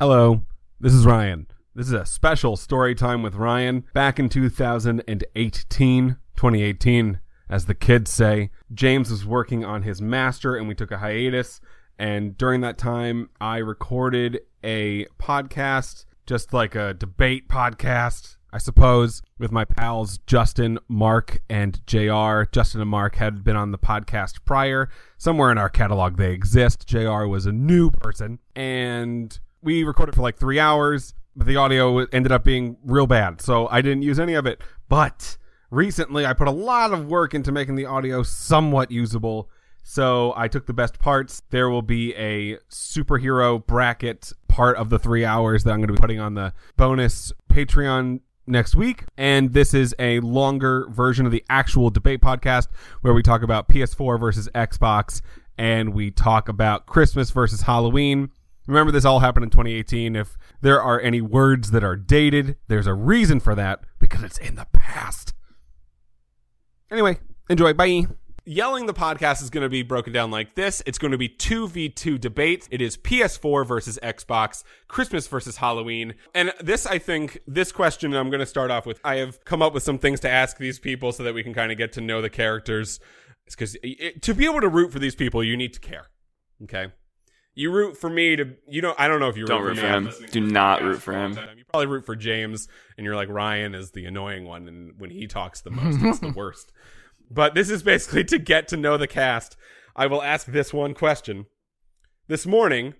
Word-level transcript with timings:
Hello, 0.00 0.40
this 0.80 0.94
is 0.94 1.04
Ryan. 1.04 1.46
This 1.74 1.88
is 1.88 1.92
a 1.92 2.06
special 2.06 2.56
story 2.56 2.94
time 2.94 3.22
with 3.22 3.34
Ryan. 3.34 3.84
Back 3.92 4.18
in 4.18 4.30
2018, 4.30 6.16
2018, 6.36 7.20
as 7.50 7.66
the 7.66 7.74
kids 7.74 8.10
say, 8.10 8.50
James 8.72 9.10
was 9.10 9.26
working 9.26 9.62
on 9.62 9.82
his 9.82 10.00
master 10.00 10.56
and 10.56 10.66
we 10.66 10.74
took 10.74 10.90
a 10.90 10.96
hiatus. 10.96 11.60
And 11.98 12.38
during 12.38 12.62
that 12.62 12.78
time, 12.78 13.28
I 13.42 13.58
recorded 13.58 14.40
a 14.64 15.04
podcast, 15.20 16.06
just 16.24 16.54
like 16.54 16.74
a 16.74 16.94
debate 16.94 17.50
podcast, 17.50 18.38
I 18.54 18.56
suppose, 18.56 19.20
with 19.38 19.52
my 19.52 19.66
pals 19.66 20.16
Justin, 20.26 20.78
Mark, 20.88 21.42
and 21.50 21.86
JR. 21.86 22.44
Justin 22.50 22.80
and 22.80 22.88
Mark 22.88 23.16
had 23.16 23.44
been 23.44 23.54
on 23.54 23.70
the 23.70 23.76
podcast 23.76 24.46
prior. 24.46 24.88
Somewhere 25.18 25.52
in 25.52 25.58
our 25.58 25.68
catalog 25.68 26.16
they 26.16 26.32
exist. 26.32 26.86
JR 26.86 27.26
was 27.26 27.44
a 27.44 27.52
new 27.52 27.90
person. 27.90 28.38
And 28.56 29.38
we 29.62 29.84
recorded 29.84 30.14
for 30.14 30.22
like 30.22 30.38
three 30.38 30.58
hours, 30.58 31.14
but 31.36 31.46
the 31.46 31.56
audio 31.56 31.98
ended 32.06 32.32
up 32.32 32.44
being 32.44 32.76
real 32.84 33.06
bad. 33.06 33.40
So 33.40 33.68
I 33.68 33.80
didn't 33.82 34.02
use 34.02 34.18
any 34.18 34.34
of 34.34 34.46
it. 34.46 34.60
But 34.88 35.36
recently 35.70 36.26
I 36.26 36.32
put 36.32 36.48
a 36.48 36.52
lot 36.52 36.92
of 36.92 37.06
work 37.06 37.34
into 37.34 37.52
making 37.52 37.76
the 37.76 37.86
audio 37.86 38.22
somewhat 38.22 38.90
usable. 38.90 39.48
So 39.82 40.32
I 40.36 40.48
took 40.48 40.66
the 40.66 40.72
best 40.72 40.98
parts. 40.98 41.42
There 41.50 41.68
will 41.68 41.82
be 41.82 42.14
a 42.14 42.58
superhero 42.70 43.64
bracket 43.64 44.32
part 44.48 44.76
of 44.76 44.90
the 44.90 44.98
three 44.98 45.24
hours 45.24 45.64
that 45.64 45.70
I'm 45.70 45.78
going 45.78 45.88
to 45.88 45.94
be 45.94 46.00
putting 46.00 46.20
on 46.20 46.34
the 46.34 46.52
bonus 46.76 47.32
Patreon 47.50 48.20
next 48.46 48.74
week. 48.74 49.04
And 49.16 49.52
this 49.52 49.72
is 49.74 49.94
a 49.98 50.20
longer 50.20 50.86
version 50.90 51.24
of 51.24 51.32
the 51.32 51.44
actual 51.48 51.90
debate 51.90 52.20
podcast 52.20 52.68
where 53.00 53.14
we 53.14 53.22
talk 53.22 53.42
about 53.42 53.68
PS4 53.68 54.18
versus 54.18 54.48
Xbox 54.54 55.22
and 55.56 55.94
we 55.94 56.10
talk 56.10 56.48
about 56.48 56.86
Christmas 56.86 57.30
versus 57.30 57.62
Halloween. 57.62 58.30
Remember, 58.70 58.92
this 58.92 59.04
all 59.04 59.18
happened 59.18 59.42
in 59.42 59.50
2018. 59.50 60.14
If 60.14 60.38
there 60.60 60.80
are 60.80 61.00
any 61.00 61.20
words 61.20 61.72
that 61.72 61.82
are 61.82 61.96
dated, 61.96 62.56
there's 62.68 62.86
a 62.86 62.94
reason 62.94 63.40
for 63.40 63.56
that 63.56 63.80
because 63.98 64.22
it's 64.22 64.38
in 64.38 64.54
the 64.54 64.66
past. 64.72 65.34
Anyway, 66.88 67.18
enjoy. 67.48 67.72
Bye. 67.72 68.06
Yelling 68.44 68.86
the 68.86 68.94
podcast 68.94 69.42
is 69.42 69.50
going 69.50 69.62
to 69.62 69.68
be 69.68 69.82
broken 69.82 70.12
down 70.12 70.30
like 70.30 70.54
this. 70.54 70.84
It's 70.86 70.98
going 70.98 71.10
to 71.10 71.18
be 71.18 71.28
2v2 71.28 72.20
debates. 72.20 72.68
It 72.70 72.80
is 72.80 72.96
PS4 72.96 73.66
versus 73.66 73.98
Xbox, 74.04 74.62
Christmas 74.86 75.26
versus 75.26 75.56
Halloween. 75.56 76.14
And 76.32 76.52
this, 76.60 76.86
I 76.86 76.98
think, 76.98 77.40
this 77.48 77.72
question 77.72 78.14
I'm 78.14 78.30
going 78.30 78.38
to 78.38 78.46
start 78.46 78.70
off 78.70 78.86
with. 78.86 79.00
I 79.04 79.16
have 79.16 79.44
come 79.44 79.62
up 79.62 79.74
with 79.74 79.82
some 79.82 79.98
things 79.98 80.20
to 80.20 80.30
ask 80.30 80.58
these 80.58 80.78
people 80.78 81.10
so 81.10 81.24
that 81.24 81.34
we 81.34 81.42
can 81.42 81.54
kind 81.54 81.72
of 81.72 81.78
get 81.78 81.92
to 81.94 82.00
know 82.00 82.22
the 82.22 82.30
characters. 82.30 83.00
It's 83.46 83.56
Because 83.56 83.76
eh, 83.82 84.12
to 84.20 84.32
be 84.32 84.44
able 84.44 84.60
to 84.60 84.68
root 84.68 84.92
for 84.92 85.00
these 85.00 85.16
people, 85.16 85.42
you 85.42 85.56
need 85.56 85.72
to 85.72 85.80
care. 85.80 86.06
Okay. 86.62 86.92
You 87.60 87.70
root 87.70 87.98
for 87.98 88.08
me 88.08 88.36
to 88.36 88.54
you 88.66 88.80
know 88.80 88.94
I 88.96 89.06
don't 89.06 89.20
know 89.20 89.28
if 89.28 89.36
you 89.36 89.44
Don't 89.44 89.62
root 89.62 89.76
for 89.76 89.86
I'm 89.86 90.06
him. 90.06 90.14
Do 90.30 90.40
not 90.40 90.80
root 90.80 91.02
for 91.02 91.12
him. 91.12 91.32
You 91.58 91.64
probably 91.68 91.88
root 91.88 92.06
for 92.06 92.16
James, 92.16 92.68
and 92.96 93.04
you're 93.04 93.14
like 93.14 93.28
Ryan 93.28 93.74
is 93.74 93.90
the 93.90 94.06
annoying 94.06 94.46
one, 94.46 94.66
and 94.66 94.98
when 94.98 95.10
he 95.10 95.26
talks 95.26 95.60
the 95.60 95.70
most, 95.70 95.98
it's 96.00 96.20
the 96.20 96.32
worst. 96.36 96.72
But 97.30 97.54
this 97.54 97.68
is 97.68 97.82
basically 97.82 98.24
to 98.24 98.38
get 98.38 98.66
to 98.68 98.78
know 98.78 98.96
the 98.96 99.06
cast. 99.06 99.58
I 99.94 100.06
will 100.06 100.22
ask 100.22 100.46
this 100.46 100.72
one 100.72 100.94
question. 100.94 101.44
This 102.28 102.46
morning, 102.46 102.94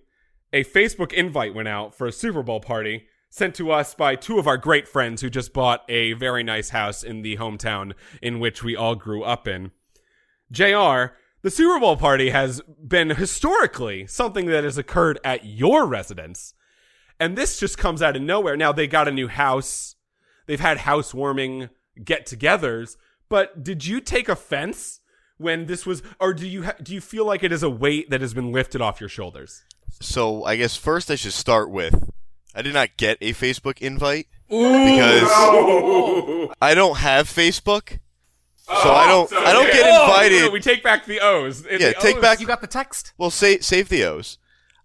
a 0.53 0.63
Facebook 0.63 1.11
invite 1.11 1.55
went 1.55 1.67
out 1.67 1.95
for 1.95 2.05
a 2.05 2.11
Super 2.11 2.43
Bowl 2.43 2.59
party 2.59 3.07
sent 3.31 3.55
to 3.55 3.71
us 3.71 3.95
by 3.95 4.15
two 4.15 4.37
of 4.37 4.45
our 4.45 4.57
great 4.57 4.87
friends 4.87 5.23
who 5.23 5.29
just 5.31 5.53
bought 5.53 5.83
a 5.89 6.13
very 6.13 6.43
nice 6.43 6.69
house 6.69 7.01
in 7.01 7.23
the 7.23 7.37
hometown 7.37 7.93
in 8.21 8.39
which 8.39 8.61
we 8.61 8.75
all 8.75 8.93
grew 8.93 9.23
up 9.23 9.47
in. 9.47 9.71
JR, 10.51 11.15
the 11.41 11.51
Super 11.51 11.79
Bowl 11.79 11.97
party 11.97 12.29
has 12.29 12.61
been 12.85 13.11
historically 13.11 14.07
something 14.07 14.45
that 14.47 14.63
has 14.63 14.77
occurred 14.77 15.19
at 15.23 15.45
your 15.45 15.85
residence. 15.85 16.53
And 17.19 17.37
this 17.37 17.59
just 17.59 17.77
comes 17.77 18.01
out 18.01 18.15
of 18.15 18.21
nowhere. 18.21 18.57
Now 18.57 18.71
they 18.71 18.87
got 18.87 19.07
a 19.07 19.11
new 19.11 19.27
house. 19.27 19.95
They've 20.47 20.59
had 20.59 20.79
housewarming 20.79 21.69
get-togethers, 22.03 22.97
but 23.29 23.63
did 23.63 23.85
you 23.85 24.01
take 24.01 24.27
offense 24.27 24.99
when 25.37 25.65
this 25.65 25.85
was 25.85 26.03
or 26.19 26.33
do 26.33 26.47
you 26.47 26.63
ha- 26.63 26.75
do 26.81 26.93
you 26.93 27.01
feel 27.01 27.25
like 27.25 27.43
it 27.43 27.51
is 27.51 27.63
a 27.63 27.69
weight 27.69 28.09
that 28.09 28.21
has 28.21 28.33
been 28.33 28.51
lifted 28.51 28.81
off 28.81 28.99
your 28.99 29.09
shoulders? 29.09 29.63
So 29.99 30.43
I 30.43 30.55
guess 30.55 30.75
first 30.75 31.09
I 31.11 31.15
should 31.15 31.33
start 31.33 31.69
with 31.69 32.09
I 32.53 32.61
did 32.61 32.73
not 32.73 32.97
get 32.97 33.17
a 33.21 33.33
Facebook 33.33 33.79
invite 33.79 34.27
because 34.49 35.29
I 36.61 36.73
don't 36.75 36.97
have 36.97 37.27
Facebook. 37.27 37.99
So 38.67 38.93
I 38.93 39.07
don't 39.07 39.31
I 39.33 39.53
don't 39.53 39.71
get 39.71 39.83
Oh, 39.85 40.03
invited. 40.05 40.41
no, 40.41 40.49
we 40.51 40.59
take 40.59 40.83
back 40.83 41.05
the 41.05 41.19
O's. 41.19 41.65
Yeah, 41.69 41.77
The 41.77 41.93
take 41.99 42.15
O's- 42.17 42.21
back- 42.21 42.39
You 42.39 42.47
got 42.47 42.61
the 42.61 42.67
text? 42.67 43.13
well, 43.17 43.29
save 43.31 43.65
save 43.65 43.89
the 43.89 44.03
O's. 44.05 44.37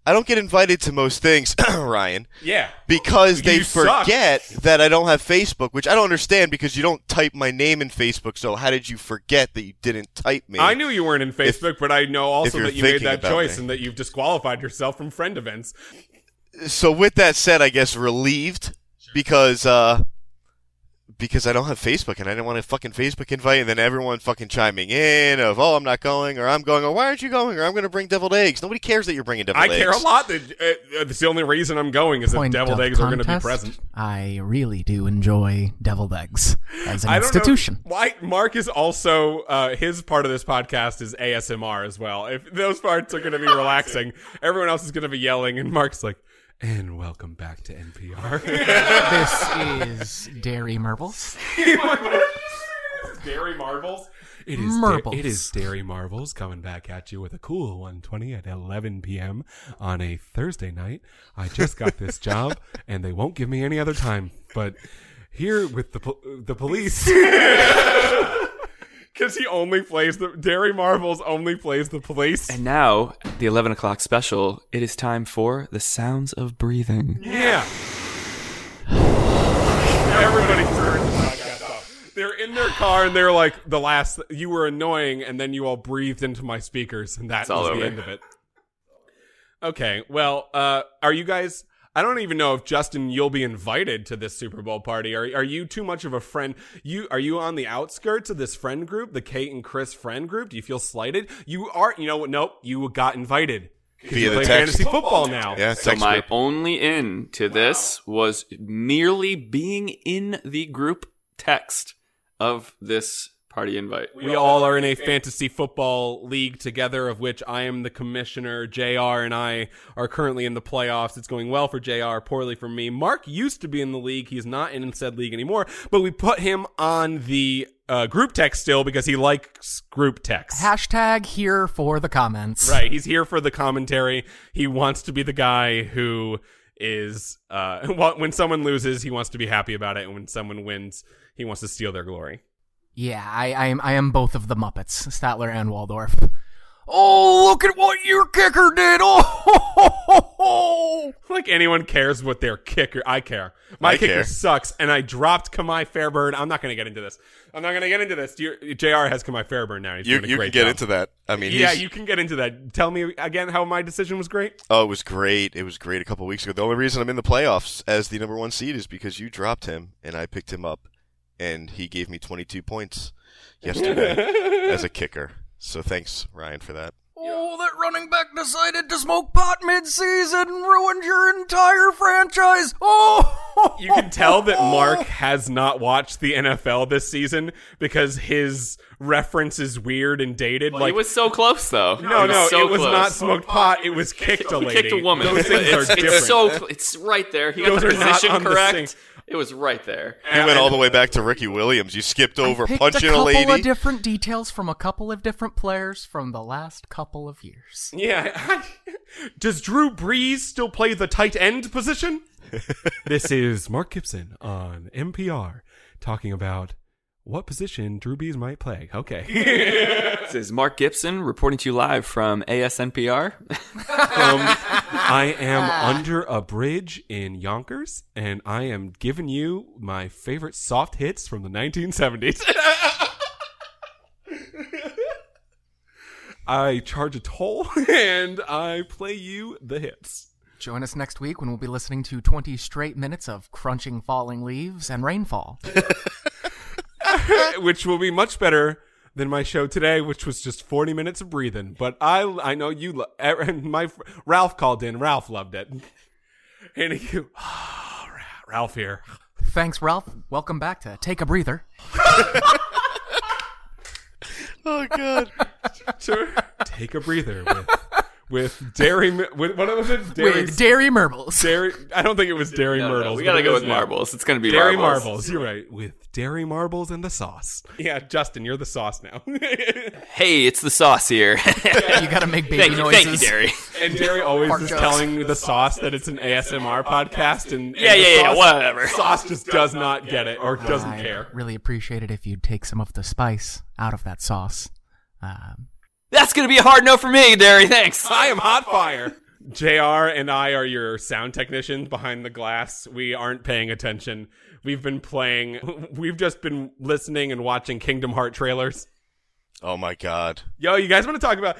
I 0.05 0.13
don't 0.13 0.25
get 0.25 0.37
invited 0.37 0.79
to 0.81 0.93
most 0.93 1.21
things, 1.21 1.53
Ryan, 1.69 2.27
Yeah. 2.41 2.69
because 2.87 3.41
they 3.41 3.55
You 3.57 3.63
suck. 3.63 4.05
forget 4.05 4.41
that 4.61 4.79
I 4.79 4.87
don't 4.87 5.07
have 5.09 5.21
Facebook, 5.21 5.73
which 5.73 5.85
I 5.85 5.95
don't 5.95 6.05
understand 6.05 6.49
because 6.49 6.77
you 6.77 6.81
don't 6.81 7.05
type 7.09 7.33
my 7.35 7.51
name 7.51 7.81
in 7.81 7.89
Facebook. 7.89 8.37
So 8.37 8.55
how 8.55 8.69
did 8.71 8.87
you 8.87 8.95
forget 8.95 9.53
that 9.53 9.63
you 9.63 9.73
didn't 9.81 10.15
type 10.15 10.45
me? 10.47 10.59
I 10.59 10.75
knew 10.75 10.87
you 10.87 11.03
weren't 11.03 11.23
in 11.23 11.33
Facebook, 11.33 11.75
but 11.77 11.91
I 11.91 12.05
know 12.05 12.23
also 12.23 12.59
that 12.61 12.73
you 12.73 12.83
made 12.83 13.01
that 13.01 13.21
choice 13.21 13.57
me. 13.57 13.61
and 13.63 13.69
that 13.69 13.81
you've 13.81 13.95
disqualified 13.95 14.61
yourself 14.61 14.95
from 14.97 15.09
friend 15.11 15.37
events. 15.37 15.73
so 16.67 16.89
with 16.89 17.15
that 17.15 17.35
said, 17.35 17.61
I 17.61 17.67
guess 17.67 17.95
relieved 17.97 18.75
because 19.13 19.65
uh 19.65 20.03
because 21.17 21.47
I 21.47 21.53
don't 21.53 21.65
have 21.65 21.79
Facebook 21.79 22.19
and 22.19 22.27
I 22.27 22.31
didn't 22.31 22.45
want 22.45 22.57
a 22.59 22.63
fucking 22.63 22.91
Facebook 22.91 23.31
invite 23.31 23.59
and 23.59 23.69
then 23.69 23.79
everyone 23.79 24.19
fucking 24.19 24.47
chiming 24.49 24.89
in 24.89 25.39
of 25.39 25.59
oh 25.59 25.75
I'm 25.75 25.83
not 25.83 25.99
going 25.99 26.37
or 26.37 26.47
I'm 26.47 26.61
going 26.61 26.83
or 26.83 26.91
why 26.91 27.07
aren't 27.07 27.21
you 27.21 27.29
going 27.29 27.57
or 27.57 27.63
I'm 27.63 27.71
going 27.71 27.83
to 27.83 27.89
bring 27.89 28.07
deviled 28.07 28.33
eggs. 28.33 28.61
Nobody 28.61 28.79
cares 28.79 29.05
that 29.07 29.13
you're 29.13 29.23
bringing 29.23 29.45
deviled 29.45 29.63
I 29.63 29.73
eggs. 29.73 29.75
I 29.75 29.79
care 29.79 29.91
a 29.91 29.97
lot 29.97 30.27
that 30.27 30.41
uh, 30.51 31.01
it's 31.01 31.19
the 31.19 31.27
only 31.27 31.43
reason 31.43 31.77
I'm 31.77 31.91
going 31.91 32.21
is 32.21 32.31
that 32.31 32.51
deviled 32.51 32.79
of 32.79 32.85
eggs 32.85 32.99
are 32.99 33.07
going 33.07 33.19
to 33.19 33.25
be 33.25 33.39
present. 33.39 33.79
I 33.93 34.39
really 34.41 34.83
do 34.83 35.07
enjoy 35.07 35.73
deviled 35.81 36.13
eggs 36.13 36.57
as 36.85 37.03
an 37.03 37.09
I 37.09 37.19
don't 37.19 37.27
institution. 37.27 37.75
know 37.85 37.91
why 37.91 38.15
Mark 38.21 38.55
is 38.55 38.67
also 38.67 39.39
uh, 39.41 39.75
his 39.75 40.01
part 40.01 40.25
of 40.25 40.31
this 40.31 40.43
podcast 40.43 41.01
is 41.01 41.15
ASMR 41.19 41.85
as 41.85 41.97
well. 41.97 42.27
If 42.27 42.51
those 42.53 42.79
parts 42.79 43.13
are 43.13 43.19
going 43.19 43.33
to 43.33 43.39
be 43.39 43.47
relaxing, 43.47 44.13
everyone 44.41 44.69
else 44.69 44.83
is 44.83 44.91
going 44.91 45.03
to 45.03 45.09
be 45.09 45.19
yelling, 45.19 45.57
and 45.59 45.71
Mark's 45.71 46.03
like, 46.03 46.17
"And 46.61 46.97
welcome 46.97 47.33
back 47.35 47.61
to 47.63 47.73
NPR." 47.73 48.41
this 49.87 50.27
is 50.27 50.29
Dairy 50.41 50.77
Marbles. 50.77 51.37
Dairy 53.23 53.55
Marbles. 53.57 54.07
It 54.45 54.59
is 54.59 54.71
Marbles. 54.75 55.15
it 55.15 55.25
is 55.25 55.49
Dairy 55.51 55.83
Marbles 55.83 56.31
coming 56.33 56.61
back 56.61 56.89
at 56.89 57.11
you 57.11 57.19
with 57.19 57.33
a 57.33 57.37
cool 57.37 57.79
120 57.79 58.33
at 58.33 58.47
11 58.47 59.01
p.m. 59.01 59.43
on 59.79 59.99
a 59.99 60.15
Thursday 60.17 60.71
night. 60.71 61.01
I 61.35 61.49
just 61.49 61.75
got 61.77 61.97
this 61.97 62.17
job, 62.29 62.57
and 62.87 63.03
they 63.03 63.11
won't 63.11 63.35
give 63.35 63.49
me 63.49 63.63
any 63.63 63.77
other 63.77 63.93
time. 63.93 64.31
But 64.55 64.75
here 65.31 65.67
with 65.67 65.91
the 65.91 65.99
po- 65.99 66.19
the 66.23 66.55
police, 66.55 67.05
because 69.17 69.35
he 69.35 69.45
only 69.47 69.81
plays 69.81 70.17
the 70.17 70.29
Dairy 70.39 70.73
Marbles 70.73 71.21
only 71.25 71.55
plays 71.55 71.89
the 71.89 71.99
police. 71.99 72.49
And 72.49 72.63
now, 72.63 73.13
the 73.39 73.45
11 73.47 73.71
o'clock 73.71 73.99
special, 74.01 74.61
it 74.71 74.83
is 74.83 74.95
time 74.95 75.25
for 75.25 75.67
The 75.71 75.79
Sounds 75.79 76.33
of 76.33 76.57
Breathing. 76.57 77.19
Yeah. 77.21 77.65
Everybody 78.87 80.63
turns 80.63 81.03
the 81.03 81.17
podcast 81.17 81.69
off. 81.69 82.11
They're 82.15 82.33
in 82.33 82.53
their 82.55 82.69
car 82.69 83.05
and 83.05 83.15
they're 83.15 83.31
like, 83.31 83.55
the 83.65 83.79
last, 83.79 84.19
you 84.29 84.49
were 84.49 84.67
annoying, 84.67 85.23
and 85.23 85.39
then 85.39 85.53
you 85.53 85.65
all 85.65 85.77
breathed 85.77 86.23
into 86.23 86.43
my 86.43 86.59
speakers, 86.59 87.17
and 87.17 87.29
that 87.29 87.41
It's 87.41 87.49
all 87.49 87.61
was 87.63 87.69
the 87.71 87.75
over. 87.77 87.85
end 87.85 87.99
of 87.99 88.07
it. 88.07 88.19
Okay, 89.63 90.03
well, 90.09 90.49
uh, 90.53 90.83
are 91.01 91.13
you 91.13 91.23
guys, 91.23 91.63
I 91.97 92.03
don't 92.03 92.19
even 92.19 92.37
know 92.37 92.53
if 92.53 92.63
Justin, 92.63 93.09
you'll 93.09 93.31
be 93.31 93.41
invited 93.41 94.05
to 94.05 94.15
this 94.15 94.37
Super 94.37 94.61
Bowl 94.61 94.79
party. 94.79 95.15
Are, 95.15 95.23
are 95.37 95.43
you 95.43 95.65
too 95.65 95.83
much 95.83 96.05
of 96.05 96.13
a 96.13 96.19
friend? 96.19 96.53
You, 96.83 97.07
are 97.09 97.17
you 97.17 97.39
on 97.39 97.55
the 97.55 97.65
outskirts 97.65 98.29
of 98.29 98.37
this 98.37 98.55
friend 98.55 98.87
group, 98.87 99.13
the 99.13 99.21
Kate 99.21 99.51
and 99.51 99.63
Chris 99.63 99.95
friend 99.95 100.29
group? 100.29 100.49
Do 100.49 100.57
you 100.57 100.61
feel 100.61 100.77
slighted? 100.77 101.27
You 101.47 101.71
are, 101.71 101.95
you 101.97 102.05
know 102.05 102.17
what? 102.17 102.29
Nope, 102.29 102.59
you 102.61 102.87
got 102.89 103.15
invited. 103.15 103.71
Via 104.03 104.19
you 104.19 104.29
the 104.29 104.35
play 104.35 104.45
text. 104.45 104.77
fantasy 104.77 104.83
football 104.83 105.27
now. 105.27 105.55
Yeah, 105.57 105.73
So 105.73 105.95
my 105.95 106.17
group. 106.17 106.25
only 106.29 106.79
in 106.79 107.29
to 107.31 107.49
this 107.49 108.05
was 108.05 108.45
merely 108.59 109.35
being 109.35 109.89
in 109.89 110.39
the 110.45 110.67
group 110.67 111.07
text 111.39 111.95
of 112.39 112.75
this 112.79 113.31
party 113.57 113.75
invite. 113.75 114.15
We 114.15 114.35
all 114.35 114.63
are 114.63 114.77
in 114.77 114.83
a 114.83 114.93
fantasy 114.93 115.47
football 115.47 116.23
league 116.23 116.59
together, 116.59 117.07
of 117.07 117.19
which 117.19 117.41
I 117.47 117.63
am 117.63 117.81
the 117.81 117.89
commissioner. 117.89 118.67
JR 118.67 119.23
and 119.23 119.33
I 119.33 119.69
are 119.95 120.07
currently 120.07 120.45
in 120.45 120.53
the 120.53 120.61
playoffs. 120.61 121.17
It's 121.17 121.27
going 121.27 121.49
well 121.49 121.67
for 121.67 121.79
JR, 121.79 122.19
poorly 122.19 122.53
for 122.53 122.69
me. 122.69 122.91
Mark 122.91 123.27
used 123.27 123.61
to 123.61 123.67
be 123.67 123.81
in 123.81 123.93
the 123.93 123.97
league. 123.97 124.29
He's 124.29 124.45
not 124.45 124.73
in 124.73 124.93
said 124.93 125.17
league 125.17 125.33
anymore, 125.33 125.65
but 125.89 126.01
we 126.01 126.11
put 126.11 126.39
him 126.39 126.67
on 126.77 127.23
the 127.23 127.67
uh, 127.89 128.05
group 128.05 128.33
text 128.33 128.61
still 128.61 128.83
because 128.83 129.07
he 129.07 129.15
likes 129.15 129.81
group 129.89 130.21
text. 130.21 130.61
Hashtag 130.61 131.25
here 131.25 131.67
for 131.67 131.99
the 131.99 132.09
comments. 132.09 132.69
Right. 132.69 132.91
He's 132.91 133.05
here 133.05 133.25
for 133.25 133.41
the 133.41 133.49
commentary. 133.49 134.23
He 134.53 134.67
wants 134.67 135.01
to 135.01 135.11
be 135.11 135.23
the 135.23 135.33
guy 135.33 135.81
who 135.81 136.37
is, 136.79 137.39
uh, 137.49 137.87
when 138.17 138.31
someone 138.31 138.63
loses, 138.63 139.01
he 139.01 139.09
wants 139.09 139.31
to 139.31 139.39
be 139.39 139.47
happy 139.47 139.73
about 139.73 139.97
it. 139.97 140.03
And 140.03 140.13
when 140.13 140.27
someone 140.27 140.63
wins, 140.63 141.03
he 141.35 141.43
wants 141.43 141.61
to 141.61 141.67
steal 141.67 141.91
their 141.91 142.03
glory. 142.03 142.41
Yeah, 142.99 143.23
I, 143.31 143.53
I 143.53 143.65
am 143.67 143.79
I 143.83 143.93
am 143.93 144.09
both 144.09 144.33
of 144.33 144.47
the 144.47 144.55
Muppets, 144.55 145.07
Statler 145.09 145.53
and 145.53 145.69
Waldorf. 145.69 146.15
Oh, 146.87 147.45
look 147.49 147.63
at 147.63 147.77
what 147.77 148.03
your 148.05 148.25
kicker 148.27 148.71
did! 148.75 149.01
Oh, 150.39 151.13
Like 151.29 151.49
anyone 151.49 151.83
cares 151.83 152.23
what 152.23 152.41
their 152.41 152.57
kicker. 152.57 153.01
I 153.05 153.19
care. 153.21 153.53
My 153.79 153.89
I 153.91 153.97
kicker 153.97 154.13
care. 154.13 154.23
sucks, 154.23 154.73
and 154.79 154.91
I 154.91 155.01
dropped 155.01 155.51
Ka'imi 155.51 155.85
Fairbairn. 155.87 156.33
I'm 156.35 156.47
not 156.47 156.61
going 156.61 156.71
to 156.71 156.75
get 156.75 156.87
into 156.87 157.01
this. 157.01 157.19
I'm 157.53 157.61
not 157.61 157.69
going 157.71 157.81
to 157.81 157.89
get 157.89 158.01
into 158.01 158.15
this. 158.15 158.39
You're- 158.39 158.73
Jr. 158.75 159.09
has 159.09 159.23
Ka'imi 159.23 159.47
Fairbairn 159.47 159.81
now. 159.81 159.97
He's 159.97 160.07
You, 160.07 160.19
doing 160.19 160.29
you 160.31 160.37
can 160.37 160.45
get 160.51 160.61
job. 160.63 160.67
into 160.69 160.85
that. 160.87 161.09
I 161.27 161.35
mean, 161.35 161.51
Yeah, 161.51 161.69
he's- 161.69 161.79
you 161.81 161.89
can 161.89 162.05
get 162.05 162.19
into 162.19 162.37
that. 162.37 162.73
Tell 162.73 162.89
me 162.91 163.13
again 163.17 163.49
how 163.49 163.65
my 163.65 163.81
decision 163.81 164.17
was 164.17 164.27
great. 164.27 164.61
Oh, 164.69 164.83
it 164.83 164.87
was 164.87 165.03
great. 165.03 165.55
It 165.55 165.63
was 165.63 165.77
great 165.77 166.01
a 166.01 166.05
couple 166.05 166.25
weeks 166.25 166.43
ago. 166.45 166.53
The 166.53 166.61
only 166.63 166.75
reason 166.75 167.01
I'm 167.01 167.09
in 167.09 167.15
the 167.17 167.23
playoffs 167.23 167.83
as 167.87 168.07
the 168.07 168.19
number 168.19 168.35
one 168.37 168.51
seed 168.51 168.75
is 168.75 168.87
because 168.87 169.19
you 169.19 169.29
dropped 169.29 169.65
him 169.65 169.93
and 170.03 170.15
I 170.15 170.25
picked 170.25 170.51
him 170.53 170.63
up, 170.65 170.87
and 171.39 171.69
he 171.71 171.87
gave 171.87 172.09
me 172.09 172.17
22 172.19 172.61
points 172.61 173.11
yesterday 173.61 174.69
as 174.69 174.83
a 174.83 174.89
kicker. 174.89 175.31
So 175.59 175.81
thanks, 175.81 176.27
Ryan, 176.33 176.59
for 176.59 176.73
that. 176.73 176.93
oh, 177.17 177.57
that 177.57 177.71
running 177.81 178.09
back 178.09 178.27
decided 178.35 178.87
to 178.89 178.97
smoke 178.99 179.33
pot 179.33 179.57
mid-season, 179.63 180.39
and 180.39 180.49
ruined 180.49 181.03
your 181.03 181.39
entire 181.39 181.91
franchise. 181.91 182.73
Oh, 183.59 183.75
You 183.79 183.91
can 183.91 184.11
tell 184.11 184.43
that 184.43 184.59
Mark 184.71 184.99
has 184.99 185.49
not 185.49 185.79
watched 185.79 186.19
the 186.19 186.33
NFL 186.33 186.89
this 186.91 187.09
season 187.09 187.51
because 187.79 188.15
his 188.17 188.77
reference 188.99 189.57
is 189.57 189.79
weird 189.79 190.21
and 190.21 190.35
dated. 190.37 190.73
Well, 190.73 190.83
like 190.83 190.93
he 190.93 190.95
was 190.95 191.09
so 191.09 191.31
close, 191.31 191.67
though. 191.71 191.95
no, 191.95 192.07
He 192.07 192.27
was 192.27 192.29
no, 192.29 192.47
so 192.49 192.67
it 192.67 192.69
was 192.69 192.81
close. 192.81 192.91
not 192.91 193.11
smoked 193.13 193.47
pot. 193.47 193.83
It 193.83 193.89
was 193.89 194.13
kicked 194.13 194.51
a 194.51 194.59
He 194.59 194.65
lady. 194.67 194.81
kicked 194.83 194.93
a 194.93 195.03
woman. 195.03 195.25
Those 195.25 195.47
things 195.47 195.61
it's, 195.69 195.73
are 195.73 195.81
it's 195.91 195.95
different. 195.95 196.23
so 196.25 196.49
cl- 196.49 196.65
it's 196.67 196.95
right 196.97 197.31
there. 197.31 197.51
He 197.51 197.63
got 197.63 197.81
Those 197.81 197.93
the 197.93 197.97
not 197.97 198.07
position 198.09 198.31
on 198.31 198.43
the 198.43 198.49
correct. 198.51 198.89
same- 198.91 198.99
It 199.27 199.35
was 199.35 199.53
right 199.53 199.83
there. 199.83 200.17
You 200.33 200.45
went 200.45 200.57
all 200.57 200.69
the 200.69 200.77
way 200.77 200.87
back 200.89 201.09
to 201.11 201.21
Ricky 201.21 201.47
Williams. 201.47 201.93
You 201.93 202.01
skipped 202.01 202.39
over 202.39 202.65
Picked 202.65 202.79
punching 202.79 203.09
a 203.09 203.11
a, 203.11 203.15
couple 203.15 203.25
lady. 203.25 203.51
of 203.51 203.61
different 203.61 204.01
details 204.01 204.49
from 204.49 204.69
a 204.69 204.75
couple 204.75 205.11
of 205.11 205.21
different 205.21 205.57
players 205.57 206.05
from 206.05 206.31
the 206.31 206.41
last 206.41 206.87
couple 206.87 207.27
of 207.27 207.43
years. 207.43 207.91
Yeah. 207.93 208.63
Does 209.37 209.59
Drew 209.59 209.89
Brees 209.89 210.39
still 210.39 210.69
play 210.69 210.93
the 210.93 211.07
tight 211.07 211.35
end 211.35 211.69
position? 211.73 212.21
this 213.05 213.29
is 213.29 213.69
Mark 213.69 213.91
Gibson 213.91 214.37
on 214.39 214.89
NPR 214.95 215.59
talking 215.99 216.31
about 216.31 216.73
what 217.27 217.45
position 217.45 217.99
Drew 217.99 218.15
Brees 218.15 218.35
might 218.35 218.59
play. 218.59 218.89
Okay. 218.93 219.25
This 220.27 220.35
is 220.35 220.51
Mark 220.51 220.75
Gibson 220.75 221.21
reporting 221.21 221.57
to 221.59 221.69
you 221.69 221.73
live 221.73 222.05
from 222.05 222.43
ASNPR. 222.49 223.31
um, 223.49 224.41
I 224.91 225.33
am 225.39 225.63
under 225.95 226.23
a 226.23 226.41
bridge 226.41 227.01
in 227.07 227.35
Yonkers, 227.35 228.03
and 228.13 228.41
I 228.45 228.63
am 228.63 228.91
giving 228.99 229.29
you 229.29 229.67
my 229.79 230.09
favorite 230.09 230.53
soft 230.53 230.95
hits 230.95 231.29
from 231.29 231.43
the 231.43 231.49
1970s. 231.49 232.43
I 236.45 236.79
charge 236.79 237.15
a 237.15 237.21
toll, 237.21 237.67
and 237.89 238.41
I 238.49 238.83
play 238.89 239.13
you 239.13 239.57
the 239.61 239.79
hits. 239.79 240.33
Join 240.59 240.83
us 240.83 240.93
next 240.93 241.21
week 241.21 241.39
when 241.39 241.49
we'll 241.49 241.57
be 241.57 241.67
listening 241.67 242.03
to 242.03 242.19
20 242.19 242.57
straight 242.57 242.97
minutes 242.97 243.29
of 243.29 243.49
crunching 243.51 244.01
falling 244.01 244.43
leaves 244.43 244.89
and 244.89 245.05
rainfall. 245.05 245.61
which 247.59 247.85
will 247.85 247.97
be 247.97 248.11
much 248.11 248.39
better 248.39 248.81
than 249.15 249.29
my 249.29 249.43
show 249.43 249.67
today, 249.67 249.99
which 250.01 250.25
was 250.25 250.41
just 250.41 250.63
40 250.63 250.93
minutes 250.93 251.21
of 251.21 251.29
breathing. 251.29 251.75
But 251.77 251.97
I, 251.99 252.21
I 252.43 252.55
know 252.55 252.69
you, 252.69 252.93
lo- 252.93 253.05
eh, 253.19 253.35
and 253.39 253.63
my 253.63 253.89
Ralph 254.25 254.57
called 254.57 254.83
in. 254.83 254.99
Ralph 254.99 255.29
loved 255.29 255.55
it, 255.55 255.69
and 256.75 256.93
he, 256.93 257.19
Ralph 258.47 258.75
here. 258.75 259.01
Thanks, 259.43 259.81
Ralph. 259.81 260.09
Welcome 260.29 260.59
back 260.59 260.81
to 260.81 260.97
Take 261.01 261.21
a 261.21 261.25
Breather. 261.25 261.65
oh 264.65 264.87
god. 264.95 265.31
Sure. 265.99 266.27
Take 266.65 266.93
a 266.93 266.99
breather 266.99 267.43
with, 267.43 267.69
with 268.29 268.73
Dairy. 268.75 269.11
With, 269.11 269.55
what 269.57 269.75
was 269.77 269.89
it? 269.89 270.13
Dairy. 270.13 270.41
With 270.43 270.57
Dairy 270.57 270.89
Merbles. 270.89 271.41
Dairy. 271.41 271.73
I 271.95 272.01
don't 272.01 272.15
think 272.15 272.29
it 272.29 272.33
was 272.33 272.51
Dairy 272.51 272.79
No, 272.79 272.89
no, 272.89 272.93
Myrtles. 272.95 273.17
we 273.17 273.23
gotta 273.23 273.43
go 273.43 273.53
with 273.53 273.63
now. 273.63 273.69
marbles. 273.69 274.13
It's 274.13 274.23
gonna 274.23 274.39
be 274.39 274.51
Dairy 274.51 274.75
marbles. 274.75 275.03
marbles. 275.05 275.29
You're 275.29 275.43
right. 275.43 275.71
With 275.71 275.93
dairy 276.11 276.45
marbles 276.45 276.89
and 276.91 277.03
the 277.03 277.09
sauce. 277.11 277.61
Yeah, 277.77 277.99
Justin, 277.99 278.43
you're 278.43 278.57
the 278.57 278.65
sauce 278.65 279.01
now. 279.03 279.21
Hey, 280.13 280.47
it's 280.47 280.61
the 280.61 280.69
sauce 280.71 281.07
here. 281.07 281.37
You 282.01 282.07
gotta 282.09 282.27
make 282.27 282.45
baby 282.49 282.57
thank 282.57 282.71
you, 282.71 282.77
noises. 282.77 283.03
thank 283.05 283.21
you, 283.21 283.27
Derry. 283.27 283.51
and 283.81 283.95
Dairy 283.97 284.21
always 284.21 284.49
Fart 284.49 284.61
is 284.63 284.69
jokes. 284.69 284.81
telling 284.81 285.25
the 285.27 285.35
sauce 285.35 285.77
that 285.79 285.93
it's 285.93 286.07
an 286.07 286.17
ASMR 286.17 286.83
podcast, 286.83 287.51
and, 287.53 287.75
and 287.75 287.77
Yeah, 287.77 287.93
the 287.95 287.99
yeah, 288.01 288.07
yeah, 288.07 288.21
sauce- 288.23 288.37
whatever. 288.37 288.87
Sauce 288.87 289.27
just 289.27 289.45
does 289.47 289.73
not 289.73 290.07
get 290.07 290.27
it 290.27 290.39
or 290.41 290.55
doesn't 290.57 290.89
I 290.91 291.01
care. 291.01 291.27
really 291.33 291.55
appreciate 291.55 292.03
it 292.03 292.09
if 292.11 292.25
you'd 292.27 292.43
take 292.43 292.65
some 292.65 292.79
of 292.81 292.93
the 292.93 293.03
spice 293.03 293.61
out 293.79 293.93
of 293.93 294.03
that 294.03 294.21
sauce. 294.21 294.69
Um, 295.21 295.67
That's 296.11 296.33
gonna 296.33 296.47
be 296.47 296.57
a 296.57 296.63
hard 296.63 296.85
no 296.85 296.97
for 296.97 297.09
me, 297.09 297.35
Derry. 297.35 297.67
Thanks. 297.67 298.09
I 298.09 298.27
am 298.27 298.37
hot 298.37 298.65
fire. 298.65 299.15
JR 299.49 300.07
and 300.07 300.29
I 300.29 300.51
are 300.51 300.65
your 300.65 300.97
sound 300.97 301.33
technicians 301.33 301.87
behind 301.87 302.25
the 302.25 302.29
glass. 302.29 302.87
We 302.87 303.13
aren't 303.13 303.43
paying 303.43 303.71
attention. 303.71 304.27
We've 304.63 304.81
been 304.81 304.99
playing, 304.99 305.87
we've 305.93 306.17
just 306.17 306.41
been 306.41 306.71
listening 306.79 307.31
and 307.31 307.43
watching 307.43 307.79
Kingdom 307.79 308.11
Heart 308.11 308.33
trailers. 308.33 308.87
Oh 309.61 309.77
my 309.77 309.95
god. 309.95 310.41
Yo, 310.57 310.75
you 310.75 310.87
guys 310.87 311.05
want 311.05 311.19
to 311.19 311.25
talk 311.25 311.37
about 311.37 311.57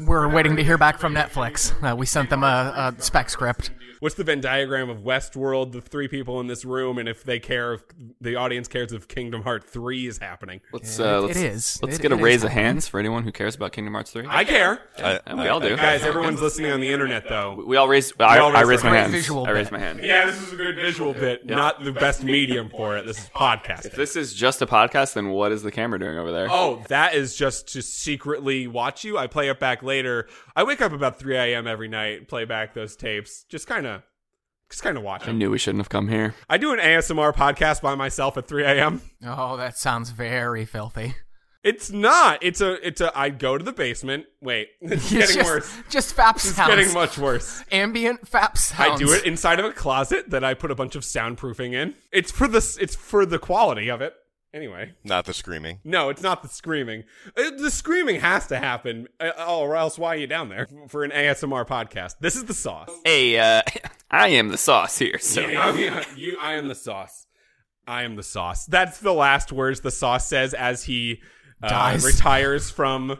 we're 0.00 0.28
waiting 0.28 0.56
to 0.56 0.64
hear 0.64 0.78
back 0.78 0.98
from 0.98 1.14
Netflix. 1.14 1.72
Uh, 1.82 1.94
we 1.94 2.06
sent 2.06 2.30
them 2.30 2.42
a, 2.42 2.94
a 2.98 3.02
spec 3.02 3.28
script. 3.30 3.70
What's 4.02 4.16
the 4.16 4.24
Venn 4.24 4.40
diagram 4.40 4.90
of 4.90 4.98
Westworld, 4.98 5.70
the 5.70 5.80
three 5.80 6.08
people 6.08 6.40
in 6.40 6.48
this 6.48 6.64
room, 6.64 6.98
and 6.98 7.08
if 7.08 7.22
they 7.22 7.38
care, 7.38 7.74
if 7.74 7.84
the 8.20 8.34
audience 8.34 8.66
cares 8.66 8.92
if 8.92 9.06
Kingdom 9.06 9.42
Heart 9.42 9.62
3 9.62 10.08
is 10.08 10.18
happening? 10.18 10.60
Let's, 10.72 10.98
uh, 10.98 11.04
it- 11.04 11.20
let's, 11.20 11.38
it 11.38 11.44
is. 11.46 11.78
Let's 11.82 11.96
It- 11.98 12.02
get 12.02 12.10
a 12.10 12.16
raise 12.16 12.42
of 12.42 12.50
hands 12.50 12.88
for 12.88 12.98
anyone 12.98 13.22
who 13.22 13.30
cares 13.30 13.54
about 13.54 13.70
Kingdom 13.70 13.94
Hearts 13.94 14.10
3. 14.10 14.26
I 14.28 14.42
care. 14.42 14.80
I, 14.98 15.20
And 15.24 15.38
we 15.38 15.46
all 15.46 15.60
do. 15.60 15.76
Guys, 15.76 16.02
everyone's 16.02 16.42
listening 16.42 16.72
on 16.72 16.80
the 16.80 16.88
internet, 16.92 17.28
though. 17.28 17.62
We 17.64 17.76
all 17.76 17.86
raised. 17.86 18.20
I, 18.20 18.38
all 18.40 18.50
I 18.50 18.62
raised 18.62 18.68
raised 18.70 18.84
my 18.84 18.90
hands. 18.90 19.12
hands. 19.12 19.22
Visual 19.24 19.46
I 19.46 19.50
raised 19.50 19.70
bit. 19.70 19.78
my 19.78 19.84
hand. 19.86 20.00
Yeah, 20.02 20.26
this 20.26 20.42
is 20.42 20.52
a 20.52 20.56
good 20.56 20.74
visual 20.74 21.12
bit, 21.12 21.46
not 21.46 21.84
the 21.84 21.92
best 21.92 22.24
medium 22.24 22.70
for 22.70 22.96
it. 22.96 23.06
This 23.06 23.18
is 23.18 23.28
podcast. 23.28 23.86
If 23.86 23.92
this 23.94 24.16
is 24.16 24.34
just 24.34 24.60
a 24.62 24.66
podcast, 24.66 25.14
then 25.14 25.28
what 25.28 25.52
is 25.52 25.62
the 25.62 25.70
camera 25.70 26.00
doing 26.00 26.18
over 26.18 26.32
there? 26.32 26.48
Oh, 26.50 26.82
that 26.88 27.14
is 27.14 27.36
just 27.36 27.68
to 27.74 27.82
secretly 27.82 28.66
watch 28.66 29.04
you. 29.04 29.16
I 29.16 29.28
play 29.28 29.48
it 29.48 29.60
back 29.60 29.84
later. 29.84 30.26
I 30.56 30.64
wake 30.64 30.80
up 30.80 30.92
about 30.92 31.20
3 31.20 31.36
a.m. 31.36 31.68
every 31.68 31.88
night, 31.88 32.26
play 32.26 32.44
back 32.46 32.74
those 32.74 32.96
tapes, 32.96 33.44
just 33.48 33.66
kind 33.66 33.86
of, 33.86 33.91
just 34.72 34.82
kind 34.82 34.96
of 34.96 35.02
watch 35.02 35.28
I 35.28 35.32
knew 35.32 35.50
we 35.50 35.58
shouldn't 35.58 35.80
have 35.80 35.88
come 35.90 36.08
here. 36.08 36.34
I 36.48 36.56
do 36.56 36.72
an 36.72 36.78
ASMR 36.80 37.34
podcast 37.34 37.82
by 37.82 37.94
myself 37.94 38.36
at 38.36 38.48
3 38.48 38.64
a.m. 38.64 39.02
Oh, 39.24 39.56
that 39.58 39.76
sounds 39.78 40.10
very 40.10 40.64
filthy. 40.64 41.14
It's 41.62 41.92
not. 41.92 42.42
It's 42.42 42.60
a. 42.60 42.84
It's 42.84 43.00
a. 43.00 43.16
I 43.16 43.28
go 43.30 43.56
to 43.56 43.62
the 43.64 43.72
basement. 43.72 44.26
Wait, 44.40 44.70
it's 44.80 44.94
It's 45.04 45.12
getting 45.12 45.36
just, 45.36 45.46
worse. 45.48 45.78
Just 45.90 46.16
fap 46.16 46.34
It's 46.36 46.54
sounds. 46.54 46.68
getting 46.70 46.92
much 46.92 47.18
worse. 47.18 47.62
Ambient 47.70 48.22
fap 48.28 48.56
sounds. 48.58 49.00
I 49.00 49.04
do 49.04 49.12
it 49.12 49.24
inside 49.24 49.60
of 49.60 49.66
a 49.66 49.72
closet 49.72 50.30
that 50.30 50.42
I 50.42 50.54
put 50.54 50.72
a 50.72 50.74
bunch 50.74 50.96
of 50.96 51.02
soundproofing 51.02 51.72
in. 51.74 51.94
It's 52.10 52.32
for 52.32 52.48
the. 52.48 52.58
It's 52.80 52.96
for 52.96 53.24
the 53.24 53.38
quality 53.38 53.88
of 53.90 54.00
it. 54.00 54.14
Anyway. 54.54 54.92
not 55.02 55.24
the 55.24 55.32
screaming. 55.32 55.78
No, 55.82 56.10
it's 56.10 56.20
not 56.22 56.42
the 56.42 56.48
screaming. 56.48 57.04
Uh, 57.36 57.50
The 57.56 57.70
screaming 57.70 58.20
has 58.20 58.46
to 58.48 58.58
happen, 58.58 59.08
uh, 59.18 59.30
or 59.48 59.76
else 59.76 59.98
why 59.98 60.08
are 60.14 60.18
you 60.18 60.26
down 60.26 60.50
there 60.50 60.68
for 60.88 61.04
an 61.04 61.10
ASMR 61.10 61.66
podcast? 61.66 62.16
This 62.20 62.36
is 62.36 62.44
the 62.44 62.52
sauce. 62.54 62.90
Hey, 63.04 63.38
uh, 63.38 63.62
I 64.10 64.28
am 64.28 64.48
the 64.48 64.58
sauce 64.58 64.98
here. 64.98 65.18
So 65.18 65.40
Yeah, 65.40 65.74
yeah, 65.74 66.04
you, 66.14 66.36
I 66.40 66.54
am 66.54 66.68
the 66.68 66.74
sauce. 66.74 67.26
I 67.86 68.02
am 68.02 68.14
the 68.16 68.22
sauce. 68.22 68.66
That's 68.66 68.98
the 69.00 69.14
last 69.14 69.52
words 69.52 69.80
the 69.80 69.90
sauce 69.90 70.26
says 70.28 70.52
as 70.52 70.84
he 70.84 71.22
uh, 71.62 71.68
Dies. 71.70 72.04
retires 72.04 72.70
from. 72.70 73.18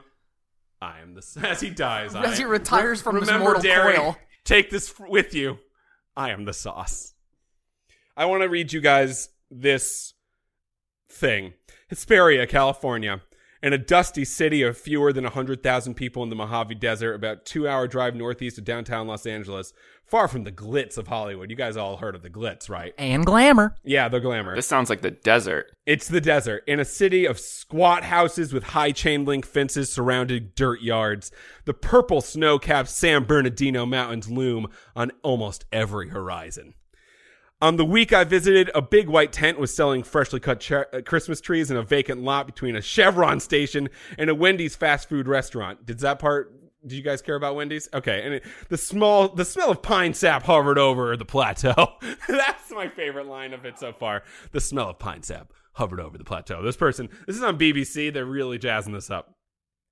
I 0.82 1.00
am 1.00 1.14
the 1.14 1.22
as 1.48 1.60
he 1.60 1.70
dies. 1.70 2.14
As 2.14 2.34
I- 2.34 2.36
he 2.36 2.44
retires 2.44 3.00
from 3.00 3.16
his 3.16 3.26
remember, 3.28 3.44
mortal 3.44 3.62
Derek, 3.62 3.96
coil. 3.96 4.18
Take 4.44 4.68
this 4.70 4.92
with 5.00 5.32
you. 5.32 5.58
I 6.14 6.30
am 6.30 6.44
the 6.44 6.52
sauce. 6.52 7.14
I 8.18 8.26
want 8.26 8.42
to 8.42 8.48
read 8.50 8.72
you 8.72 8.80
guys 8.82 9.30
this 9.50 10.11
thing. 11.12 11.54
Hesperia, 11.88 12.46
California. 12.46 13.20
in 13.62 13.72
a 13.72 13.78
dusty 13.78 14.24
city 14.24 14.62
of 14.62 14.76
fewer 14.76 15.12
than 15.12 15.22
100,000 15.22 15.94
people 15.94 16.24
in 16.24 16.30
the 16.30 16.34
Mojave 16.34 16.74
Desert, 16.74 17.14
about 17.14 17.44
two 17.44 17.68
hour 17.68 17.86
drive 17.86 18.16
northeast 18.16 18.58
of 18.58 18.64
downtown 18.64 19.06
Los 19.06 19.24
Angeles, 19.24 19.72
far 20.04 20.26
from 20.26 20.42
the 20.42 20.50
glitz 20.50 20.98
of 20.98 21.06
Hollywood. 21.06 21.48
You 21.48 21.54
guys 21.54 21.76
all 21.76 21.98
heard 21.98 22.16
of 22.16 22.22
the 22.22 22.28
glitz, 22.28 22.68
right? 22.68 22.92
And 22.98 23.24
glamour. 23.24 23.76
Yeah, 23.84 24.08
the 24.08 24.18
glamour. 24.18 24.56
This 24.56 24.66
sounds 24.66 24.90
like 24.90 25.00
the 25.02 25.12
desert. 25.12 25.76
It's 25.86 26.08
the 26.08 26.20
desert. 26.20 26.64
In 26.66 26.80
a 26.80 26.84
city 26.84 27.24
of 27.24 27.38
squat 27.38 28.02
houses 28.02 28.52
with 28.52 28.64
high 28.64 28.90
chain 28.90 29.24
link 29.24 29.46
fences 29.46 29.92
surrounding 29.92 30.50
dirt 30.56 30.82
yards, 30.82 31.30
the 31.64 31.72
purple 31.74 32.20
snow 32.20 32.58
capped 32.58 32.88
San 32.88 33.22
Bernardino 33.22 33.86
Mountains 33.86 34.28
loom 34.28 34.66
on 34.96 35.12
almost 35.22 35.66
every 35.72 36.08
horizon. 36.08 36.74
On 37.62 37.76
the 37.76 37.84
week 37.84 38.12
I 38.12 38.24
visited, 38.24 38.72
a 38.74 38.82
big 38.82 39.08
white 39.08 39.32
tent 39.32 39.56
was 39.56 39.72
selling 39.72 40.02
freshly 40.02 40.40
cut 40.40 40.58
ch- 40.58 40.72
uh, 40.72 40.84
Christmas 41.06 41.40
trees 41.40 41.70
in 41.70 41.76
a 41.76 41.82
vacant 41.84 42.20
lot 42.20 42.44
between 42.44 42.74
a 42.74 42.82
Chevron 42.82 43.38
station 43.38 43.88
and 44.18 44.28
a 44.28 44.34
Wendy's 44.34 44.74
fast 44.74 45.08
food 45.08 45.28
restaurant. 45.28 45.86
Did 45.86 46.00
that 46.00 46.18
part? 46.18 46.52
Do 46.84 46.96
you 46.96 47.02
guys 47.02 47.22
care 47.22 47.36
about 47.36 47.54
Wendy's? 47.54 47.88
Okay, 47.94 48.22
and 48.24 48.34
it, 48.34 48.44
the 48.68 48.76
small, 48.76 49.28
the 49.28 49.44
smell 49.44 49.70
of 49.70 49.80
pine 49.80 50.12
sap 50.12 50.42
hovered 50.42 50.76
over 50.76 51.16
the 51.16 51.24
plateau. 51.24 51.92
That's 52.28 52.72
my 52.72 52.88
favorite 52.88 53.28
line 53.28 53.52
of 53.54 53.64
it 53.64 53.78
so 53.78 53.92
far. 53.92 54.24
The 54.50 54.60
smell 54.60 54.90
of 54.90 54.98
pine 54.98 55.22
sap 55.22 55.52
hovered 55.74 56.00
over 56.00 56.18
the 56.18 56.24
plateau. 56.24 56.64
This 56.64 56.76
person, 56.76 57.10
this 57.28 57.36
is 57.36 57.44
on 57.44 57.60
BBC. 57.60 58.12
They're 58.12 58.24
really 58.24 58.58
jazzing 58.58 58.92
this 58.92 59.08
up. 59.08 59.36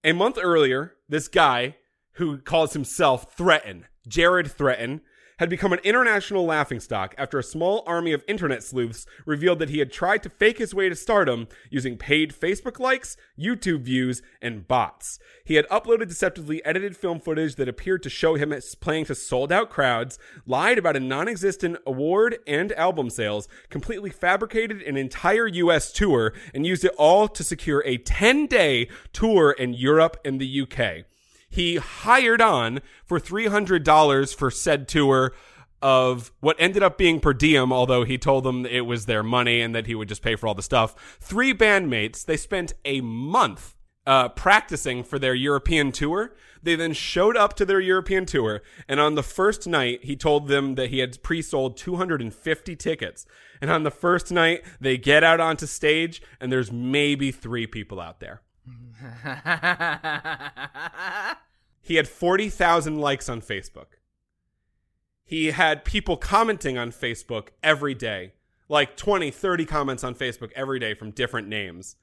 A 0.03 0.12
month 0.12 0.41
earlier, 0.43 0.95
this 1.09 1.29
guy 1.29 1.77
who 2.15 2.39
calls 2.39 2.73
himself 2.73 3.37
Threatin, 3.37 3.85
Jared 4.09 4.47
Threatin, 4.47 5.03
had 5.40 5.49
become 5.49 5.73
an 5.73 5.80
international 5.82 6.44
laughingstock 6.44 7.14
after 7.16 7.38
a 7.38 7.42
small 7.42 7.82
army 7.87 8.12
of 8.12 8.23
internet 8.28 8.62
sleuths 8.62 9.06
revealed 9.25 9.59
that 9.59 9.70
he 9.70 9.78
had 9.78 9.90
tried 9.90 10.23
to 10.23 10.28
fake 10.28 10.59
his 10.59 10.75
way 10.75 10.87
to 10.87 10.94
stardom 10.94 11.49
using 11.70 11.97
paid 11.97 12.30
Facebook 12.30 12.78
likes, 12.78 13.16
YouTube 13.38 13.80
views, 13.80 14.20
and 14.42 14.68
bots. 14.68 15.18
He 15.42 15.54
had 15.54 15.66
uploaded 15.68 16.09
deceptively 16.09 16.62
edited 16.62 16.94
film 16.94 17.20
footage 17.20 17.54
that 17.54 17.70
appeared 17.70 18.02
to 18.02 18.11
show 18.11 18.35
him 18.35 18.54
playing 18.82 19.06
to 19.06 19.14
sold 19.14 19.50
out 19.50 19.70
crowds, 19.70 20.18
lied 20.44 20.76
about 20.76 20.97
a 20.97 21.00
non 21.00 21.26
existent 21.26 21.78
award 21.87 22.37
and 22.47 22.73
album 22.73 23.09
sales, 23.09 23.49
completely 23.70 24.11
fabricated 24.11 24.82
an 24.82 24.99
entire 24.99 25.47
US 25.47 25.90
tour, 25.90 26.35
and 26.52 26.66
used 26.66 26.85
it 26.85 26.92
all 26.99 27.28
to 27.28 27.42
secure 27.42 27.82
a 27.87 27.97
10 27.97 28.47
day 28.47 28.90
tour 29.14 29.52
in 29.52 29.73
Europe 29.73 30.18
and 30.23 30.38
the 30.38 30.61
UK 30.61 31.06
he 31.50 31.76
hired 31.76 32.40
on 32.40 32.80
for 33.04 33.21
$300 33.21 34.35
for 34.35 34.50
said 34.50 34.88
tour 34.88 35.33
of 35.83 36.30
what 36.40 36.57
ended 36.59 36.83
up 36.83 36.97
being 36.97 37.21
per 37.21 37.33
diem, 37.33 37.73
although 37.73 38.04
he 38.04 38.19
told 38.19 38.45
them 38.45 38.66
it 38.66 38.83
was 38.83 39.07
their 39.07 39.23
money 39.23 39.61
and 39.61 39.75
that 39.75 39.87
he 39.87 39.95
would 39.95 40.09
just 40.09 40.23
pay 40.23 40.37
for 40.37 40.47
all 40.47 40.54
the 40.54 40.62
stuff. 40.62 41.19
Three 41.21 41.52
bandmates, 41.52 42.25
they 42.25 42.37
spent 42.37 42.75
a 42.85 43.00
month 43.00 43.76
uh, 44.07 44.28
practicing 44.30 45.02
for 45.02 45.19
their 45.19 45.35
European 45.35 45.92
tour. 45.92 46.35
They 46.62 46.75
then 46.75 46.92
showed 46.92 47.37
up 47.37 47.54
to 47.57 47.64
their 47.64 47.80
European 47.80 48.26
tour, 48.26 48.61
and 48.87 49.00
on 49.00 49.14
the 49.14 49.23
first 49.23 49.66
night, 49.66 50.04
he 50.04 50.14
told 50.14 50.49
them 50.49 50.75
that 50.75 50.90
he 50.90 50.99
had 50.99 51.23
pre 51.23 51.40
sold 51.40 51.76
250 51.78 52.76
tickets. 52.76 53.26
And 53.62 53.71
on 53.71 53.83
the 53.83 53.90
first 53.90 54.30
night, 54.30 54.62
they 54.78 54.99
get 54.99 55.25
out 55.25 55.40
onto 55.40 55.66
stage, 55.66 56.21
and 56.38 56.52
there's 56.52 56.71
maybe 56.71 57.30
three 57.30 57.66
people 57.66 57.99
out 57.99 58.21
there. 58.21 58.42
He 61.91 61.97
had 61.97 62.07
40,000 62.07 63.00
likes 63.00 63.29
on 63.29 63.41
Facebook. 63.41 63.97
He 65.25 65.47
had 65.47 65.85
people 65.85 66.17
commenting 66.17 66.79
on 66.79 66.93
Facebook 66.93 67.49
every 67.65 67.95
day, 67.95 68.35
like 68.69 68.97
20, 68.97 69.33
30 69.33 69.65
comments 69.65 70.05
on 70.05 70.15
Facebook 70.15 70.53
every 70.53 70.79
day 70.79 70.95
from 70.95 71.11
different 71.11 71.49
names. 71.49 71.97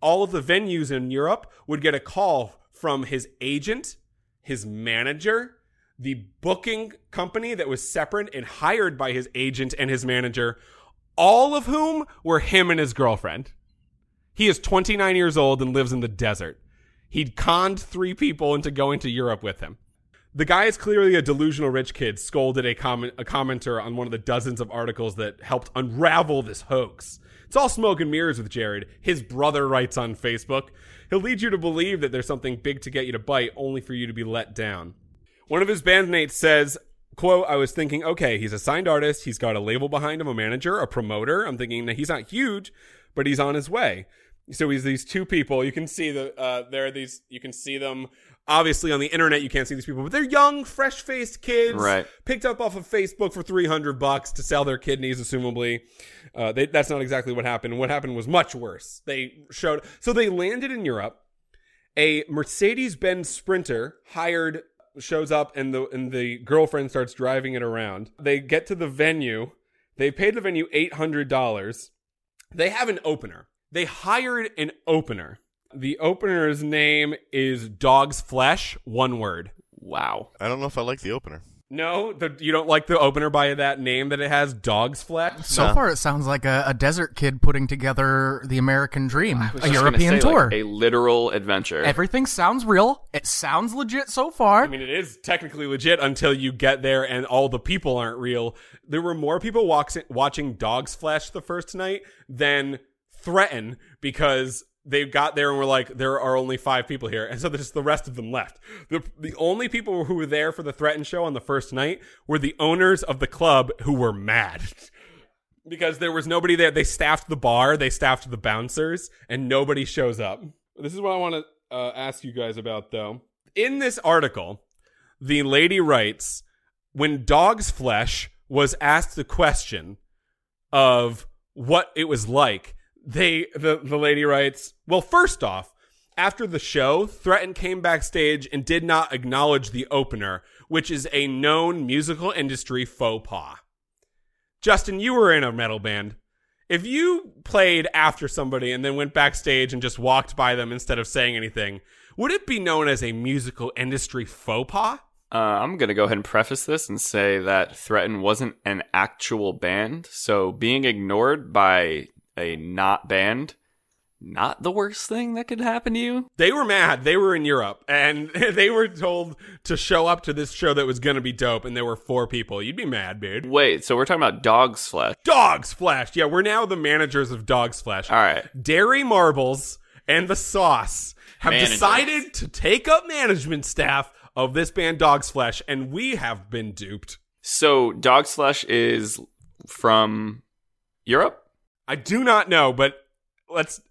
All 0.00 0.22
of 0.22 0.30
the 0.30 0.40
venues 0.40 0.92
in 0.92 1.10
Europe 1.10 1.50
would 1.66 1.80
get 1.80 1.92
a 1.92 1.98
call 1.98 2.54
from 2.72 3.02
his 3.02 3.28
agent, 3.40 3.96
his 4.42 4.66
manager, 4.66 5.56
the 5.98 6.26
booking 6.40 6.92
company 7.10 7.54
that 7.54 7.68
was 7.68 7.88
separate 7.88 8.32
and 8.32 8.44
hired 8.44 8.98
by 8.98 9.10
his 9.10 9.28
agent 9.34 9.74
and 9.78 9.90
his 9.90 10.04
manager, 10.04 10.58
all 11.16 11.54
of 11.54 11.66
whom 11.66 12.04
were 12.22 12.38
him 12.38 12.70
and 12.70 12.80
his 12.80 12.92
girlfriend. 12.92 13.52
He 14.34 14.48
is 14.48 14.58
29 14.58 15.14
years 15.16 15.36
old 15.36 15.60
and 15.60 15.74
lives 15.74 15.92
in 15.92 16.00
the 16.00 16.08
desert. 16.08 16.58
He'd 17.08 17.36
conned 17.36 17.78
three 17.78 18.14
people 18.14 18.54
into 18.54 18.70
going 18.70 18.98
to 19.00 19.10
Europe 19.10 19.42
with 19.42 19.60
him. 19.60 19.76
The 20.34 20.46
guy 20.46 20.64
is 20.64 20.78
clearly 20.78 21.14
a 21.14 21.20
delusional 21.20 21.68
rich 21.68 21.92
kid, 21.92 22.18
scolded 22.18 22.64
a, 22.64 22.74
comment, 22.74 23.12
a 23.18 23.24
commenter 23.24 23.82
on 23.82 23.96
one 23.96 24.06
of 24.06 24.10
the 24.10 24.16
dozens 24.16 24.62
of 24.62 24.70
articles 24.70 25.16
that 25.16 25.42
helped 25.42 25.70
unravel 25.76 26.42
this 26.42 26.62
hoax. 26.62 27.20
It's 27.46 27.56
all 27.56 27.68
smoke 27.68 28.00
and 28.00 28.10
mirrors 28.10 28.38
with 28.38 28.48
Jared. 28.48 28.86
His 29.02 29.22
brother 29.22 29.68
writes 29.68 29.98
on 29.98 30.16
Facebook. 30.16 30.68
He'll 31.10 31.20
lead 31.20 31.42
you 31.42 31.50
to 31.50 31.58
believe 31.58 32.00
that 32.00 32.12
there's 32.12 32.26
something 32.26 32.56
big 32.56 32.80
to 32.80 32.90
get 32.90 33.04
you 33.04 33.12
to 33.12 33.18
bite, 33.18 33.50
only 33.56 33.82
for 33.82 33.92
you 33.92 34.06
to 34.06 34.14
be 34.14 34.24
let 34.24 34.54
down. 34.54 34.94
One 35.48 35.60
of 35.60 35.68
his 35.68 35.82
bandmates 35.82 36.30
says, 36.30 36.78
quote, 37.14 37.44
I 37.46 37.56
was 37.56 37.72
thinking, 37.72 38.02
okay, 38.02 38.38
he's 38.38 38.54
a 38.54 38.58
signed 38.58 38.88
artist. 38.88 39.26
He's 39.26 39.36
got 39.36 39.54
a 39.54 39.60
label 39.60 39.90
behind 39.90 40.22
him, 40.22 40.28
a 40.28 40.32
manager, 40.32 40.78
a 40.78 40.86
promoter. 40.86 41.42
I'm 41.42 41.58
thinking 41.58 41.84
that 41.84 41.98
he's 41.98 42.08
not 42.08 42.30
huge, 42.30 42.72
but 43.14 43.26
he's 43.26 43.38
on 43.38 43.54
his 43.54 43.68
way 43.68 44.06
so 44.50 44.68
he's 44.70 44.84
these 44.84 45.04
two 45.04 45.24
people. 45.24 45.64
You 45.64 45.72
can 45.72 45.86
see 45.86 46.10
the 46.10 46.38
uh, 46.38 46.64
there 46.70 46.86
are 46.86 46.90
these. 46.90 47.22
You 47.28 47.40
can 47.40 47.52
see 47.52 47.78
them 47.78 48.08
obviously 48.48 48.90
on 48.90 49.00
the 49.00 49.06
internet. 49.06 49.42
You 49.42 49.48
can't 49.48 49.68
see 49.68 49.74
these 49.74 49.86
people, 49.86 50.02
but 50.02 50.12
they're 50.12 50.24
young, 50.24 50.64
fresh 50.64 51.00
faced 51.00 51.42
kids, 51.42 51.78
Right. 51.78 52.06
Picked 52.24 52.44
up 52.44 52.60
off 52.60 52.76
of 52.76 52.88
Facebook 52.88 53.32
for 53.32 53.42
three 53.42 53.66
hundred 53.66 53.98
bucks 53.98 54.32
to 54.32 54.42
sell 54.42 54.64
their 54.64 54.78
kidneys, 54.78 55.20
assumably. 55.20 55.80
Uh, 56.34 56.52
they, 56.52 56.66
that's 56.66 56.90
not 56.90 57.00
exactly 57.02 57.32
what 57.32 57.44
happened. 57.44 57.78
What 57.78 57.90
happened 57.90 58.16
was 58.16 58.26
much 58.26 58.54
worse. 58.54 59.02
They 59.06 59.32
showed 59.50 59.82
so 60.00 60.12
they 60.12 60.28
landed 60.28 60.70
in 60.70 60.84
Europe. 60.84 61.18
A 61.96 62.24
Mercedes 62.28 62.96
Benz 62.96 63.28
Sprinter 63.28 63.96
hired 64.10 64.62
shows 64.98 65.30
up, 65.30 65.56
and 65.56 65.72
the 65.72 65.88
and 65.90 66.10
the 66.10 66.38
girlfriend 66.38 66.90
starts 66.90 67.14
driving 67.14 67.54
it 67.54 67.62
around. 67.62 68.10
They 68.20 68.40
get 68.40 68.66
to 68.68 68.74
the 68.74 68.88
venue. 68.88 69.52
They 69.98 70.10
paid 70.10 70.34
the 70.34 70.40
venue 70.40 70.66
eight 70.72 70.94
hundred 70.94 71.28
dollars. 71.28 71.90
They 72.54 72.70
have 72.70 72.88
an 72.88 72.98
opener 73.04 73.48
they 73.72 73.84
hired 73.86 74.50
an 74.56 74.70
opener. 74.86 75.38
The 75.74 75.98
opener's 75.98 76.62
name 76.62 77.14
is 77.32 77.68
Dog's 77.68 78.20
Flesh, 78.20 78.76
one 78.84 79.18
word. 79.18 79.50
Wow. 79.80 80.28
I 80.38 80.46
don't 80.48 80.60
know 80.60 80.66
if 80.66 80.78
I 80.78 80.82
like 80.82 81.00
the 81.00 81.12
opener. 81.12 81.42
No, 81.70 82.12
the, 82.12 82.36
you 82.38 82.52
don't 82.52 82.68
like 82.68 82.86
the 82.86 82.98
opener 82.98 83.30
by 83.30 83.54
that 83.54 83.80
name 83.80 84.10
that 84.10 84.20
it 84.20 84.28
has, 84.30 84.52
Dog's 84.52 85.02
Flesh? 85.02 85.46
So 85.46 85.68
No. 85.68 85.72
far, 85.74 85.88
it 85.88 85.96
sounds 85.96 86.26
like 86.26 86.44
a, 86.44 86.64
a 86.66 86.74
desert 86.74 87.16
kid 87.16 87.40
putting 87.40 87.66
together 87.66 88.42
the 88.46 88.58
American 88.58 89.06
dream, 89.08 89.38
was 89.38 89.48
a 89.48 89.52
just 89.54 89.62
gonna 89.62 89.72
European 89.86 90.14
say, 90.16 90.20
tour. 90.20 90.44
like, 90.44 90.52
a 90.52 90.62
literal 90.64 91.30
adventure. 91.30 91.82
Everything 91.82 92.26
sounds 92.26 92.66
real. 92.66 93.06
It 93.14 93.26
sounds 93.26 93.72
legit 93.72 94.10
so 94.10 94.30
far. 94.30 94.64
I 94.64 94.66
mean, 94.66 94.82
it 94.82 94.90
is 94.90 95.16
technically 95.22 95.66
legit 95.66 95.98
until 95.98 96.34
you 96.34 96.52
get 96.52 96.82
there 96.82 97.08
and 97.08 97.24
all 97.24 97.48
the 97.48 97.58
people 97.58 97.96
aren't 97.96 98.18
real. 98.18 98.54
There 98.86 99.00
were 99.00 99.14
more 99.14 99.40
people 99.40 99.66
walks 99.66 99.96
watching 100.10 100.52
Dog's 100.56 100.94
Flesh 100.94 101.30
the 101.30 101.40
first 101.40 101.74
night 101.74 102.02
than 102.28 102.80
Threatin 103.22 103.76
because 104.00 104.64
they 104.84 105.04
got 105.04 105.36
there 105.36 105.50
and 105.50 105.58
were 105.58 105.64
like, 105.64 105.88
there 105.88 106.20
are 106.20 106.36
only 106.36 106.56
five 106.56 106.88
people 106.88 107.08
here. 107.08 107.24
And 107.24 107.40
so 107.40 107.48
just 107.50 107.74
the 107.74 107.82
rest 107.82 108.08
of 108.08 108.16
them 108.16 108.32
left. 108.32 108.58
The, 108.88 109.02
the 109.18 109.34
only 109.36 109.68
people 109.68 110.04
who 110.06 110.14
were 110.14 110.26
there 110.26 110.50
for 110.50 110.62
the 110.62 110.72
threatened 110.72 111.06
show 111.06 111.24
on 111.24 111.34
the 111.34 111.40
first 111.40 111.72
night 111.72 112.00
were 112.26 112.38
the 112.38 112.56
owners 112.58 113.02
of 113.02 113.20
the 113.20 113.28
club 113.28 113.70
who 113.82 113.92
were 113.92 114.12
mad. 114.12 114.62
because 115.68 115.98
there 115.98 116.12
was 116.12 116.26
nobody 116.26 116.56
there. 116.56 116.70
They 116.70 116.84
staffed 116.84 117.28
the 117.28 117.36
bar, 117.36 117.76
they 117.76 117.90
staffed 117.90 118.30
the 118.30 118.36
bouncers, 118.36 119.10
and 119.28 119.48
nobody 119.48 119.84
shows 119.84 120.20
up. 120.20 120.42
This 120.76 120.94
is 120.94 121.00
what 121.00 121.12
I 121.12 121.16
want 121.16 121.34
to 121.34 121.76
uh, 121.76 121.92
ask 121.94 122.24
you 122.24 122.32
guys 122.32 122.56
about, 122.56 122.90
though. 122.90 123.22
In 123.54 123.78
this 123.78 123.98
article, 124.00 124.62
the 125.20 125.42
lady 125.42 125.80
writes 125.80 126.42
when 126.92 127.24
Dog's 127.24 127.70
Flesh 127.70 128.30
was 128.48 128.74
asked 128.80 129.16
the 129.16 129.24
question 129.24 129.98
of 130.72 131.26
what 131.54 131.90
it 131.94 132.04
was 132.04 132.28
like, 132.28 132.74
they 133.04 133.46
the, 133.54 133.80
the 133.82 133.98
lady 133.98 134.24
writes, 134.24 134.74
Well, 134.86 135.00
first 135.00 135.42
off, 135.42 135.72
after 136.16 136.46
the 136.46 136.58
show, 136.58 137.06
Threatin 137.06 137.54
came 137.54 137.80
backstage 137.80 138.48
and 138.52 138.64
did 138.64 138.84
not 138.84 139.12
acknowledge 139.12 139.70
the 139.70 139.86
opener, 139.90 140.42
which 140.68 140.90
is 140.90 141.08
a 141.12 141.26
known 141.26 141.86
musical 141.86 142.32
industry 142.36 142.84
faux 142.84 143.26
pas. 143.26 143.56
Justin, 144.60 145.00
you 145.00 145.14
were 145.14 145.32
in 145.32 145.42
a 145.42 145.52
metal 145.52 145.78
band. 145.78 146.16
If 146.68 146.86
you 146.86 147.32
played 147.44 147.88
after 147.92 148.28
somebody 148.28 148.72
and 148.72 148.84
then 148.84 148.96
went 148.96 149.14
backstage 149.14 149.72
and 149.72 149.82
just 149.82 149.98
walked 149.98 150.36
by 150.36 150.54
them 150.54 150.70
instead 150.72 150.98
of 150.98 151.06
saying 151.06 151.36
anything, 151.36 151.80
would 152.16 152.30
it 152.30 152.46
be 152.46 152.58
known 152.58 152.88
as 152.88 153.02
a 153.02 153.12
musical 153.12 153.72
industry 153.76 154.24
faux 154.24 154.70
pas? 154.70 154.98
Uh, 155.34 155.38
I'm 155.38 155.78
going 155.78 155.88
to 155.88 155.94
go 155.94 156.04
ahead 156.04 156.18
and 156.18 156.24
preface 156.24 156.66
this 156.66 156.88
and 156.90 157.00
say 157.00 157.38
that 157.38 157.72
Threatin 157.72 158.20
wasn't 158.20 158.56
an 158.66 158.82
actual 158.92 159.54
band. 159.54 160.06
So 160.10 160.52
being 160.52 160.84
ignored 160.84 161.52
by 161.52 162.08
a 162.36 162.56
not 162.56 163.08
band, 163.08 163.54
not 164.20 164.62
the 164.62 164.70
worst 164.70 165.08
thing 165.08 165.34
that 165.34 165.48
could 165.48 165.60
happen 165.60 165.94
to 165.94 166.00
you. 166.00 166.28
They 166.36 166.52
were 166.52 166.64
mad. 166.64 167.04
They 167.04 167.16
were 167.16 167.34
in 167.34 167.44
Europe 167.44 167.84
and 167.88 168.30
they 168.52 168.70
were 168.70 168.88
told 168.88 169.36
to 169.64 169.76
show 169.76 170.06
up 170.06 170.22
to 170.22 170.32
this 170.32 170.52
show 170.52 170.72
that 170.74 170.86
was 170.86 171.00
going 171.00 171.16
to 171.16 171.22
be 171.22 171.32
dope 171.32 171.64
and 171.64 171.76
there 171.76 171.84
were 171.84 171.96
four 171.96 172.26
people. 172.26 172.62
You'd 172.62 172.76
be 172.76 172.84
mad, 172.86 173.20
dude. 173.20 173.46
Wait, 173.46 173.84
so 173.84 173.96
we're 173.96 174.04
talking 174.04 174.22
about 174.22 174.42
Dog's 174.42 174.86
Flesh. 174.86 175.16
Dog's 175.24 175.72
Flesh. 175.72 176.14
Yeah, 176.14 176.26
we're 176.26 176.42
now 176.42 176.66
the 176.66 176.76
managers 176.76 177.30
of 177.30 177.46
Dog's 177.46 177.80
Flesh. 177.80 178.10
All 178.10 178.16
right. 178.16 178.44
Dairy 178.60 179.02
Marbles 179.02 179.78
and 180.06 180.28
the 180.28 180.36
Sauce 180.36 181.14
have 181.40 181.52
Managers. 181.52 181.70
decided 181.70 182.34
to 182.34 182.48
take 182.48 182.86
up 182.86 183.06
management 183.08 183.64
staff 183.64 184.12
of 184.36 184.54
this 184.54 184.70
band 184.70 184.98
Dog's 184.98 185.30
Flesh, 185.30 185.60
and 185.66 185.90
we 185.90 186.16
have 186.16 186.48
been 186.48 186.72
duped. 186.72 187.18
So 187.42 187.92
Dog's 187.92 188.34
Flesh 188.34 188.64
is 188.64 189.20
from 189.66 190.42
Europe. 191.04 191.41
I 191.92 191.94
do 191.94 192.24
not 192.24 192.48
know, 192.48 192.72
but 192.72 193.04
let's. 193.50 193.82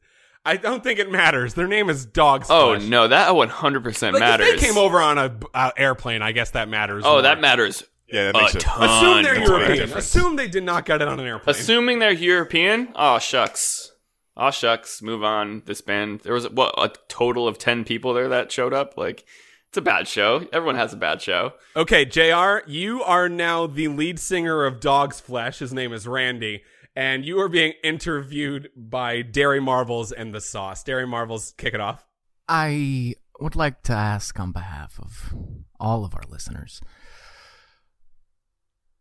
I 0.43 0.58
don't 0.58 0.84
think 0.84 0.98
it 0.98 1.12
matters. 1.12 1.53
Their 1.53 1.67
name 1.67 1.88
is 1.88 2.03
Dog's 2.03 2.48
Flesh. 2.48 2.81
Oh 2.81 2.88
no, 2.88 3.08
that 3.08 3.36
100 3.36 3.84
percent 3.84 4.15
Like, 4.15 4.22
matters. 4.22 4.48
If 4.48 4.60
they 4.60 4.65
came 4.65 4.75
over 4.75 5.00
on 5.00 5.20
a 5.20 5.38
uh, 5.53 5.70
airplane, 5.77 6.24
I 6.24 6.31
guess 6.31 6.50
that 6.51 6.67
matters. 6.67 7.03
oh, 7.05 7.12
more. 7.12 7.22
that 7.22 7.39
matters. 7.39 7.84
Yeah, 8.08 8.31
that 8.31 8.36
a 8.36 8.41
makes 8.41 8.55
it. 8.55 8.62
ton. 8.62 8.89
Assume 8.89 9.24
they're 9.24 9.36
That's 9.36 9.50
a 9.50 9.53
big 9.53 9.77
European. 9.77 9.98
Assume 10.00 10.36
they 10.36 10.48
did 10.48 10.63
not 10.63 10.86
get 10.86 11.03
it 11.03 11.08
on 11.08 11.20
an 11.20 11.27
airplane. 11.27 11.55
Assuming 11.55 12.00
they're 12.00 12.12
European. 12.12 12.91
Oh 12.96 13.20
shucks. 13.20 13.91
Oh 14.36 14.50
shucks. 14.50 15.03
Move 15.03 15.24
on. 15.24 15.62
This 15.67 15.81
band. 15.81 16.22
There 16.22 16.34
was 16.34 16.50
what 16.50 16.74
a 16.79 16.91
total 17.08 17.48
of 17.48 17.60
10 17.60 17.84
people 17.84 18.15
there 18.15 18.29
that 18.29 18.51
showed 18.51 18.74
up. 18.74 18.98
Like 18.98 19.25
it's 19.70 19.77
a 19.77 19.81
bad 19.81 20.08
show. 20.08 20.48
Everyone 20.51 20.75
has 20.75 20.91
a 20.91 20.98
bad 20.98 21.22
show. 21.22 21.53
Okay, 21.75 22.03
JR, 22.03 22.67
you 22.67 23.03
are 23.03 23.29
now 23.29 23.67
the 23.67 23.89
lead 23.89 24.17
singer 24.17 24.65
of 24.65 24.79
Dog's 24.79 25.20
Flesh. 25.20 25.60
His 25.60 25.72
name 25.72 25.93
is 25.93 26.08
Randy. 26.08 26.63
And 26.96 27.26
you 27.26 27.40
are 27.40 27.48
being 27.48 27.74
interviewed 27.84 28.70
by 28.76 29.22
Dairy 29.22 29.62
Marvels 29.62 30.12
and 30.12 30.34
the 30.34 30.42
Sauce. 30.42 30.84
Dairy 30.84 31.08
Marvels, 31.08 31.54
kick 31.58 31.74
it 31.74 31.80
off. 31.80 32.06
I 32.48 33.16
would 33.40 33.56
like 33.56 33.82
to 33.84 33.94
ask 33.94 34.40
on 34.40 34.52
behalf 34.52 35.00
of 35.00 35.34
all 35.80 36.04
of 36.04 36.14
our 36.14 36.24
listeners 36.30 36.82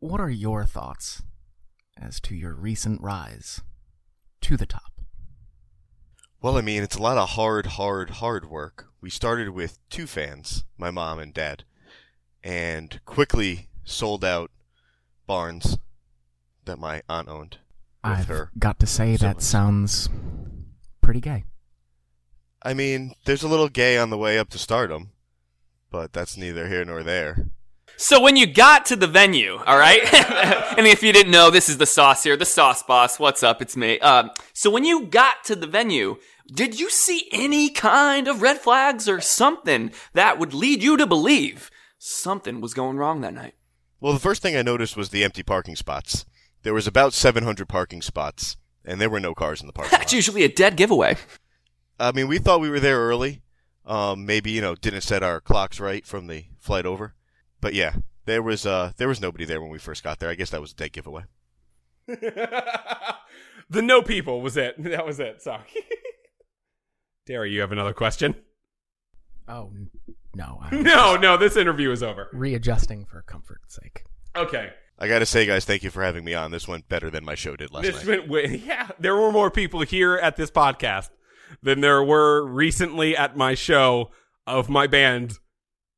what 0.00 0.20
are 0.20 0.30
your 0.30 0.64
thoughts 0.64 1.22
as 2.00 2.20
to 2.20 2.34
your 2.34 2.54
recent 2.54 3.02
rise 3.02 3.60
to 4.40 4.56
the 4.56 4.64
top? 4.64 4.92
Well, 6.40 6.56
I 6.56 6.62
mean, 6.62 6.82
it's 6.82 6.96
a 6.96 7.02
lot 7.02 7.18
of 7.18 7.30
hard, 7.30 7.66
hard, 7.66 8.08
hard 8.10 8.48
work. 8.48 8.86
We 9.02 9.10
started 9.10 9.50
with 9.50 9.78
two 9.90 10.06
fans, 10.06 10.64
my 10.78 10.90
mom 10.90 11.18
and 11.18 11.34
dad, 11.34 11.64
and 12.42 12.98
quickly 13.04 13.68
sold 13.84 14.24
out 14.24 14.50
barns 15.26 15.76
that 16.64 16.78
my 16.78 17.02
aunt 17.10 17.28
owned 17.28 17.58
with 17.58 17.59
I've 18.02 18.26
her. 18.28 18.50
got 18.58 18.78
to 18.80 18.86
say 18.86 19.12
that 19.12 19.42
siblings. 19.42 19.44
sounds 19.44 20.08
pretty 21.00 21.20
gay. 21.20 21.44
I 22.62 22.74
mean, 22.74 23.14
there's 23.24 23.42
a 23.42 23.48
little 23.48 23.68
gay 23.68 23.96
on 23.98 24.10
the 24.10 24.18
way 24.18 24.38
up 24.38 24.50
to 24.50 24.58
stardom, 24.58 25.10
but 25.90 26.12
that's 26.12 26.36
neither 26.36 26.68
here 26.68 26.84
nor 26.84 27.02
there. 27.02 27.48
So 27.96 28.20
when 28.20 28.36
you 28.36 28.46
got 28.46 28.86
to 28.86 28.96
the 28.96 29.06
venue, 29.06 29.58
all 29.66 29.78
right, 29.78 30.00
and 30.78 30.86
if 30.86 31.02
you 31.02 31.12
didn't 31.12 31.32
know, 31.32 31.50
this 31.50 31.68
is 31.68 31.78
the 31.78 31.86
sauce 31.86 32.22
here, 32.22 32.36
the 32.36 32.46
sauce 32.46 32.82
boss. 32.82 33.18
What's 33.18 33.42
up? 33.42 33.60
It's 33.60 33.76
me. 33.76 33.98
Um, 34.00 34.30
so 34.54 34.70
when 34.70 34.84
you 34.84 35.06
got 35.06 35.44
to 35.44 35.56
the 35.56 35.66
venue, 35.66 36.16
did 36.46 36.80
you 36.80 36.88
see 36.90 37.28
any 37.32 37.68
kind 37.70 38.26
of 38.28 38.40
red 38.42 38.58
flags 38.58 39.08
or 39.08 39.20
something 39.20 39.92
that 40.14 40.38
would 40.38 40.54
lead 40.54 40.82
you 40.82 40.96
to 40.96 41.06
believe 41.06 41.70
something 41.98 42.60
was 42.60 42.72
going 42.74 42.96
wrong 42.96 43.20
that 43.20 43.34
night? 43.34 43.54
Well, 44.00 44.14
the 44.14 44.18
first 44.18 44.40
thing 44.40 44.56
I 44.56 44.62
noticed 44.62 44.96
was 44.96 45.10
the 45.10 45.22
empty 45.24 45.42
parking 45.42 45.76
spots. 45.76 46.24
There 46.62 46.74
was 46.74 46.86
about 46.86 47.14
700 47.14 47.68
parking 47.68 48.02
spots, 48.02 48.56
and 48.84 49.00
there 49.00 49.10
were 49.10 49.20
no 49.20 49.34
cars 49.34 49.60
in 49.60 49.66
the 49.66 49.72
parking 49.72 49.90
That's 49.98 50.12
lot. 50.12 50.16
usually 50.16 50.42
a 50.44 50.48
dead 50.48 50.76
giveaway. 50.76 51.16
I 51.98 52.12
mean, 52.12 52.28
we 52.28 52.38
thought 52.38 52.60
we 52.60 52.70
were 52.70 52.80
there 52.80 52.98
early. 52.98 53.42
Um, 53.86 54.24
maybe 54.26 54.50
you 54.50 54.60
know 54.60 54.74
didn't 54.74 55.00
set 55.00 55.22
our 55.22 55.40
clocks 55.40 55.80
right 55.80 56.06
from 56.06 56.26
the 56.26 56.44
flight 56.58 56.86
over, 56.86 57.14
but 57.60 57.74
yeah, 57.74 57.94
there 58.26 58.42
was 58.42 58.64
uh 58.66 58.92
there 58.98 59.08
was 59.08 59.20
nobody 59.20 59.44
there 59.44 59.60
when 59.60 59.70
we 59.70 59.78
first 59.78 60.04
got 60.04 60.18
there. 60.20 60.28
I 60.28 60.34
guess 60.34 60.50
that 60.50 60.60
was 60.60 60.72
a 60.72 60.76
dead 60.76 60.92
giveaway. 60.92 61.24
the 62.06 63.82
no 63.82 64.02
people 64.02 64.40
was 64.42 64.56
it. 64.56 64.74
That 64.82 65.06
was 65.06 65.18
it. 65.20 65.42
Sorry. 65.42 65.62
Dairy, 67.26 67.52
you 67.52 67.60
have 67.60 67.72
another 67.72 67.92
question? 67.92 68.34
Oh, 69.48 69.72
no. 70.34 70.58
I'm 70.62 70.82
No, 70.82 71.16
no, 71.16 71.36
this 71.36 71.56
interview 71.56 71.90
is 71.90 72.02
over. 72.02 72.28
readjusting 72.32 73.04
for 73.06 73.22
comfort's 73.22 73.74
sake. 73.76 74.04
Okay. 74.36 74.70
I 75.00 75.08
gotta 75.08 75.24
say, 75.26 75.46
guys, 75.46 75.64
thank 75.64 75.82
you 75.82 75.90
for 75.90 76.02
having 76.02 76.24
me 76.24 76.34
on. 76.34 76.50
This 76.50 76.68
went 76.68 76.88
better 76.88 77.08
than 77.10 77.24
my 77.24 77.34
show 77.34 77.56
did 77.56 77.72
last 77.72 77.84
This 77.84 77.96
night. 78.04 78.06
went 78.06 78.28
way, 78.28 78.62
yeah, 78.66 78.88
there 78.98 79.16
were 79.16 79.32
more 79.32 79.50
people 79.50 79.80
here 79.80 80.16
at 80.16 80.36
this 80.36 80.50
podcast 80.50 81.08
than 81.62 81.80
there 81.80 82.02
were 82.04 82.46
recently 82.46 83.16
at 83.16 83.36
my 83.36 83.54
show 83.54 84.10
of 84.46 84.68
my 84.68 84.86
band, 84.86 85.38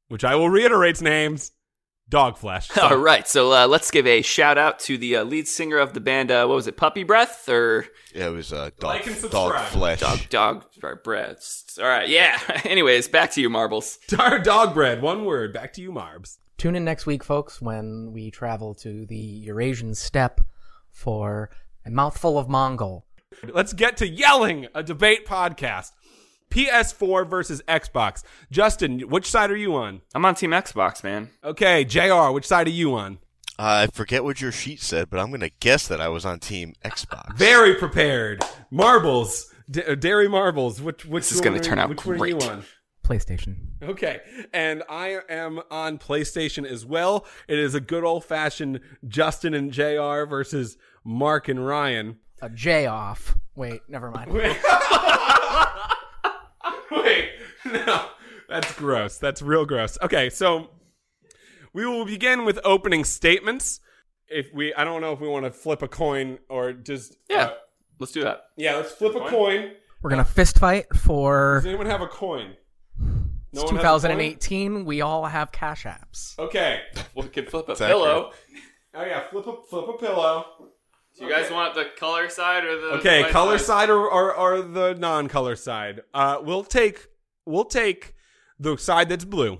which 0.08 0.22
I 0.24 0.36
will 0.36 0.48
reiterate's 0.48 1.02
names, 1.02 1.50
Dogflesh. 2.10 2.70
So- 2.72 2.82
All 2.90 2.96
right, 2.96 3.26
so 3.26 3.52
uh, 3.52 3.66
let's 3.66 3.90
give 3.90 4.06
a 4.06 4.22
shout 4.22 4.56
out 4.58 4.78
to 4.80 4.96
the 4.98 5.16
uh, 5.16 5.24
lead 5.24 5.48
singer 5.48 5.78
of 5.78 5.94
the 5.94 6.00
band. 6.00 6.30
Uh, 6.30 6.46
what 6.46 6.54
was 6.54 6.66
it, 6.68 6.76
Puppy 6.76 7.02
Breath 7.02 7.48
or 7.48 7.86
yeah, 8.14 8.28
it 8.28 8.32
was 8.32 8.52
uh, 8.52 8.70
dog, 8.78 8.82
Like 8.88 9.04
dog 9.04 9.14
subscribe. 9.14 9.68
flesh. 9.68 10.00
Dog 10.00 10.18
Dog 10.28 11.02
Breaths? 11.02 11.78
All 11.80 11.86
right, 11.88 12.08
yeah. 12.08 12.38
Anyways, 12.64 13.08
back 13.08 13.32
to 13.32 13.40
you, 13.40 13.50
Marbles. 13.50 13.98
Dog 14.08 14.74
bread, 14.74 15.02
one 15.02 15.24
word. 15.24 15.52
Back 15.52 15.72
to 15.74 15.80
you, 15.82 15.90
Marbs. 15.92 16.36
Tune 16.62 16.76
in 16.76 16.84
next 16.84 17.06
week, 17.06 17.24
folks, 17.24 17.60
when 17.60 18.12
we 18.12 18.30
travel 18.30 18.72
to 18.76 19.04
the 19.06 19.16
Eurasian 19.16 19.96
steppe 19.96 20.40
for 20.92 21.50
a 21.84 21.90
mouthful 21.90 22.38
of 22.38 22.48
Mongol. 22.48 23.04
Let's 23.52 23.72
get 23.72 23.96
to 23.96 24.06
yelling, 24.06 24.68
a 24.72 24.84
debate 24.84 25.26
podcast. 25.26 25.90
PS4 26.50 27.28
versus 27.28 27.62
Xbox. 27.66 28.22
Justin, 28.52 29.00
which 29.00 29.28
side 29.28 29.50
are 29.50 29.56
you 29.56 29.74
on? 29.74 30.02
I'm 30.14 30.24
on 30.24 30.36
Team 30.36 30.52
Xbox, 30.52 31.02
man. 31.02 31.30
Okay, 31.42 31.82
JR, 31.84 32.30
which 32.30 32.46
side 32.46 32.68
are 32.68 32.70
you 32.70 32.94
on? 32.94 33.18
I 33.58 33.88
forget 33.88 34.22
what 34.22 34.40
your 34.40 34.52
sheet 34.52 34.80
said, 34.80 35.10
but 35.10 35.18
I'm 35.18 35.32
gonna 35.32 35.50
guess 35.58 35.88
that 35.88 36.00
I 36.00 36.06
was 36.10 36.24
on 36.24 36.38
Team 36.38 36.74
Xbox. 36.84 37.36
Very 37.36 37.74
prepared. 37.74 38.44
Marbles, 38.70 39.52
D- 39.68 39.82
uh, 39.82 39.96
Dairy 39.96 40.28
Marbles. 40.28 40.80
Which 40.80 41.04
which 41.06 41.24
This 41.24 41.32
is 41.32 41.40
gonna 41.40 41.58
turn 41.58 41.80
out 41.80 41.88
which 41.88 42.06
one 42.06 42.14
are 42.14 42.18
great. 42.18 42.40
you 42.40 42.48
on? 42.48 42.62
PlayStation. 43.02 43.56
Okay, 43.82 44.20
and 44.52 44.82
I 44.88 45.18
am 45.28 45.60
on 45.70 45.98
PlayStation 45.98 46.64
as 46.66 46.86
well. 46.86 47.26
It 47.48 47.58
is 47.58 47.74
a 47.74 47.80
good 47.80 48.04
old 48.04 48.24
fashioned 48.24 48.80
Justin 49.08 49.54
and 49.54 49.72
JR 49.72 50.24
versus 50.24 50.76
Mark 51.04 51.48
and 51.48 51.66
Ryan. 51.66 52.18
A 52.40 52.48
J 52.50 52.86
off. 52.86 53.36
Wait, 53.54 53.80
never 53.88 54.10
mind. 54.10 54.32
Wait, 56.90 57.30
no, 57.66 58.06
that's 58.48 58.72
gross. 58.74 59.18
That's 59.18 59.42
real 59.42 59.64
gross. 59.66 59.96
Okay, 60.02 60.28
so 60.30 60.70
we 61.72 61.86
will 61.86 62.04
begin 62.04 62.44
with 62.44 62.58
opening 62.64 63.04
statements. 63.04 63.80
If 64.28 64.52
we, 64.54 64.72
I 64.74 64.84
don't 64.84 65.00
know 65.00 65.12
if 65.12 65.20
we 65.20 65.28
want 65.28 65.44
to 65.46 65.50
flip 65.52 65.82
a 65.82 65.88
coin 65.88 66.38
or 66.48 66.72
just 66.72 67.16
Yeah, 67.28 67.44
uh, 67.46 67.52
let's 67.98 68.12
do 68.12 68.22
that. 68.22 68.44
yeah. 68.56 68.76
Let's 68.76 68.92
flip 68.92 69.14
a 69.14 69.28
coin. 69.28 69.72
We're 70.02 70.10
gonna 70.10 70.24
fist 70.24 70.58
fight 70.58 70.86
for 70.96 71.56
Does 71.56 71.66
anyone 71.66 71.86
have 71.86 72.00
a 72.00 72.06
coin? 72.08 72.54
No 73.52 73.62
it's 73.62 73.72
one 73.72 73.80
has 73.84 74.04
a 74.04 74.08
coin? 74.08 74.16
2018. 74.16 74.84
We 74.84 75.00
all 75.00 75.26
have 75.26 75.52
cash 75.52 75.84
apps. 75.84 76.38
Okay. 76.38 76.80
We 77.14 77.24
could 77.24 77.50
flip 77.50 77.68
a 77.68 77.72
It's 77.72 77.80
pillow. 77.80 78.32
Oh 78.94 79.04
yeah, 79.04 79.28
flip 79.30 79.46
a 79.46 79.56
flip 79.68 79.88
a 79.88 79.92
pillow. 79.98 80.46
Do 81.18 81.24
you 81.26 81.30
guys 81.30 81.50
want 81.50 81.74
the 81.74 81.86
color 81.98 82.28
side 82.30 82.64
or 82.64 82.80
the 82.80 82.86
Okay, 82.98 83.22
white 83.22 83.30
color 83.32 83.58
side 83.58 83.90
or, 83.90 84.10
or 84.10 84.34
or 84.34 84.62
the 84.62 84.94
non-color 84.94 85.56
side. 85.56 86.00
Uh, 86.14 86.38
we'll 86.42 86.64
take 86.64 87.08
we'll 87.44 87.64
take 87.66 88.14
the 88.58 88.76
side 88.78 89.08
that's 89.10 89.24
blue. 89.26 89.58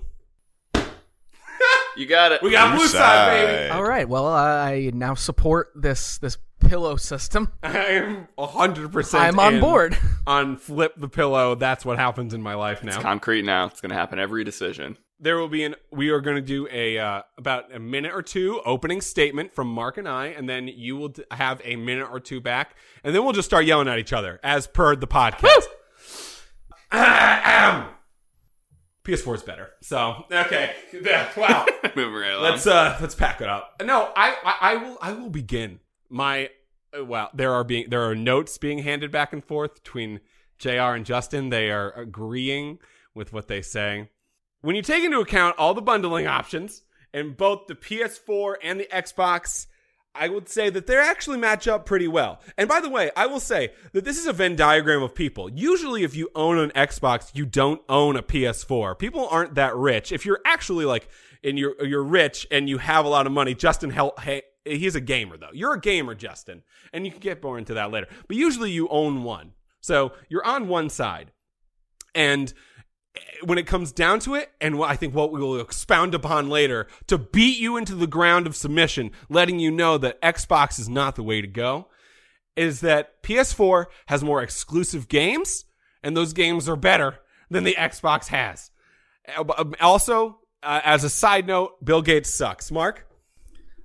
You 1.95 2.07
got 2.07 2.31
it. 2.31 2.41
We 2.41 2.49
got 2.49 2.71
Blue 2.71 2.79
blue 2.79 2.87
side, 2.87 3.29
baby. 3.45 3.69
side. 3.69 3.71
All 3.77 3.83
right. 3.83 4.09
Well, 4.09 4.25
I 4.27 4.89
now 4.95 5.13
support 5.13 5.71
this 5.75 6.17
this 6.17 6.37
pillow 6.73 6.95
system. 6.95 7.51
I 7.63 7.77
am 7.77 8.27
hundred 8.39 8.91
percent. 8.91 9.23
I'm 9.23 9.37
on 9.39 9.59
board. 9.59 9.95
On 10.27 10.57
flip 10.57 10.93
the 10.97 11.07
pillow. 11.07 11.53
That's 11.53 11.85
what 11.85 11.99
happens 11.99 12.33
in 12.33 12.41
my 12.41 12.55
life 12.55 12.83
now. 12.83 12.99
concrete 12.99 13.43
now. 13.43 13.67
It's 13.67 13.79
gonna 13.79 13.93
happen 13.93 14.17
every 14.17 14.43
decision. 14.43 14.97
there 15.19 15.37
will 15.37 15.47
be 15.49 15.63
an. 15.63 15.75
We 15.91 16.09
are 16.09 16.19
going 16.19 16.37
to 16.37 16.41
do 16.41 16.67
a 16.71 16.97
uh, 16.97 17.21
about 17.37 17.73
a 17.75 17.79
minute 17.79 18.11
or 18.13 18.23
two 18.23 18.59
opening 18.65 19.01
statement 19.01 19.53
from 19.53 19.67
Mark 19.67 19.97
and 19.97 20.09
I, 20.09 20.27
and 20.27 20.49
then 20.49 20.67
you 20.67 20.95
will 20.97 21.13
have 21.29 21.61
a 21.63 21.75
minute 21.75 22.07
or 22.11 22.19
two 22.19 22.41
back, 22.41 22.75
and 23.03 23.13
then 23.13 23.23
we'll 23.23 23.33
just 23.33 23.47
start 23.47 23.65
yelling 23.65 23.87
at 23.87 23.99
each 23.99 24.13
other 24.13 24.39
as 24.43 24.65
per 24.65 24.95
the 24.95 25.07
podcast. 25.07 25.67
Ahem. 26.91 27.89
PS4 29.03 29.35
is 29.35 29.43
better. 29.43 29.69
So 29.81 30.25
okay, 30.31 30.73
Yeah, 30.93 31.29
wow. 31.37 31.65
Moving 31.95 32.13
right 32.21 32.31
along. 32.31 32.43
let's 32.51 32.65
uh 32.65 32.97
let's 33.01 33.13
pack 33.15 33.41
it 33.41 33.49
up. 33.49 33.81
No, 33.83 34.09
I 34.15 34.35
I, 34.43 34.55
I 34.71 34.75
will 34.77 34.97
I 35.01 35.11
will 35.13 35.29
begin 35.29 35.79
my. 36.09 36.49
Uh, 36.97 37.05
Well, 37.05 37.29
there 37.33 37.53
are 37.53 37.63
being 37.63 37.89
there 37.89 38.03
are 38.09 38.15
notes 38.15 38.57
being 38.57 38.79
handed 38.79 39.11
back 39.11 39.33
and 39.33 39.43
forth 39.43 39.75
between 39.83 40.19
Jr. 40.57 40.69
and 40.95 41.05
Justin. 41.05 41.49
They 41.49 41.69
are 41.71 41.91
agreeing 41.91 42.79
with 43.13 43.33
what 43.33 43.47
they 43.47 43.61
say. 43.61 44.09
When 44.61 44.75
you 44.75 44.81
take 44.81 45.03
into 45.03 45.19
account 45.19 45.57
all 45.57 45.73
the 45.73 45.81
bundling 45.81 46.25
options 46.27 46.83
and 47.13 47.35
both 47.35 47.67
the 47.67 47.75
PS4 47.75 48.55
and 48.63 48.79
the 48.79 48.87
Xbox, 48.91 49.67
I 50.15 50.29
would 50.29 50.47
say 50.47 50.69
that 50.69 50.87
they 50.87 50.95
actually 50.95 51.37
match 51.37 51.67
up 51.67 51.85
pretty 51.85 52.07
well. 52.07 52.39
And 52.57 52.69
by 52.69 52.79
the 52.79 52.89
way, 52.89 53.11
I 53.17 53.25
will 53.25 53.39
say 53.39 53.73
that 53.91 54.05
this 54.05 54.17
is 54.17 54.25
a 54.25 54.33
Venn 54.33 54.55
diagram 54.55 55.03
of 55.03 55.15
people. 55.15 55.49
Usually, 55.51 56.03
if 56.03 56.15
you 56.15 56.29
own 56.35 56.59
an 56.59 56.69
Xbox, 56.71 57.31
you 57.33 57.45
don't 57.45 57.81
own 57.89 58.15
a 58.15 58.23
PS4. 58.23 58.97
People 58.97 59.27
aren't 59.27 59.55
that 59.55 59.75
rich. 59.75 60.11
If 60.11 60.25
you're 60.25 60.39
actually 60.45 60.85
like, 60.85 61.09
and 61.43 61.59
you're 61.59 61.75
you're 61.85 62.03
rich 62.03 62.47
and 62.51 62.69
you 62.69 62.77
have 62.77 63.03
a 63.05 63.09
lot 63.09 63.25
of 63.25 63.33
money, 63.33 63.53
Justin, 63.55 63.89
hel- 63.89 64.13
hey, 64.21 64.43
he's 64.65 64.95
a 64.95 65.01
gamer 65.01 65.37
though. 65.37 65.51
You're 65.53 65.73
a 65.73 65.79
gamer, 65.79 66.15
Justin, 66.15 66.63
and 66.91 67.05
you 67.05 67.11
can 67.11 67.19
get 67.19 67.43
more 67.43 67.57
into 67.57 67.73
that 67.75 67.91
later. 67.91 68.07
But 68.27 68.37
usually, 68.37 68.71
you 68.71 68.87
own 68.89 69.23
one, 69.23 69.53
so 69.81 70.13
you're 70.29 70.45
on 70.45 70.67
one 70.67 70.89
side. 70.89 71.31
And 72.15 72.53
when 73.43 73.57
it 73.57 73.67
comes 73.67 73.91
down 73.91 74.19
to 74.21 74.35
it, 74.35 74.51
and 74.59 74.81
I 74.83 74.95
think 74.95 75.13
what 75.13 75.31
we 75.31 75.39
will 75.39 75.59
expound 75.59 76.15
upon 76.15 76.49
later, 76.49 76.87
to 77.07 77.17
beat 77.17 77.59
you 77.59 77.77
into 77.77 77.95
the 77.95 78.07
ground 78.07 78.47
of 78.47 78.55
submission, 78.55 79.11
letting 79.29 79.59
you 79.59 79.71
know 79.71 79.97
that 79.99 80.21
Xbox 80.21 80.79
is 80.79 80.89
not 80.89 81.15
the 81.15 81.23
way 81.23 81.41
to 81.41 81.47
go, 81.47 81.87
is 82.55 82.81
that 82.81 83.21
PS4 83.23 83.85
has 84.07 84.23
more 84.23 84.41
exclusive 84.41 85.07
games, 85.07 85.65
and 86.01 86.15
those 86.17 86.33
games 86.33 86.67
are 86.67 86.75
better 86.75 87.19
than 87.49 87.63
the 87.63 87.75
Xbox 87.75 88.27
has. 88.27 88.71
But, 89.37 89.59
um, 89.59 89.75
Also, 89.79 90.39
uh, 90.63 90.81
as 90.83 91.03
a 91.03 91.09
side 91.09 91.45
note, 91.45 91.83
Bill 91.83 92.01
Gates 92.01 92.33
sucks. 92.33 92.71
Mark? 92.71 93.07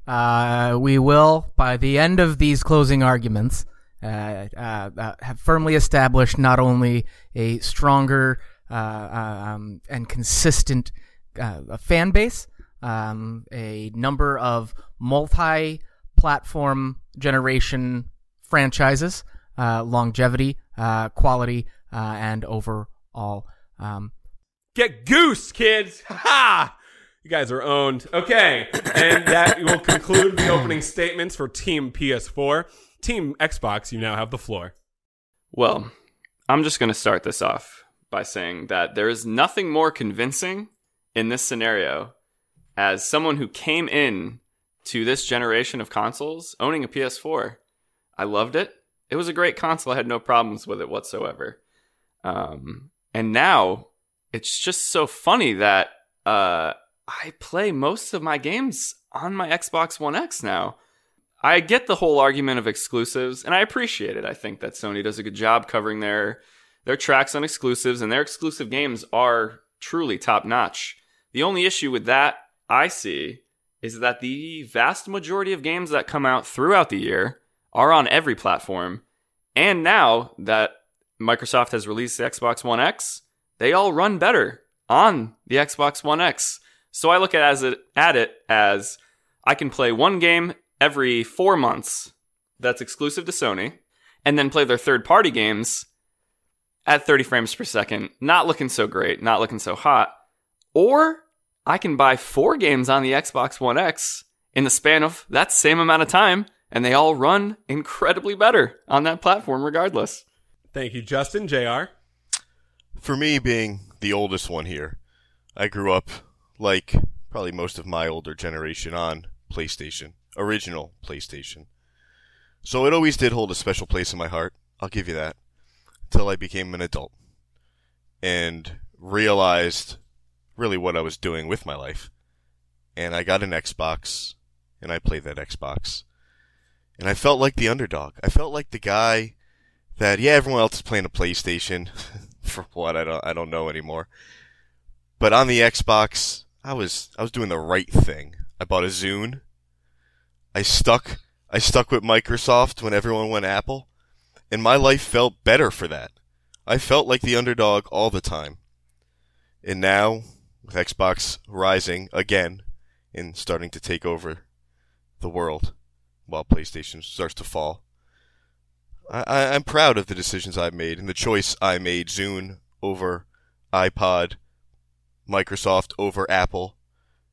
Uh, 0.09 0.79
we 0.81 0.99
will, 0.99 1.53
by 1.55 1.77
the 1.77 1.99
end 1.99 2.19
of 2.19 2.39
these 2.39 2.63
closing 2.63 3.03
arguments, 3.03 3.67
uh, 4.03 4.47
uh, 4.57 4.91
uh, 4.97 5.15
have 5.21 5.39
firmly 5.39 5.75
established 5.75 6.39
not 6.39 6.59
only 6.59 7.05
a 7.35 7.59
stronger 7.59 8.41
um, 8.71 9.83
and 9.89 10.09
consistent 10.09 10.93
uh, 11.39 11.77
fan 11.77 12.11
base, 12.11 12.47
um, 12.83 13.45
a 13.53 13.91
number 13.95 14.39
of 14.39 14.75
multi-platform 14.99 16.97
generation 17.19 18.09
franchises, 18.41 19.25
uh, 19.59 19.83
longevity, 19.83 20.57
uh, 20.79 21.11
quality, 21.11 21.67
uh, 21.93 22.17
and 22.19 22.47
overall. 22.47 23.47
Um, 23.79 24.13
Get 24.75 25.05
goose, 25.05 25.53
kids! 25.53 26.03
Ha! 26.09 26.78
You 27.29 27.33
guys 27.33 27.53
are 27.53 27.63
owned. 27.63 28.07
Okay, 28.15 28.69
and 28.73 29.27
that 29.27 29.59
will 29.63 29.81
conclude 29.81 30.39
the 30.39 30.49
opening 30.49 30.81
statements 30.81 31.37
for 31.37 31.47
Team 31.47 31.93
PS4. 31.93 32.65
Team 33.03 33.35
Xbox, 33.39 33.93
you 33.93 34.01
now 34.01 34.17
have 34.17 34.31
the 34.31 34.39
floor. 34.39 34.77
Well, 35.53 35.91
I'm 36.49 36.65
just 36.65 36.81
going 36.81 36.89
to 36.89 36.95
start 36.95 37.25
this 37.25 37.43
off 37.43 37.85
by 38.09 38.23
saying 38.23 38.69
that 38.69 38.95
there 38.95 39.11
is 39.11 39.27
nothing 39.27 39.69
more 39.69 39.91
convincing 39.91 40.69
in 41.15 41.29
this 41.29 41.43
scenario 41.43 42.15
as 42.79 43.07
someone 43.07 43.37
who 43.37 43.47
came 43.47 43.91
in 43.91 44.41
to 44.85 45.05
this 45.05 45.27
generation 45.27 45.83
of 45.83 45.91
consoles 45.91 46.57
owning 46.59 46.83
a 46.83 46.89
PS4. 46.89 47.57
I 48.17 48.25
loved 48.25 48.57
it. 48.57 48.73
It 49.11 49.17
was 49.17 49.29
a 49.29 49.35
great 49.35 49.57
console. 49.57 49.93
I 49.93 49.97
had 49.97 50.09
no 50.09 50.19
problems 50.19 50.67
with 50.67 50.81
it 50.81 50.89
whatsoever. 50.89 51.61
Um, 52.25 52.89
and 53.13 53.35
now 53.35 53.89
it's 54.33 54.59
just 54.59 54.89
so 54.89 55.07
funny 55.07 55.53
that 55.53 55.89
uh, 56.25 56.73
I 57.09 57.33
play 57.41 57.73
most 57.73 58.13
of 58.13 58.23
my 58.23 58.37
games 58.37 58.95
on 59.13 59.35
my 59.35 59.49
Xbox 59.49 59.99
One 59.99 60.15
X 60.15 60.43
now. 60.43 60.77
I 61.43 61.61
get 61.61 61.87
the 61.87 61.95
whole 61.97 62.19
argument 62.19 62.59
of 62.59 62.67
exclusives, 62.67 63.45
and 63.45 63.55
I 63.55 63.61
appreciate 63.61 64.17
it. 64.17 64.25
I 64.25 64.35
think 64.35 64.61
that 64.61 64.75
Sony 64.75 65.03
does 65.03 65.19
a 65.19 65.23
good 65.23 65.35
job 65.35 65.69
covering 65.69 66.01
their 66.01 66.41
their 66.85 66.97
tracks 66.97 67.35
on 67.35 67.45
exclusives, 67.45 68.03
and 68.03 68.13
their 68.13 68.21
exclusive 68.21 68.71
games 68.71 69.05
are 69.13 69.61
truly 69.81 70.19
top 70.19 70.45
notch. 70.45 70.97
The 71.33 71.43
only 71.43 71.65
issue 71.65 71.91
with 71.91 72.05
that 72.07 72.37
I 72.69 72.89
see 72.89 73.41
is 73.81 74.01
that 74.01 74.21
the 74.21 74.65
vast 74.65 75.09
majority 75.09 75.53
of 75.53 75.63
games 75.63 75.91
that 75.91 76.07
come 76.07 76.27
out 76.27 76.47
throughout 76.47 76.91
the 76.91 76.99
year 77.01 77.41
are 77.73 77.93
on 77.93 78.09
every 78.09 78.35
platform, 78.35 79.03
and 79.57 79.83
now 79.83 80.33
that 80.39 80.73
Microsoft 81.21 81.71
has 81.71 81.89
released 81.89 82.19
the 82.19 82.25
Xbox 82.25 82.63
One 82.63 82.81
X, 82.81 83.23
they 83.59 83.73
all 83.73 83.93
run 83.93 84.19
better 84.19 84.63
on 84.89 85.37
the 85.47 85.57
Xbox 85.57 86.05
One 86.05 86.21
X. 86.21 86.61
So 86.91 87.11
I 87.11 87.19
look 87.19 87.35
at 87.35 87.43
as 87.43 87.63
it 87.63 87.79
at 87.95 88.17
it 88.17 88.33
as 88.49 88.99
I 89.45 89.55
can 89.55 89.71
play 89.71 89.93
one 89.93 90.19
game 90.19 90.55
every 90.81 91.25
four 91.25 91.57
months 91.57 92.13
that's 92.61 92.81
exclusive 92.81 93.25
to 93.25 93.33
Sony, 93.33 93.79
and 94.25 94.39
then 94.39 94.51
play 94.51 94.65
their 94.65 94.79
third 94.79 95.05
party 95.05 95.31
games 95.31 95.87
at 96.87 97.07
30 97.07 97.25
frames 97.25 97.55
per 97.55 97.65
second, 97.65 98.11
not 98.21 98.47
looking 98.47 98.69
so 98.69 98.87
great, 98.87 99.23
not 99.23 99.41
looking 99.41 99.59
so 99.59 99.75
hot. 99.75 100.13
Or 100.75 101.21
I 101.67 101.79
can 101.79 101.97
buy 101.97 102.17
four 102.17 102.57
games 102.57 102.89
on 102.89 103.03
the 103.03 103.13
Xbox 103.13 103.61
One 103.61 103.79
X 103.79 104.25
in 104.55 104.65
the 104.65 104.71
span 104.71 105.03
of 105.03 105.25
that 105.29 105.53
same 105.53 105.79
amount 105.79 106.03
of 106.03 106.09
time, 106.09 106.47
and 106.71 106.85
they 106.85 106.95
all 106.95 107.15
run 107.15 107.57
incredibly 107.69 108.35
better 108.35 108.81
on 108.89 109.05
that 109.05 109.23
platform 109.23 109.63
regardless. 109.63 110.25
Thank 110.73 110.95
you, 110.95 111.03
Justin. 111.03 111.47
JR? 111.47 111.91
For 113.01 113.17
me, 113.17 113.39
being 113.39 113.81
the 114.01 114.13
oldest 114.13 114.51
one 114.51 114.65
here, 114.65 114.99
I 115.57 115.69
grew 115.69 115.93
up 115.93 116.11
like 116.59 116.95
probably 117.31 117.53
most 117.53 117.79
of 117.79 117.87
my 117.87 118.09
older 118.09 118.35
generation 118.35 118.95
on 118.95 119.27
PlayStation, 119.53 120.13
original 120.37 120.93
PlayStation. 121.05 121.67
So 122.63 122.87
it 122.87 122.93
always 122.93 123.17
did 123.17 123.33
hold 123.33 123.51
a 123.51 123.55
special 123.55 123.87
place 123.87 124.13
in 124.13 124.19
my 124.19 124.29
heart. 124.29 124.55
I'll 124.81 124.89
give 124.89 125.09
you 125.09 125.15
that. 125.15 125.37
Until 126.05 126.29
I 126.29 126.37
became 126.37 126.75
an 126.75 126.81
adult 126.81 127.13
and 128.23 128.79
realized 128.99 129.97
really 130.57 130.77
what 130.77 130.97
I 130.97 131.01
was 131.01 131.17
doing 131.17 131.47
with 131.47 131.67
my 131.67 131.75
life. 131.75 132.11
And 132.97 133.15
I 133.15 133.23
got 133.23 133.43
an 133.43 133.51
Xbox 133.51 134.35
and 134.81 134.91
I 134.91 134.99
played 134.99 135.25
that 135.25 135.37
Xbox. 135.37 136.05
And 136.99 137.09
I 137.09 137.15
felt 137.15 137.39
like 137.39 137.57
the 137.57 137.69
underdog. 137.69 138.15
I 138.23 138.29
felt 138.29 138.53
like 138.53 138.71
the 138.71 138.79
guy 138.79 139.35
that 139.99 140.19
yeah, 140.19 140.33
everyone 140.33 140.61
else 140.61 140.75
is 140.75 140.83
playing 140.83 141.05
a 141.05 141.11
PlayStation. 141.11 141.89
For 142.43 142.67
what 142.73 142.97
I 142.97 143.05
don't 143.05 143.25
I 143.25 143.33
don't 143.33 143.51
know 143.51 143.69
anymore. 143.69 144.09
But 145.19 145.33
on 145.33 145.49
the 145.49 145.61
Xbox, 145.61 146.45
I 146.65 146.73
was 146.73 147.11
I 147.19 147.23
was 147.23 147.31
doing 147.31 147.49
the 147.49 147.59
right 147.59 147.91
thing. 147.91 148.37
I 148.61 148.65
bought 148.65 148.85
a 148.85 148.89
Zune. 148.89 149.41
I 150.55 150.63
stuck 150.63 151.19
I 151.51 151.59
stuck 151.59 151.91
with 151.91 152.03
Microsoft 152.03 152.83
when 152.83 152.93
everyone 152.93 153.31
went 153.31 153.47
Apple, 153.47 153.89
and 154.51 154.63
my 154.63 154.77
life 154.77 155.03
felt 155.03 155.43
better 155.45 155.71
for 155.71 155.89
that. 155.89 156.13
I 156.67 156.79
felt 156.79 157.07
like 157.07 157.23
the 157.23 157.37
underdog 157.37 157.87
all 157.91 158.11
the 158.11 158.21
time. 158.21 158.59
And 159.65 159.81
now, 159.81 160.23
with 160.63 160.75
Xbox 160.75 161.39
rising 161.49 162.09
again 162.13 162.63
and 163.15 163.37
starting 163.37 163.71
to 163.71 163.81
take 163.81 164.05
over 164.05 164.41
the 165.21 165.31
world, 165.31 165.73
while 166.27 166.45
PlayStation 166.45 167.03
starts 167.03 167.35
to 167.35 167.45
fall, 167.45 167.83
I, 169.11 169.55
I'm 169.55 169.65
proud 169.65 169.97
of 169.97 170.07
the 170.07 170.15
decisions 170.15 170.59
I've 170.59 170.75
made 170.75 170.99
and 170.99 171.09
the 171.09 171.15
choice 171.15 171.57
I 171.63 171.79
made 171.79 172.09
Zune 172.09 172.59
over 172.83 173.27
iPod, 173.73 174.35
Microsoft 175.29 175.93
over 175.99 176.29
Apple, 176.31 176.75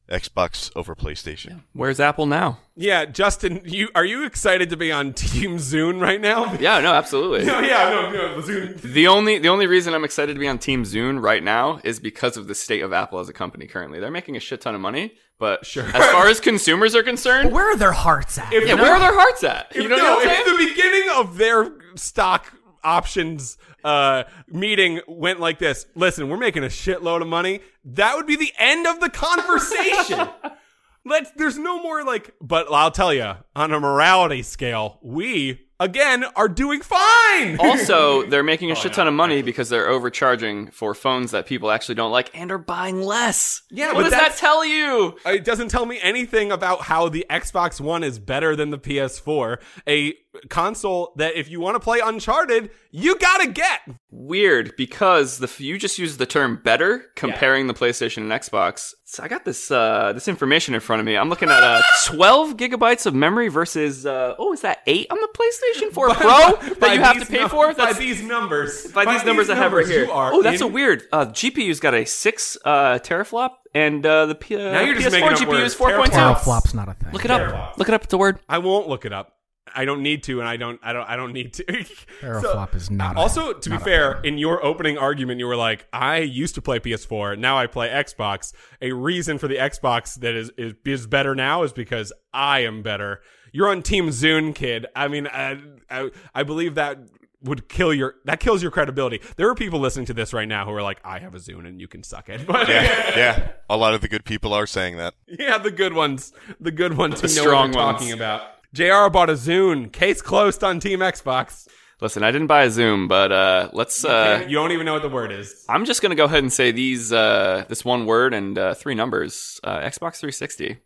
Xbox 0.10 0.71
over 0.75 0.93
PlayStation. 0.95 1.63
Where's 1.73 1.99
Apple 1.99 2.27
now? 2.27 2.60
Yeah, 2.75 3.05
Justin, 3.05 3.62
you 3.65 3.89
are 3.95 4.05
you 4.05 4.23
excited 4.25 4.69
to 4.69 4.77
be 4.77 4.91
on 4.91 5.13
Team 5.13 5.58
Zune 5.58 5.99
right 5.99 6.21
now? 6.21 6.53
Yeah, 6.60 6.79
no, 6.79 6.93
absolutely. 6.93 7.45
No, 7.45 7.60
yeah, 7.60 7.89
no, 7.89 8.12
no, 8.12 8.41
Zune. 8.41 8.79
The 8.81 9.08
only 9.08 9.39
the 9.39 9.49
only 9.49 9.65
reason 9.65 9.95
I'm 9.95 10.03
excited 10.03 10.34
to 10.34 10.39
be 10.39 10.47
on 10.47 10.60
Team 10.60 10.84
Zune 10.84 11.19
right 11.21 11.43
now 11.43 11.79
is 11.84 11.99
because 11.99 12.38
of 12.38 12.47
the 12.47 12.53
state 12.53 12.81
of 12.84 12.93
Apple 12.93 13.17
as 13.19 13.29
a 13.29 13.34
company 13.34 13.65
currently. 13.65 13.99
They're 13.99 14.12
making 14.12 14.36
a 14.36 14.39
shit 14.39 14.62
ton 14.62 14.75
of 14.75 14.81
money, 14.81 15.13
but 15.39 15.65
Sure. 15.65 15.86
as 15.86 16.12
far 16.12 16.27
as 16.27 16.39
consumers 16.39 16.93
are 16.95 17.01
concerned, 17.03 17.51
where 17.51 17.65
are 17.71 17.75
their 17.77 17.91
hearts 17.93 18.38
at? 18.38 18.53
If- 18.53 18.67
yeah, 18.67 18.75
where 18.75 18.93
are 18.93 18.99
their 18.99 19.15
hearts 19.19 19.43
at? 19.43 19.67
If, 19.71 19.81
You 19.81 19.89
know 19.89 19.95
no, 19.97 20.03
what 20.03 20.27
I'm 20.27 20.27
saying? 20.36 20.43
if 20.45 20.58
the 20.60 20.65
beginning 20.67 21.10
of 21.15 21.38
their 21.38 21.71
stock 21.95 22.53
options 22.86 23.58
uh, 23.84 24.24
meeting 24.48 25.02
went 25.08 25.39
like 25.39 25.60
this, 25.60 25.86
listen, 25.95 26.30
we're 26.30 26.38
making 26.38 26.63
a 26.63 26.67
shitload 26.67 27.21
of 27.21 27.28
money. 27.28 27.60
That 27.84 28.15
would 28.15 28.28
be 28.28 28.36
the 28.36 28.54
end 28.58 28.88
of 28.88 29.00
the 29.00 29.10
conversation. 29.10 30.30
Let's. 31.08 31.30
There's 31.32 31.58
no 31.58 31.82
more 31.84 32.04
like. 32.04 32.34
But 32.41 32.65
I'll 32.71 32.89
tell 32.91 33.13
you, 33.13 33.34
on 33.56 33.71
a 33.74 33.80
morality 33.80 34.41
scale, 34.41 34.98
we 35.04 35.62
again 35.80 36.24
are 36.36 36.48
doing 36.48 36.82
fine. 36.82 37.60
also, 37.60 38.24
they're 38.28 38.41
making 38.41 38.69
a 38.69 38.71
Oh, 38.71 38.76
shit 38.76 38.93
ton 38.93 39.08
of 39.08 39.13
money 39.13 39.43
because 39.43 39.69
they're 39.69 39.88
overcharging 39.88 40.71
for 40.71 40.95
phones 40.95 41.30
that 41.30 41.45
people 41.45 41.69
actually 41.69 41.93
don't 41.93 42.12
like 42.12 42.32
and 42.34 42.52
are 42.52 42.58
buying 42.58 43.04
less. 43.04 43.62
Yeah, 43.69 43.88
what 43.89 43.98
but 43.98 44.02
does 44.04 44.12
that's- 44.13 44.39
that 44.39 44.48
tell 44.48 44.65
you? 44.65 45.15
It 45.28 45.43
doesn't 45.45 45.67
tell 45.69 45.86
me 45.86 46.00
anything 46.02 46.52
about 46.52 46.82
how 46.82 47.08
the 47.10 47.24
Xbox 47.30 47.80
One 47.80 48.04
is 48.04 48.17
better 48.17 48.56
than 48.56 48.71
the 48.71 48.80
PS4, 48.80 49.58
a 49.88 50.13
console 50.50 51.13
that 51.17 51.36
if 51.36 51.50
you 51.50 51.60
want 51.60 51.76
to 51.76 51.80
play 51.80 52.00
Uncharted, 52.00 52.69
you 52.91 53.17
gotta 53.17 53.48
get. 53.50 53.82
Weird 54.10 54.74
because 54.78 55.39
the 55.39 55.52
you 55.63 55.78
just 55.78 56.00
used 56.00 56.17
the 56.19 56.26
term 56.26 56.62
better 56.63 57.06
comparing 57.15 57.67
the 57.67 57.74
PlayStation 57.74 58.17
and 58.19 58.32
Xbox. 58.32 58.93
So 59.04 59.24
I 59.24 59.28
got 59.28 59.43
this 59.45 59.69
uh, 59.69 60.13
this 60.13 60.28
information 60.28 60.74
in 60.74 60.80
front 60.80 61.00
of 61.02 61.06
me. 61.06 61.17
I'm 61.17 61.30
looking 61.30 61.50
at 61.50 61.62
uh, 61.63 61.82
12 62.06 62.56
gigabytes 62.58 63.06
of 63.06 63.13
memory 63.13 63.50
versus 63.50 64.06
uh, 64.06 64.36
oh 64.39 64.54
is 64.54 64.62
that 64.62 64.80
eight 64.88 65.08
on 65.12 65.17
the 65.19 65.28
PlayStation 65.38 65.91
4 65.91 66.10
Pro 66.15 66.28
that 66.30 66.80
By 66.80 66.93
you 66.93 67.02
have 67.02 67.19
to 67.19 67.26
pay 67.26 67.39
num- 67.41 67.50
for? 67.50 67.67
by 67.67 67.74
That's 67.74 67.98
these 68.00 68.21
numbers. 68.24 68.91
by 68.93 69.06
these 69.06 69.24
numbers 69.26 69.50
I 69.50 69.56
have 69.56 69.74
right 69.74 69.86
here. 69.88 70.08
Oh, 70.10 70.41
that's 70.41 70.62
a 70.62 70.67
weird. 70.67 71.04
Uh, 71.12 71.26
GPU's 71.26 71.80
got 71.80 71.93
a 71.93 72.06
six 72.06 72.58
uh, 72.65 73.00
teraflop, 73.00 73.52
and 73.74 74.06
uh, 74.06 74.26
the 74.28 74.36
P- 74.36 74.56
uh, 74.56 74.71
Now 74.71 74.82
you're 74.82 74.95
just 74.95 75.13
PS4 75.15 75.32
making 75.32 75.48
GPU 75.48 75.63
is 75.65 75.76
4.2. 75.76 76.06
Teraflops. 76.06 76.36
Teraflop's 76.36 76.74
not 76.74 76.89
a 76.89 76.93
thing. 76.93 77.12
Look 77.12 77.26
it 77.26 77.32
up. 77.32 77.78
Look 77.78 77.89
it 77.89 77.93
up. 77.93 78.04
It's 78.06 78.13
a 78.13 78.17
word. 78.17 78.39
I 78.48 78.60
won't 78.60 78.88
look 78.88 79.06
it 79.06 79.12
up. 79.13 79.34
I 79.75 79.85
don't 79.85 80.01
need 80.01 80.23
to, 80.23 80.39
and 80.39 80.47
I 80.49 80.57
don't. 80.57 80.79
I 80.81 80.93
don't. 80.93 81.09
I 81.09 81.15
don't 81.15 81.33
need 81.33 81.53
to. 81.53 81.63
Teraflop 82.21 82.75
is 82.75 82.89
not 82.89 83.15
a- 83.15 83.19
Also, 83.19 83.53
to 83.53 83.69
be 83.69 83.73
not 83.75 83.81
a 83.81 83.85
fair, 83.85 84.21
in 84.23 84.38
your 84.38 84.63
opening 84.65 84.97
argument, 84.97 85.39
you 85.39 85.47
were 85.47 85.55
like, 85.55 85.88
"I 85.93 86.17
used 86.19 86.55
to 86.55 86.61
play 86.61 86.79
PS4, 86.79 87.38
now 87.38 87.57
I 87.57 87.67
play 87.67 87.89
Xbox." 87.89 88.53
A 88.81 88.91
reason 88.93 89.38
for 89.38 89.47
the 89.47 89.57
Xbox 89.57 90.15
that 90.21 90.33
is 90.35 90.51
is, 90.57 90.73
is 90.85 91.07
better 91.07 91.35
now 91.35 91.63
is 91.63 91.73
because 91.73 92.11
I 92.33 92.59
am 92.59 92.81
better. 92.83 93.21
You're 93.51 93.69
on 93.69 93.81
Team 93.81 94.09
Zune, 94.09 94.53
kid. 94.53 94.85
I 94.95 95.07
mean, 95.07 95.27
I, 95.27 95.59
I, 95.89 96.11
I 96.33 96.43
believe 96.43 96.75
that 96.75 96.97
would 97.41 97.69
kill 97.69 97.93
your 97.93 98.15
that 98.25 98.39
kills 98.39 98.61
your 98.61 98.71
credibility. 98.71 99.21
There 99.38 99.47
are 99.49 99.55
people 99.55 99.79
listening 99.79 100.07
to 100.07 100.13
this 100.13 100.33
right 100.33 100.47
now 100.47 100.65
who 100.65 100.71
are 100.71 100.81
like, 100.81 100.99
I 101.05 101.19
have 101.19 101.35
a 101.35 101.38
Zune 101.38 101.67
and 101.67 101.79
you 101.79 101.88
can 101.88 102.01
suck 102.03 102.27
it. 102.27 102.45
But 102.47 102.67
Yeah, 102.67 102.83
yeah. 103.17 103.47
A 103.69 103.77
lot 103.77 103.93
of 103.93 104.01
the 104.01 104.07
good 104.07 104.25
people 104.25 104.51
are 104.53 104.65
saying 104.67 104.97
that. 104.97 105.13
Yeah, 105.27 105.57
the 105.59 105.71
good 105.71 105.93
ones. 105.93 106.33
The 106.59 106.71
good 106.71 106.97
ones 106.97 107.21
who 107.21 107.27
The 107.27 107.35
know 107.35 107.41
strong 107.43 107.69
what 107.71 107.77
we're 107.77 107.85
ones. 107.85 107.99
talking 107.99 108.13
about. 108.13 108.41
JR 108.75 109.07
bought 109.09 109.29
a 109.29 109.33
Zune. 109.33 109.89
Case 109.89 110.21
closed 110.21 110.61
on 110.61 110.81
Team 110.81 110.99
Xbox. 110.99 111.65
Listen, 112.01 112.23
I 112.23 112.31
didn't 112.31 112.47
buy 112.47 112.65
a 112.65 112.69
Zoom, 112.69 113.07
but 113.07 113.31
uh, 113.31 113.69
let's. 113.71 114.03
Uh, 114.03 114.43
you 114.45 114.55
don't 114.55 114.73
even 114.73 114.85
know 114.85 114.91
what 114.91 115.01
the 115.01 115.09
word 115.09 115.31
is. 115.31 115.63
I'm 115.69 115.85
just 115.85 116.01
gonna 116.01 116.15
go 116.15 116.25
ahead 116.25 116.39
and 116.39 116.51
say 116.51 116.73
these 116.73 117.13
uh, 117.13 117.63
this 117.69 117.85
one 117.85 118.05
word 118.05 118.33
and 118.33 118.57
uh, 118.57 118.73
three 118.73 118.93
numbers. 118.93 119.61
Uh, 119.63 119.79
Xbox 119.79 120.17
360. 120.17 120.77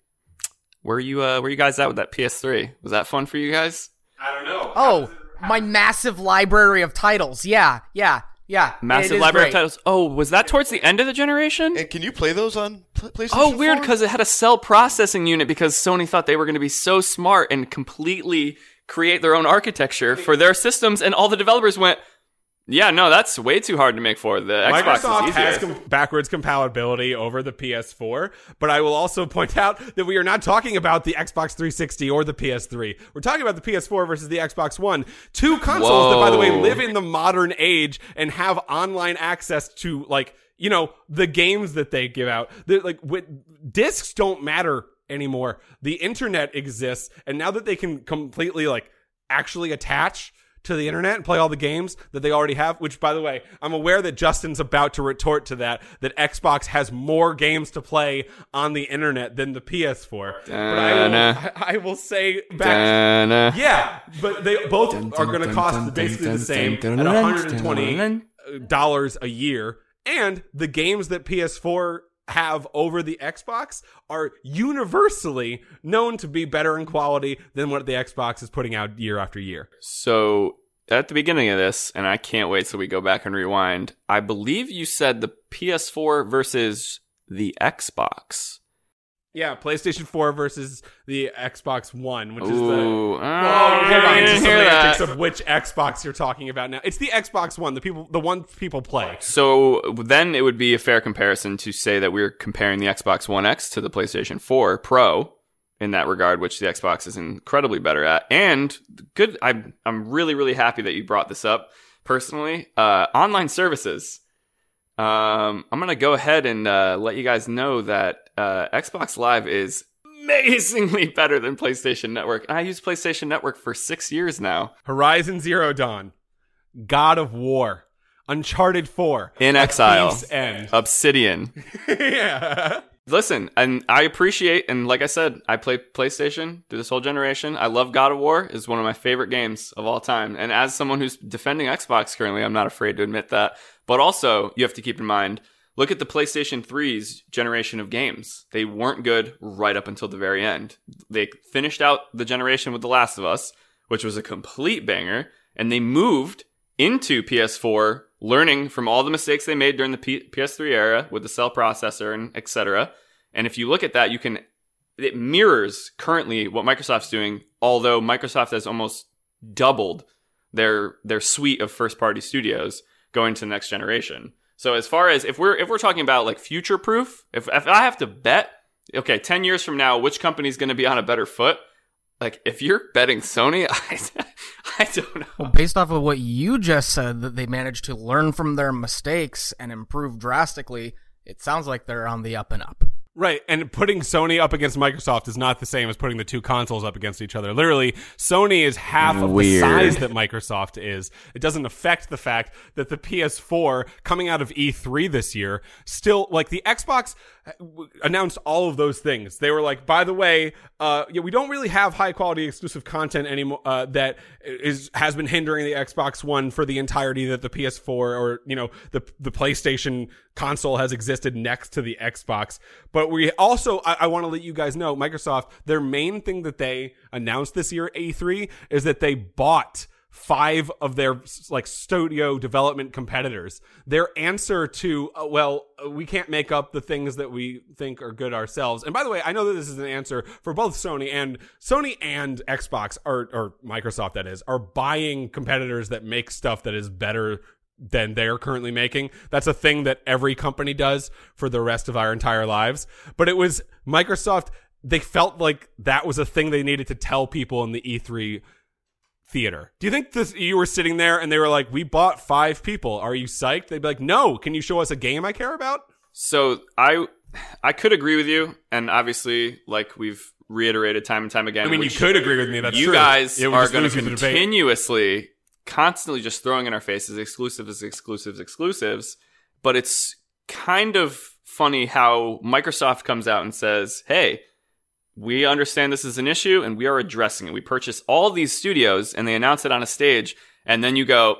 Where 0.83 0.99
you 0.99 1.23
uh, 1.23 1.41
where 1.41 1.49
you 1.49 1.57
guys 1.57 1.79
at 1.79 1.87
with 1.87 1.95
that 1.95 2.11
PS3? 2.11 2.73
Was 2.83 2.91
that 2.91 3.07
fun 3.07 3.25
for 3.25 3.37
you 3.37 3.51
guys? 3.51 3.89
I 4.21 4.35
don't 4.35 4.45
know. 4.45 4.71
Oh, 4.75 5.11
my 5.41 5.59
massive 5.59 6.19
library 6.19 6.83
of 6.83 6.93
titles. 6.93 7.43
Yeah, 7.43 7.79
yeah, 7.95 8.21
yeah. 8.49 8.73
Massive 8.81 9.19
library 9.19 9.45
great. 9.45 9.49
of 9.49 9.53
titles. 9.53 9.79
Oh, 9.85 10.05
was 10.05 10.31
that 10.31 10.47
towards 10.47 10.71
the 10.71 10.83
end 10.83 10.99
of 10.99 11.05
the 11.05 11.13
generation? 11.13 11.77
And 11.77 11.87
can 11.87 12.01
you 12.01 12.11
play 12.11 12.33
those 12.33 12.57
on 12.57 12.83
PlayStation? 12.95 13.29
Oh, 13.33 13.55
weird, 13.55 13.79
because 13.79 14.01
it 14.01 14.09
had 14.09 14.19
a 14.19 14.25
cell 14.25 14.57
processing 14.57 15.27
unit 15.27 15.47
because 15.47 15.75
Sony 15.75 16.09
thought 16.09 16.25
they 16.25 16.35
were 16.35 16.45
going 16.45 16.55
to 16.55 16.59
be 16.59 16.67
so 16.67 16.99
smart 16.99 17.51
and 17.51 17.69
completely 17.69 18.57
create 18.87 19.21
their 19.21 19.35
own 19.35 19.45
architecture 19.45 20.15
for 20.15 20.35
their 20.35 20.55
systems, 20.55 20.99
and 20.99 21.13
all 21.13 21.29
the 21.29 21.37
developers 21.37 21.77
went, 21.77 21.99
"Yeah, 22.69 22.91
no, 22.91 23.09
that's 23.09 23.37
way 23.37 23.59
too 23.59 23.77
hard 23.77 23.95
to 23.95 24.01
make 24.01 24.17
for 24.17 24.39
the 24.39 24.53
Xbox." 24.53 24.99
Microsoft 24.99 25.29
has 25.31 25.57
com- 25.57 25.81
backwards 25.87 26.29
compatibility 26.29 27.15
over 27.15 27.43
the 27.43 27.51
PS4, 27.51 28.31
but 28.59 28.69
I 28.69 28.81
will 28.81 28.93
also 28.93 29.25
point 29.25 29.57
out 29.57 29.79
that 29.95 30.05
we 30.05 30.17
are 30.17 30.23
not 30.23 30.41
talking 30.41 30.77
about 30.77 31.03
the 31.03 31.13
Xbox 31.13 31.55
360 31.55 32.09
or 32.09 32.23
the 32.23 32.33
PS3. 32.33 32.95
We're 33.13 33.21
talking 33.21 33.41
about 33.41 33.55
the 33.55 33.61
PS4 33.61 34.07
versus 34.07 34.29
the 34.29 34.37
Xbox 34.37 34.79
One. 34.79 35.05
Two 35.33 35.57
consoles 35.59 36.13
that, 36.13 36.19
by 36.19 36.29
the 36.29 36.37
way, 36.37 36.51
live 36.51 36.79
in 36.79 36.93
the 36.93 37.01
modern 37.01 37.53
age 37.57 37.99
and 38.15 38.31
have 38.31 38.57
online 38.69 39.17
access 39.17 39.67
to, 39.75 40.05
like, 40.07 40.35
you 40.57 40.69
know, 40.69 40.91
the 41.07 41.27
games 41.27 41.73
that 41.73 41.91
they 41.91 42.07
give 42.07 42.27
out. 42.27 42.51
They're, 42.65 42.81
like, 42.81 42.99
with, 43.01 43.25
discs 43.71 44.13
don't 44.13 44.43
matter 44.43 44.85
anymore. 45.09 45.59
The 45.81 45.93
internet 45.95 46.53
exists, 46.55 47.09
and 47.25 47.37
now 47.37 47.51
that 47.51 47.65
they 47.65 47.75
can 47.75 47.99
completely, 48.01 48.67
like, 48.67 48.89
actually 49.29 49.71
attach 49.71 50.33
to 50.69 50.75
the 50.75 50.87
internet 50.87 51.15
and 51.17 51.25
play 51.25 51.37
all 51.37 51.49
the 51.49 51.55
games 51.55 51.97
that 52.11 52.21
they 52.21 52.31
already 52.31 52.53
have. 52.55 52.77
Which, 52.79 52.99
by 52.99 53.13
the 53.13 53.21
way, 53.21 53.43
I'm 53.61 53.73
aware 53.73 54.01
that 54.01 54.13
Justin's 54.13 54.59
about 54.59 54.93
to 54.95 55.01
retort 55.03 55.45
to 55.47 55.55
that 55.57 55.81
that 55.99 56.15
Xbox 56.15 56.67
has 56.67 56.91
more 56.91 57.33
games 57.35 57.71
to 57.71 57.81
play 57.81 58.25
on 58.53 58.73
the 58.73 58.83
internet 58.83 59.35
than 59.35 59.53
the 59.53 59.61
PS4. 59.61 60.33
But 60.45 60.53
I 60.53 60.93
will, 60.93 61.11
Da-na. 61.11 61.49
I 61.55 61.77
will 61.77 61.95
say 61.95 62.41
back. 62.57 63.55
Yeah, 63.55 63.99
but 64.21 64.43
they 64.43 64.65
both 64.67 64.95
are 64.95 65.25
going 65.25 65.41
to 65.41 65.53
cost 65.53 65.93
basically 65.93 66.27
the 66.31 66.39
same 66.39 66.73
at 66.73 66.83
120 66.83 68.21
dollars 68.67 69.17
a 69.21 69.27
year, 69.27 69.79
and 70.05 70.43
the 70.53 70.67
games 70.67 71.09
that 71.09 71.25
PS4 71.25 71.99
have 72.29 72.67
over 72.73 73.03
the 73.03 73.17
Xbox 73.21 73.81
are 74.09 74.31
universally 74.43 75.63
known 75.83 76.17
to 76.17 76.27
be 76.27 76.45
better 76.45 76.77
in 76.77 76.85
quality 76.85 77.39
than 77.53 77.69
what 77.69 77.85
the 77.85 77.93
Xbox 77.93 78.41
is 78.43 78.49
putting 78.49 78.75
out 78.75 78.99
year 78.99 79.17
after 79.17 79.39
year. 79.39 79.69
So 79.79 80.57
at 80.89 81.07
the 81.07 81.13
beginning 81.13 81.49
of 81.49 81.57
this, 81.57 81.91
and 81.95 82.07
I 82.07 82.17
can't 82.17 82.49
wait 82.49 82.65
till 82.65 82.79
we 82.79 82.87
go 82.87 83.01
back 83.01 83.25
and 83.25 83.35
rewind. 83.35 83.93
I 84.07 84.19
believe 84.19 84.71
you 84.71 84.85
said 84.85 85.21
the 85.21 85.33
PS4 85.51 86.29
versus 86.29 86.99
the 87.27 87.55
Xbox. 87.61 88.58
Yeah, 89.33 89.55
PlayStation 89.55 90.07
4 90.07 90.31
versus 90.31 90.81
the 91.05 91.31
Xbox 91.37 91.93
One, 91.93 92.33
which 92.33 92.45
is 92.45 92.49
the 92.49 92.55
Ooh, 92.55 93.13
Oh, 93.13 93.19
oh, 93.21 93.79
hold 93.83 94.03
on 94.03 94.15
to 94.23 94.27
hear 94.27 94.37
semantics 94.39 94.97
that. 94.97 95.09
of 95.09 95.17
which 95.19 95.45
Xbox 95.45 96.03
you're 96.03 96.13
talking 96.13 96.49
about 96.49 96.71
now. 96.71 96.81
It's 96.83 96.97
the 96.97 97.07
Xbox 97.07 97.57
One, 97.59 97.75
the 97.75 97.81
people, 97.81 98.07
the 98.11 98.19
one 98.19 98.43
people 98.43 98.81
play. 98.81 99.17
So 99.19 99.81
then 100.03 100.33
it 100.33 100.41
would 100.41 100.57
be 100.57 100.73
a 100.73 100.79
fair 100.79 100.99
comparison 100.99 101.57
to 101.57 101.71
say 101.71 101.99
that 101.99 102.11
we're 102.11 102.31
comparing 102.31 102.79
the 102.79 102.87
Xbox 102.87 103.27
One 103.29 103.45
X 103.45 103.69
to 103.71 103.81
the 103.81 103.89
PlayStation 103.89 104.41
4 104.41 104.79
Pro 104.79 105.31
in 105.79 105.91
that 105.91 106.07
regard, 106.07 106.41
which 106.41 106.59
the 106.59 106.65
Xbox 106.65 107.05
is 107.05 107.15
incredibly 107.15 107.77
better 107.79 108.03
at. 108.03 108.25
And 108.31 108.75
good, 109.13 109.37
I'm 109.43 109.73
I'm 109.85 110.09
really 110.09 110.33
really 110.33 110.53
happy 110.55 110.81
that 110.81 110.93
you 110.93 111.03
brought 111.03 111.29
this 111.29 111.45
up. 111.45 111.69
Personally, 112.03 112.65
uh, 112.75 113.05
online 113.13 113.47
services. 113.49 114.21
Um, 114.97 115.63
I'm 115.71 115.79
gonna 115.79 115.95
go 115.95 116.13
ahead 116.13 116.45
and 116.45 116.67
uh, 116.67 116.97
let 116.99 117.15
you 117.15 117.23
guys 117.23 117.47
know 117.47 117.81
that 117.83 118.28
uh, 118.39 118.69
Xbox 118.73 119.17
Live 119.17 119.47
is 119.47 119.83
amazingly 120.21 121.07
better 121.07 121.39
than 121.39 121.55
PlayStation 121.55 122.11
Network. 122.11 122.45
And 122.49 122.57
I 122.57 122.61
use 122.61 122.79
PlayStation 122.81 123.27
Network 123.27 123.57
for 123.57 123.73
six 123.73 124.11
years 124.11 124.39
now. 124.39 124.73
Horizon 124.83 125.39
Zero 125.39 125.73
Dawn, 125.73 126.13
God 126.87 127.17
of 127.17 127.33
War, 127.33 127.85
Uncharted 128.27 128.87
4, 128.87 129.33
In 129.39 129.55
A 129.55 129.59
Exile, 129.59 130.11
Thief's 130.11 130.31
End. 130.31 130.69
Obsidian. 130.73 131.51
yeah. 131.87 132.81
Listen, 133.07 133.49
and 133.57 133.83
I 133.89 134.03
appreciate, 134.03 134.65
and 134.69 134.87
like 134.87 135.01
I 135.01 135.07
said, 135.07 135.41
I 135.47 135.57
play 135.57 135.79
PlayStation 135.79 136.61
through 136.69 136.77
this 136.77 136.89
whole 136.89 137.01
generation. 137.01 137.57
I 137.57 137.65
love 137.65 137.91
God 137.91 138.11
of 138.11 138.19
War; 138.19 138.45
is 138.45 138.67
one 138.67 138.77
of 138.77 138.85
my 138.85 138.93
favorite 138.93 139.31
games 139.31 139.71
of 139.71 139.87
all 139.87 139.99
time. 139.99 140.35
And 140.37 140.51
as 140.51 140.75
someone 140.75 140.99
who's 140.99 141.17
defending 141.17 141.65
Xbox 141.65 142.15
currently, 142.15 142.43
I'm 142.43 142.53
not 142.53 142.67
afraid 142.67 142.97
to 142.97 143.03
admit 143.03 143.29
that. 143.29 143.53
But 143.87 143.99
also, 143.99 144.53
you 144.55 144.63
have 144.63 144.75
to 144.75 144.83
keep 144.83 144.99
in 144.99 145.07
mind, 145.07 145.41
look 145.79 145.91
at 145.91 145.97
the 145.97 146.05
PlayStation 146.05 146.63
3's 146.63 147.21
generation 147.31 147.79
of 147.79 147.89
games. 147.89 148.45
They 148.51 148.65
weren't 148.65 149.05
good 149.05 149.35
right 149.39 149.77
up 149.77 149.87
until 149.87 150.09
the 150.09 150.17
very 150.17 150.45
end. 150.45 150.75
They 151.09 151.29
finished 151.53 151.81
out 151.81 152.01
the 152.13 152.25
generation 152.25 152.73
with 152.73 152.81
The 152.81 152.89
Last 152.89 153.17
of 153.17 153.23
Us, 153.23 153.53
which 153.87 154.03
was 154.03 154.17
a 154.17 154.21
complete 154.21 154.85
banger, 154.85 155.29
and 155.55 155.71
they 155.71 155.79
moved 155.79 156.43
into 156.77 157.23
PS4, 157.23 158.01
learning 158.19 158.67
from 158.67 158.89
all 158.89 159.03
the 159.03 159.09
mistakes 159.09 159.45
they 159.45 159.55
made 159.55 159.77
during 159.77 159.93
the 159.93 159.97
P- 159.97 160.29
PS3 160.29 160.71
era 160.71 161.07
with 161.11 161.23
the 161.23 161.29
cell 161.29 161.49
processor 161.49 162.13
and 162.13 162.35
etc. 162.35 162.91
And 163.33 163.47
if 163.47 163.57
you 163.57 163.69
look 163.69 163.81
at 163.81 163.93
that, 163.93 164.11
you 164.11 164.19
can 164.19 164.39
it 164.97 165.15
mirrors 165.15 165.91
currently 165.97 166.49
what 166.49 166.65
Microsoft's 166.65 167.09
doing, 167.09 167.43
although 167.61 168.01
Microsoft 168.01 168.51
has 168.51 168.67
almost 168.67 169.05
doubled 169.53 170.03
their 170.51 170.95
their 171.05 171.21
suite 171.21 171.61
of 171.61 171.71
first 171.71 171.97
party 171.97 172.19
studios 172.19 172.83
going 173.13 173.33
to 173.35 173.41
the 173.41 173.45
next 173.45 173.69
generation. 173.69 174.33
So 174.59 174.73
as 174.73 174.87
far 174.87 175.07
as 175.07 175.23
if 175.23 175.39
we're 175.39 175.55
if 175.55 175.69
we're 175.69 175.77
talking 175.77 176.01
about 176.01 176.25
like 176.25 176.37
future 176.37 176.77
proof, 176.77 177.23
if 177.31 177.47
if 177.47 177.65
I 177.65 177.83
have 177.83 177.95
to 177.99 178.05
bet, 178.05 178.49
okay, 178.93 179.17
10 179.17 179.45
years 179.45 179.63
from 179.63 179.77
now 179.77 179.97
which 179.97 180.19
company's 180.19 180.57
going 180.57 180.67
to 180.67 180.75
be 180.75 180.85
on 180.85 180.97
a 180.97 181.01
better 181.01 181.25
foot? 181.25 181.59
Like 182.19 182.41
if 182.43 182.61
you're 182.61 182.81
betting 182.93 183.21
Sony, 183.21 183.67
I 183.69 184.23
I 184.77 184.83
don't 184.91 185.15
know. 185.15 185.25
Well, 185.37 185.51
based 185.51 185.77
off 185.77 185.91
of 185.91 186.01
what 186.01 186.19
you 186.19 186.59
just 186.59 186.89
said, 186.89 187.21
that 187.21 187.37
they 187.37 187.45
managed 187.45 187.85
to 187.85 187.95
learn 187.95 188.33
from 188.33 188.57
their 188.57 188.73
mistakes 188.73 189.53
and 189.61 189.71
improve 189.71 190.19
drastically, 190.19 190.93
it 191.25 191.41
sounds 191.41 191.65
like 191.65 191.85
they're 191.85 192.05
on 192.05 192.23
the 192.23 192.35
up 192.35 192.51
and 192.51 192.61
up. 192.61 192.83
Right, 193.15 193.41
and 193.49 193.69
putting 193.71 194.01
Sony 194.01 194.39
up 194.39 194.53
against 194.53 194.77
Microsoft 194.77 195.27
is 195.27 195.37
not 195.37 195.59
the 195.59 195.65
same 195.65 195.89
as 195.89 195.97
putting 195.97 196.17
the 196.17 196.23
two 196.23 196.41
consoles 196.41 196.83
up 196.83 196.95
against 196.95 197.21
each 197.21 197.35
other. 197.35 197.53
Literally, 197.53 197.93
Sony 198.17 198.61
is 198.61 198.77
half 198.77 199.17
of 199.17 199.35
the 199.35 199.59
size 199.59 199.97
that 199.97 200.11
Microsoft 200.11 200.81
is. 200.81 201.09
It 201.33 201.41
doesn't 201.41 201.65
affect 201.65 202.09
the 202.09 202.17
fact 202.17 202.53
that 202.75 202.89
the 202.89 202.97
PS4 202.97 203.87
coming 204.03 204.29
out 204.29 204.41
of 204.41 204.51
E3 204.51 205.11
this 205.11 205.35
year 205.35 205.63
still 205.85 206.27
like 206.29 206.49
the 206.49 206.61
Xbox 206.65 207.15
announced 208.03 208.37
all 208.45 208.69
of 208.69 208.77
those 208.77 208.99
things. 208.99 209.37
They 209.37 209.51
were 209.51 209.61
like, 209.61 209.85
by 209.85 210.03
the 210.03 210.13
way, 210.13 210.53
uh, 210.79 211.05
yeah, 211.11 211.21
we 211.21 211.31
don't 211.31 211.49
really 211.49 211.67
have 211.69 211.93
high 211.93 212.11
quality 212.11 212.45
exclusive 212.45 212.83
content 212.83 213.27
anymore 213.27 213.61
uh, 213.65 213.85
that 213.87 214.17
is 214.43 214.89
has 214.93 215.15
been 215.15 215.27
hindering 215.27 215.65
the 215.65 215.73
Xbox 215.73 216.23
One 216.23 216.51
for 216.51 216.65
the 216.65 216.77
entirety 216.77 217.25
that 217.27 217.41
the 217.41 217.49
PS4 217.49 217.89
or 217.89 218.41
you 218.45 218.55
know 218.55 218.69
the 218.91 219.01
the 219.19 219.31
PlayStation 219.31 220.09
console 220.35 220.77
has 220.77 220.91
existed 220.91 221.35
next 221.35 221.73
to 221.73 221.81
the 221.81 221.97
Xbox. 222.01 222.59
But 222.91 223.11
we 223.11 223.31
also, 223.31 223.81
I, 223.85 223.97
I 224.01 224.07
want 224.07 224.23
to 224.23 224.27
let 224.27 224.41
you 224.41 224.53
guys 224.53 224.75
know, 224.75 224.95
Microsoft, 224.95 225.49
their 225.65 225.81
main 225.81 226.21
thing 226.21 226.43
that 226.43 226.57
they 226.57 226.93
announced 227.11 227.55
this 227.55 227.73
year 227.73 227.91
A3 227.95 228.49
is 228.69 228.85
that 228.85 229.01
they 229.01 229.15
bought 229.15 229.87
five 230.09 230.71
of 230.81 230.95
their 230.95 231.21
like 231.49 231.67
studio 231.67 232.39
development 232.39 232.93
competitors. 232.93 233.61
Their 233.85 234.09
answer 234.17 234.67
to, 234.67 235.11
uh, 235.15 235.27
well, 235.27 235.67
uh, 235.83 235.89
we 235.89 236.05
can't 236.05 236.29
make 236.29 236.51
up 236.51 236.73
the 236.73 236.81
things 236.81 237.15
that 237.17 237.31
we 237.31 237.61
think 237.75 238.01
are 238.01 238.11
good 238.11 238.33
ourselves. 238.33 238.83
And 238.83 238.93
by 238.93 239.03
the 239.03 239.09
way, 239.09 239.21
I 239.23 239.33
know 239.33 239.45
that 239.45 239.53
this 239.53 239.69
is 239.69 239.77
an 239.77 239.85
answer 239.85 240.23
for 240.41 240.53
both 240.53 240.73
Sony 240.75 241.13
and 241.13 241.37
Sony 241.61 241.95
and 242.01 242.41
Xbox 242.47 242.97
or, 243.05 243.29
or 243.31 243.53
Microsoft 243.63 244.13
that 244.13 244.25
is, 244.25 244.41
are 244.47 244.59
buying 244.59 245.29
competitors 245.29 245.89
that 245.89 246.03
make 246.03 246.31
stuff 246.31 246.63
that 246.63 246.73
is 246.73 246.89
better 246.89 247.41
than 247.77 248.15
they're 248.15 248.37
currently 248.37 248.71
making. 248.71 249.11
That's 249.29 249.47
a 249.47 249.53
thing 249.53 249.83
that 249.83 250.01
every 250.05 250.35
company 250.35 250.73
does 250.73 251.11
for 251.35 251.49
the 251.49 251.61
rest 251.61 251.87
of 251.87 251.95
our 251.95 252.11
entire 252.11 252.45
lives. 252.45 252.87
But 253.15 253.29
it 253.29 253.37
was 253.37 253.61
Microsoft, 253.87 254.47
they 254.83 254.99
felt 254.99 255.37
like 255.39 255.69
that 255.79 256.05
was 256.05 256.17
a 256.17 256.25
thing 256.25 256.49
they 256.49 256.63
needed 256.63 256.87
to 256.87 256.95
tell 256.95 257.27
people 257.27 257.63
in 257.63 257.71
the 257.71 257.81
E3 257.81 258.41
theater. 259.29 259.71
Do 259.79 259.87
you 259.87 259.91
think 259.91 260.11
this 260.11 260.33
you 260.35 260.57
were 260.57 260.65
sitting 260.65 260.97
there 260.97 261.19
and 261.19 261.31
they 261.31 261.37
were 261.37 261.49
like, 261.49 261.71
"We 261.71 261.83
bought 261.83 262.19
5 262.25 262.63
people. 262.63 262.99
Are 262.99 263.15
you 263.15 263.25
psyched?" 263.25 263.67
They'd 263.67 263.81
be 263.81 263.87
like, 263.87 263.99
"No, 263.99 264.37
can 264.37 264.53
you 264.53 264.61
show 264.61 264.79
us 264.79 264.91
a 264.91 264.95
game 264.95 265.25
I 265.25 265.31
care 265.31 265.53
about?" 265.53 265.81
So 266.11 266.61
I 266.77 267.07
I 267.63 267.73
could 267.73 267.93
agree 267.93 268.15
with 268.15 268.27
you, 268.27 268.55
and 268.71 268.89
obviously, 268.89 269.59
like 269.67 269.97
we've 269.97 270.31
reiterated 270.47 271.05
time 271.05 271.23
and 271.23 271.31
time 271.31 271.47
again. 271.47 271.67
I 271.67 271.69
mean, 271.69 271.83
you 271.83 271.91
could 271.91 272.15
agree 272.15 272.37
with 272.37 272.49
me. 272.49 272.59
That's 272.59 272.75
you 272.75 272.85
true. 272.87 272.93
guys 272.95 273.41
are 273.41 273.69
going 273.69 273.89
to 273.89 273.95
you 273.95 274.01
the 274.01 274.09
debate. 274.15 274.19
continuously 274.19 275.29
constantly 275.65 276.19
just 276.21 276.41
throwing 276.41 276.65
in 276.65 276.73
our 276.73 276.81
faces 276.81 277.17
exclusives, 277.17 277.83
exclusives, 277.83 278.39
exclusives. 278.39 279.17
But 279.61 279.75
it's 279.75 280.15
kind 280.47 280.95
of 280.95 281.19
funny 281.43 281.85
how 281.85 282.39
Microsoft 282.43 283.03
comes 283.03 283.27
out 283.27 283.43
and 283.43 283.53
says, 283.53 284.03
"Hey, 284.07 284.41
we 285.15 285.45
understand 285.45 285.91
this 285.91 286.05
is 286.05 286.17
an 286.17 286.27
issue 286.27 286.63
and 286.63 286.77
we 286.77 286.85
are 286.85 286.99
addressing 286.99 287.47
it. 287.47 287.53
We 287.53 287.61
purchase 287.61 288.01
all 288.07 288.29
these 288.29 288.57
studios 288.57 289.13
and 289.13 289.27
they 289.27 289.35
announce 289.35 289.65
it 289.65 289.71
on 289.71 289.83
a 289.83 289.87
stage, 289.87 290.35
and 290.65 290.83
then 290.83 290.95
you 290.95 291.05
go, 291.05 291.37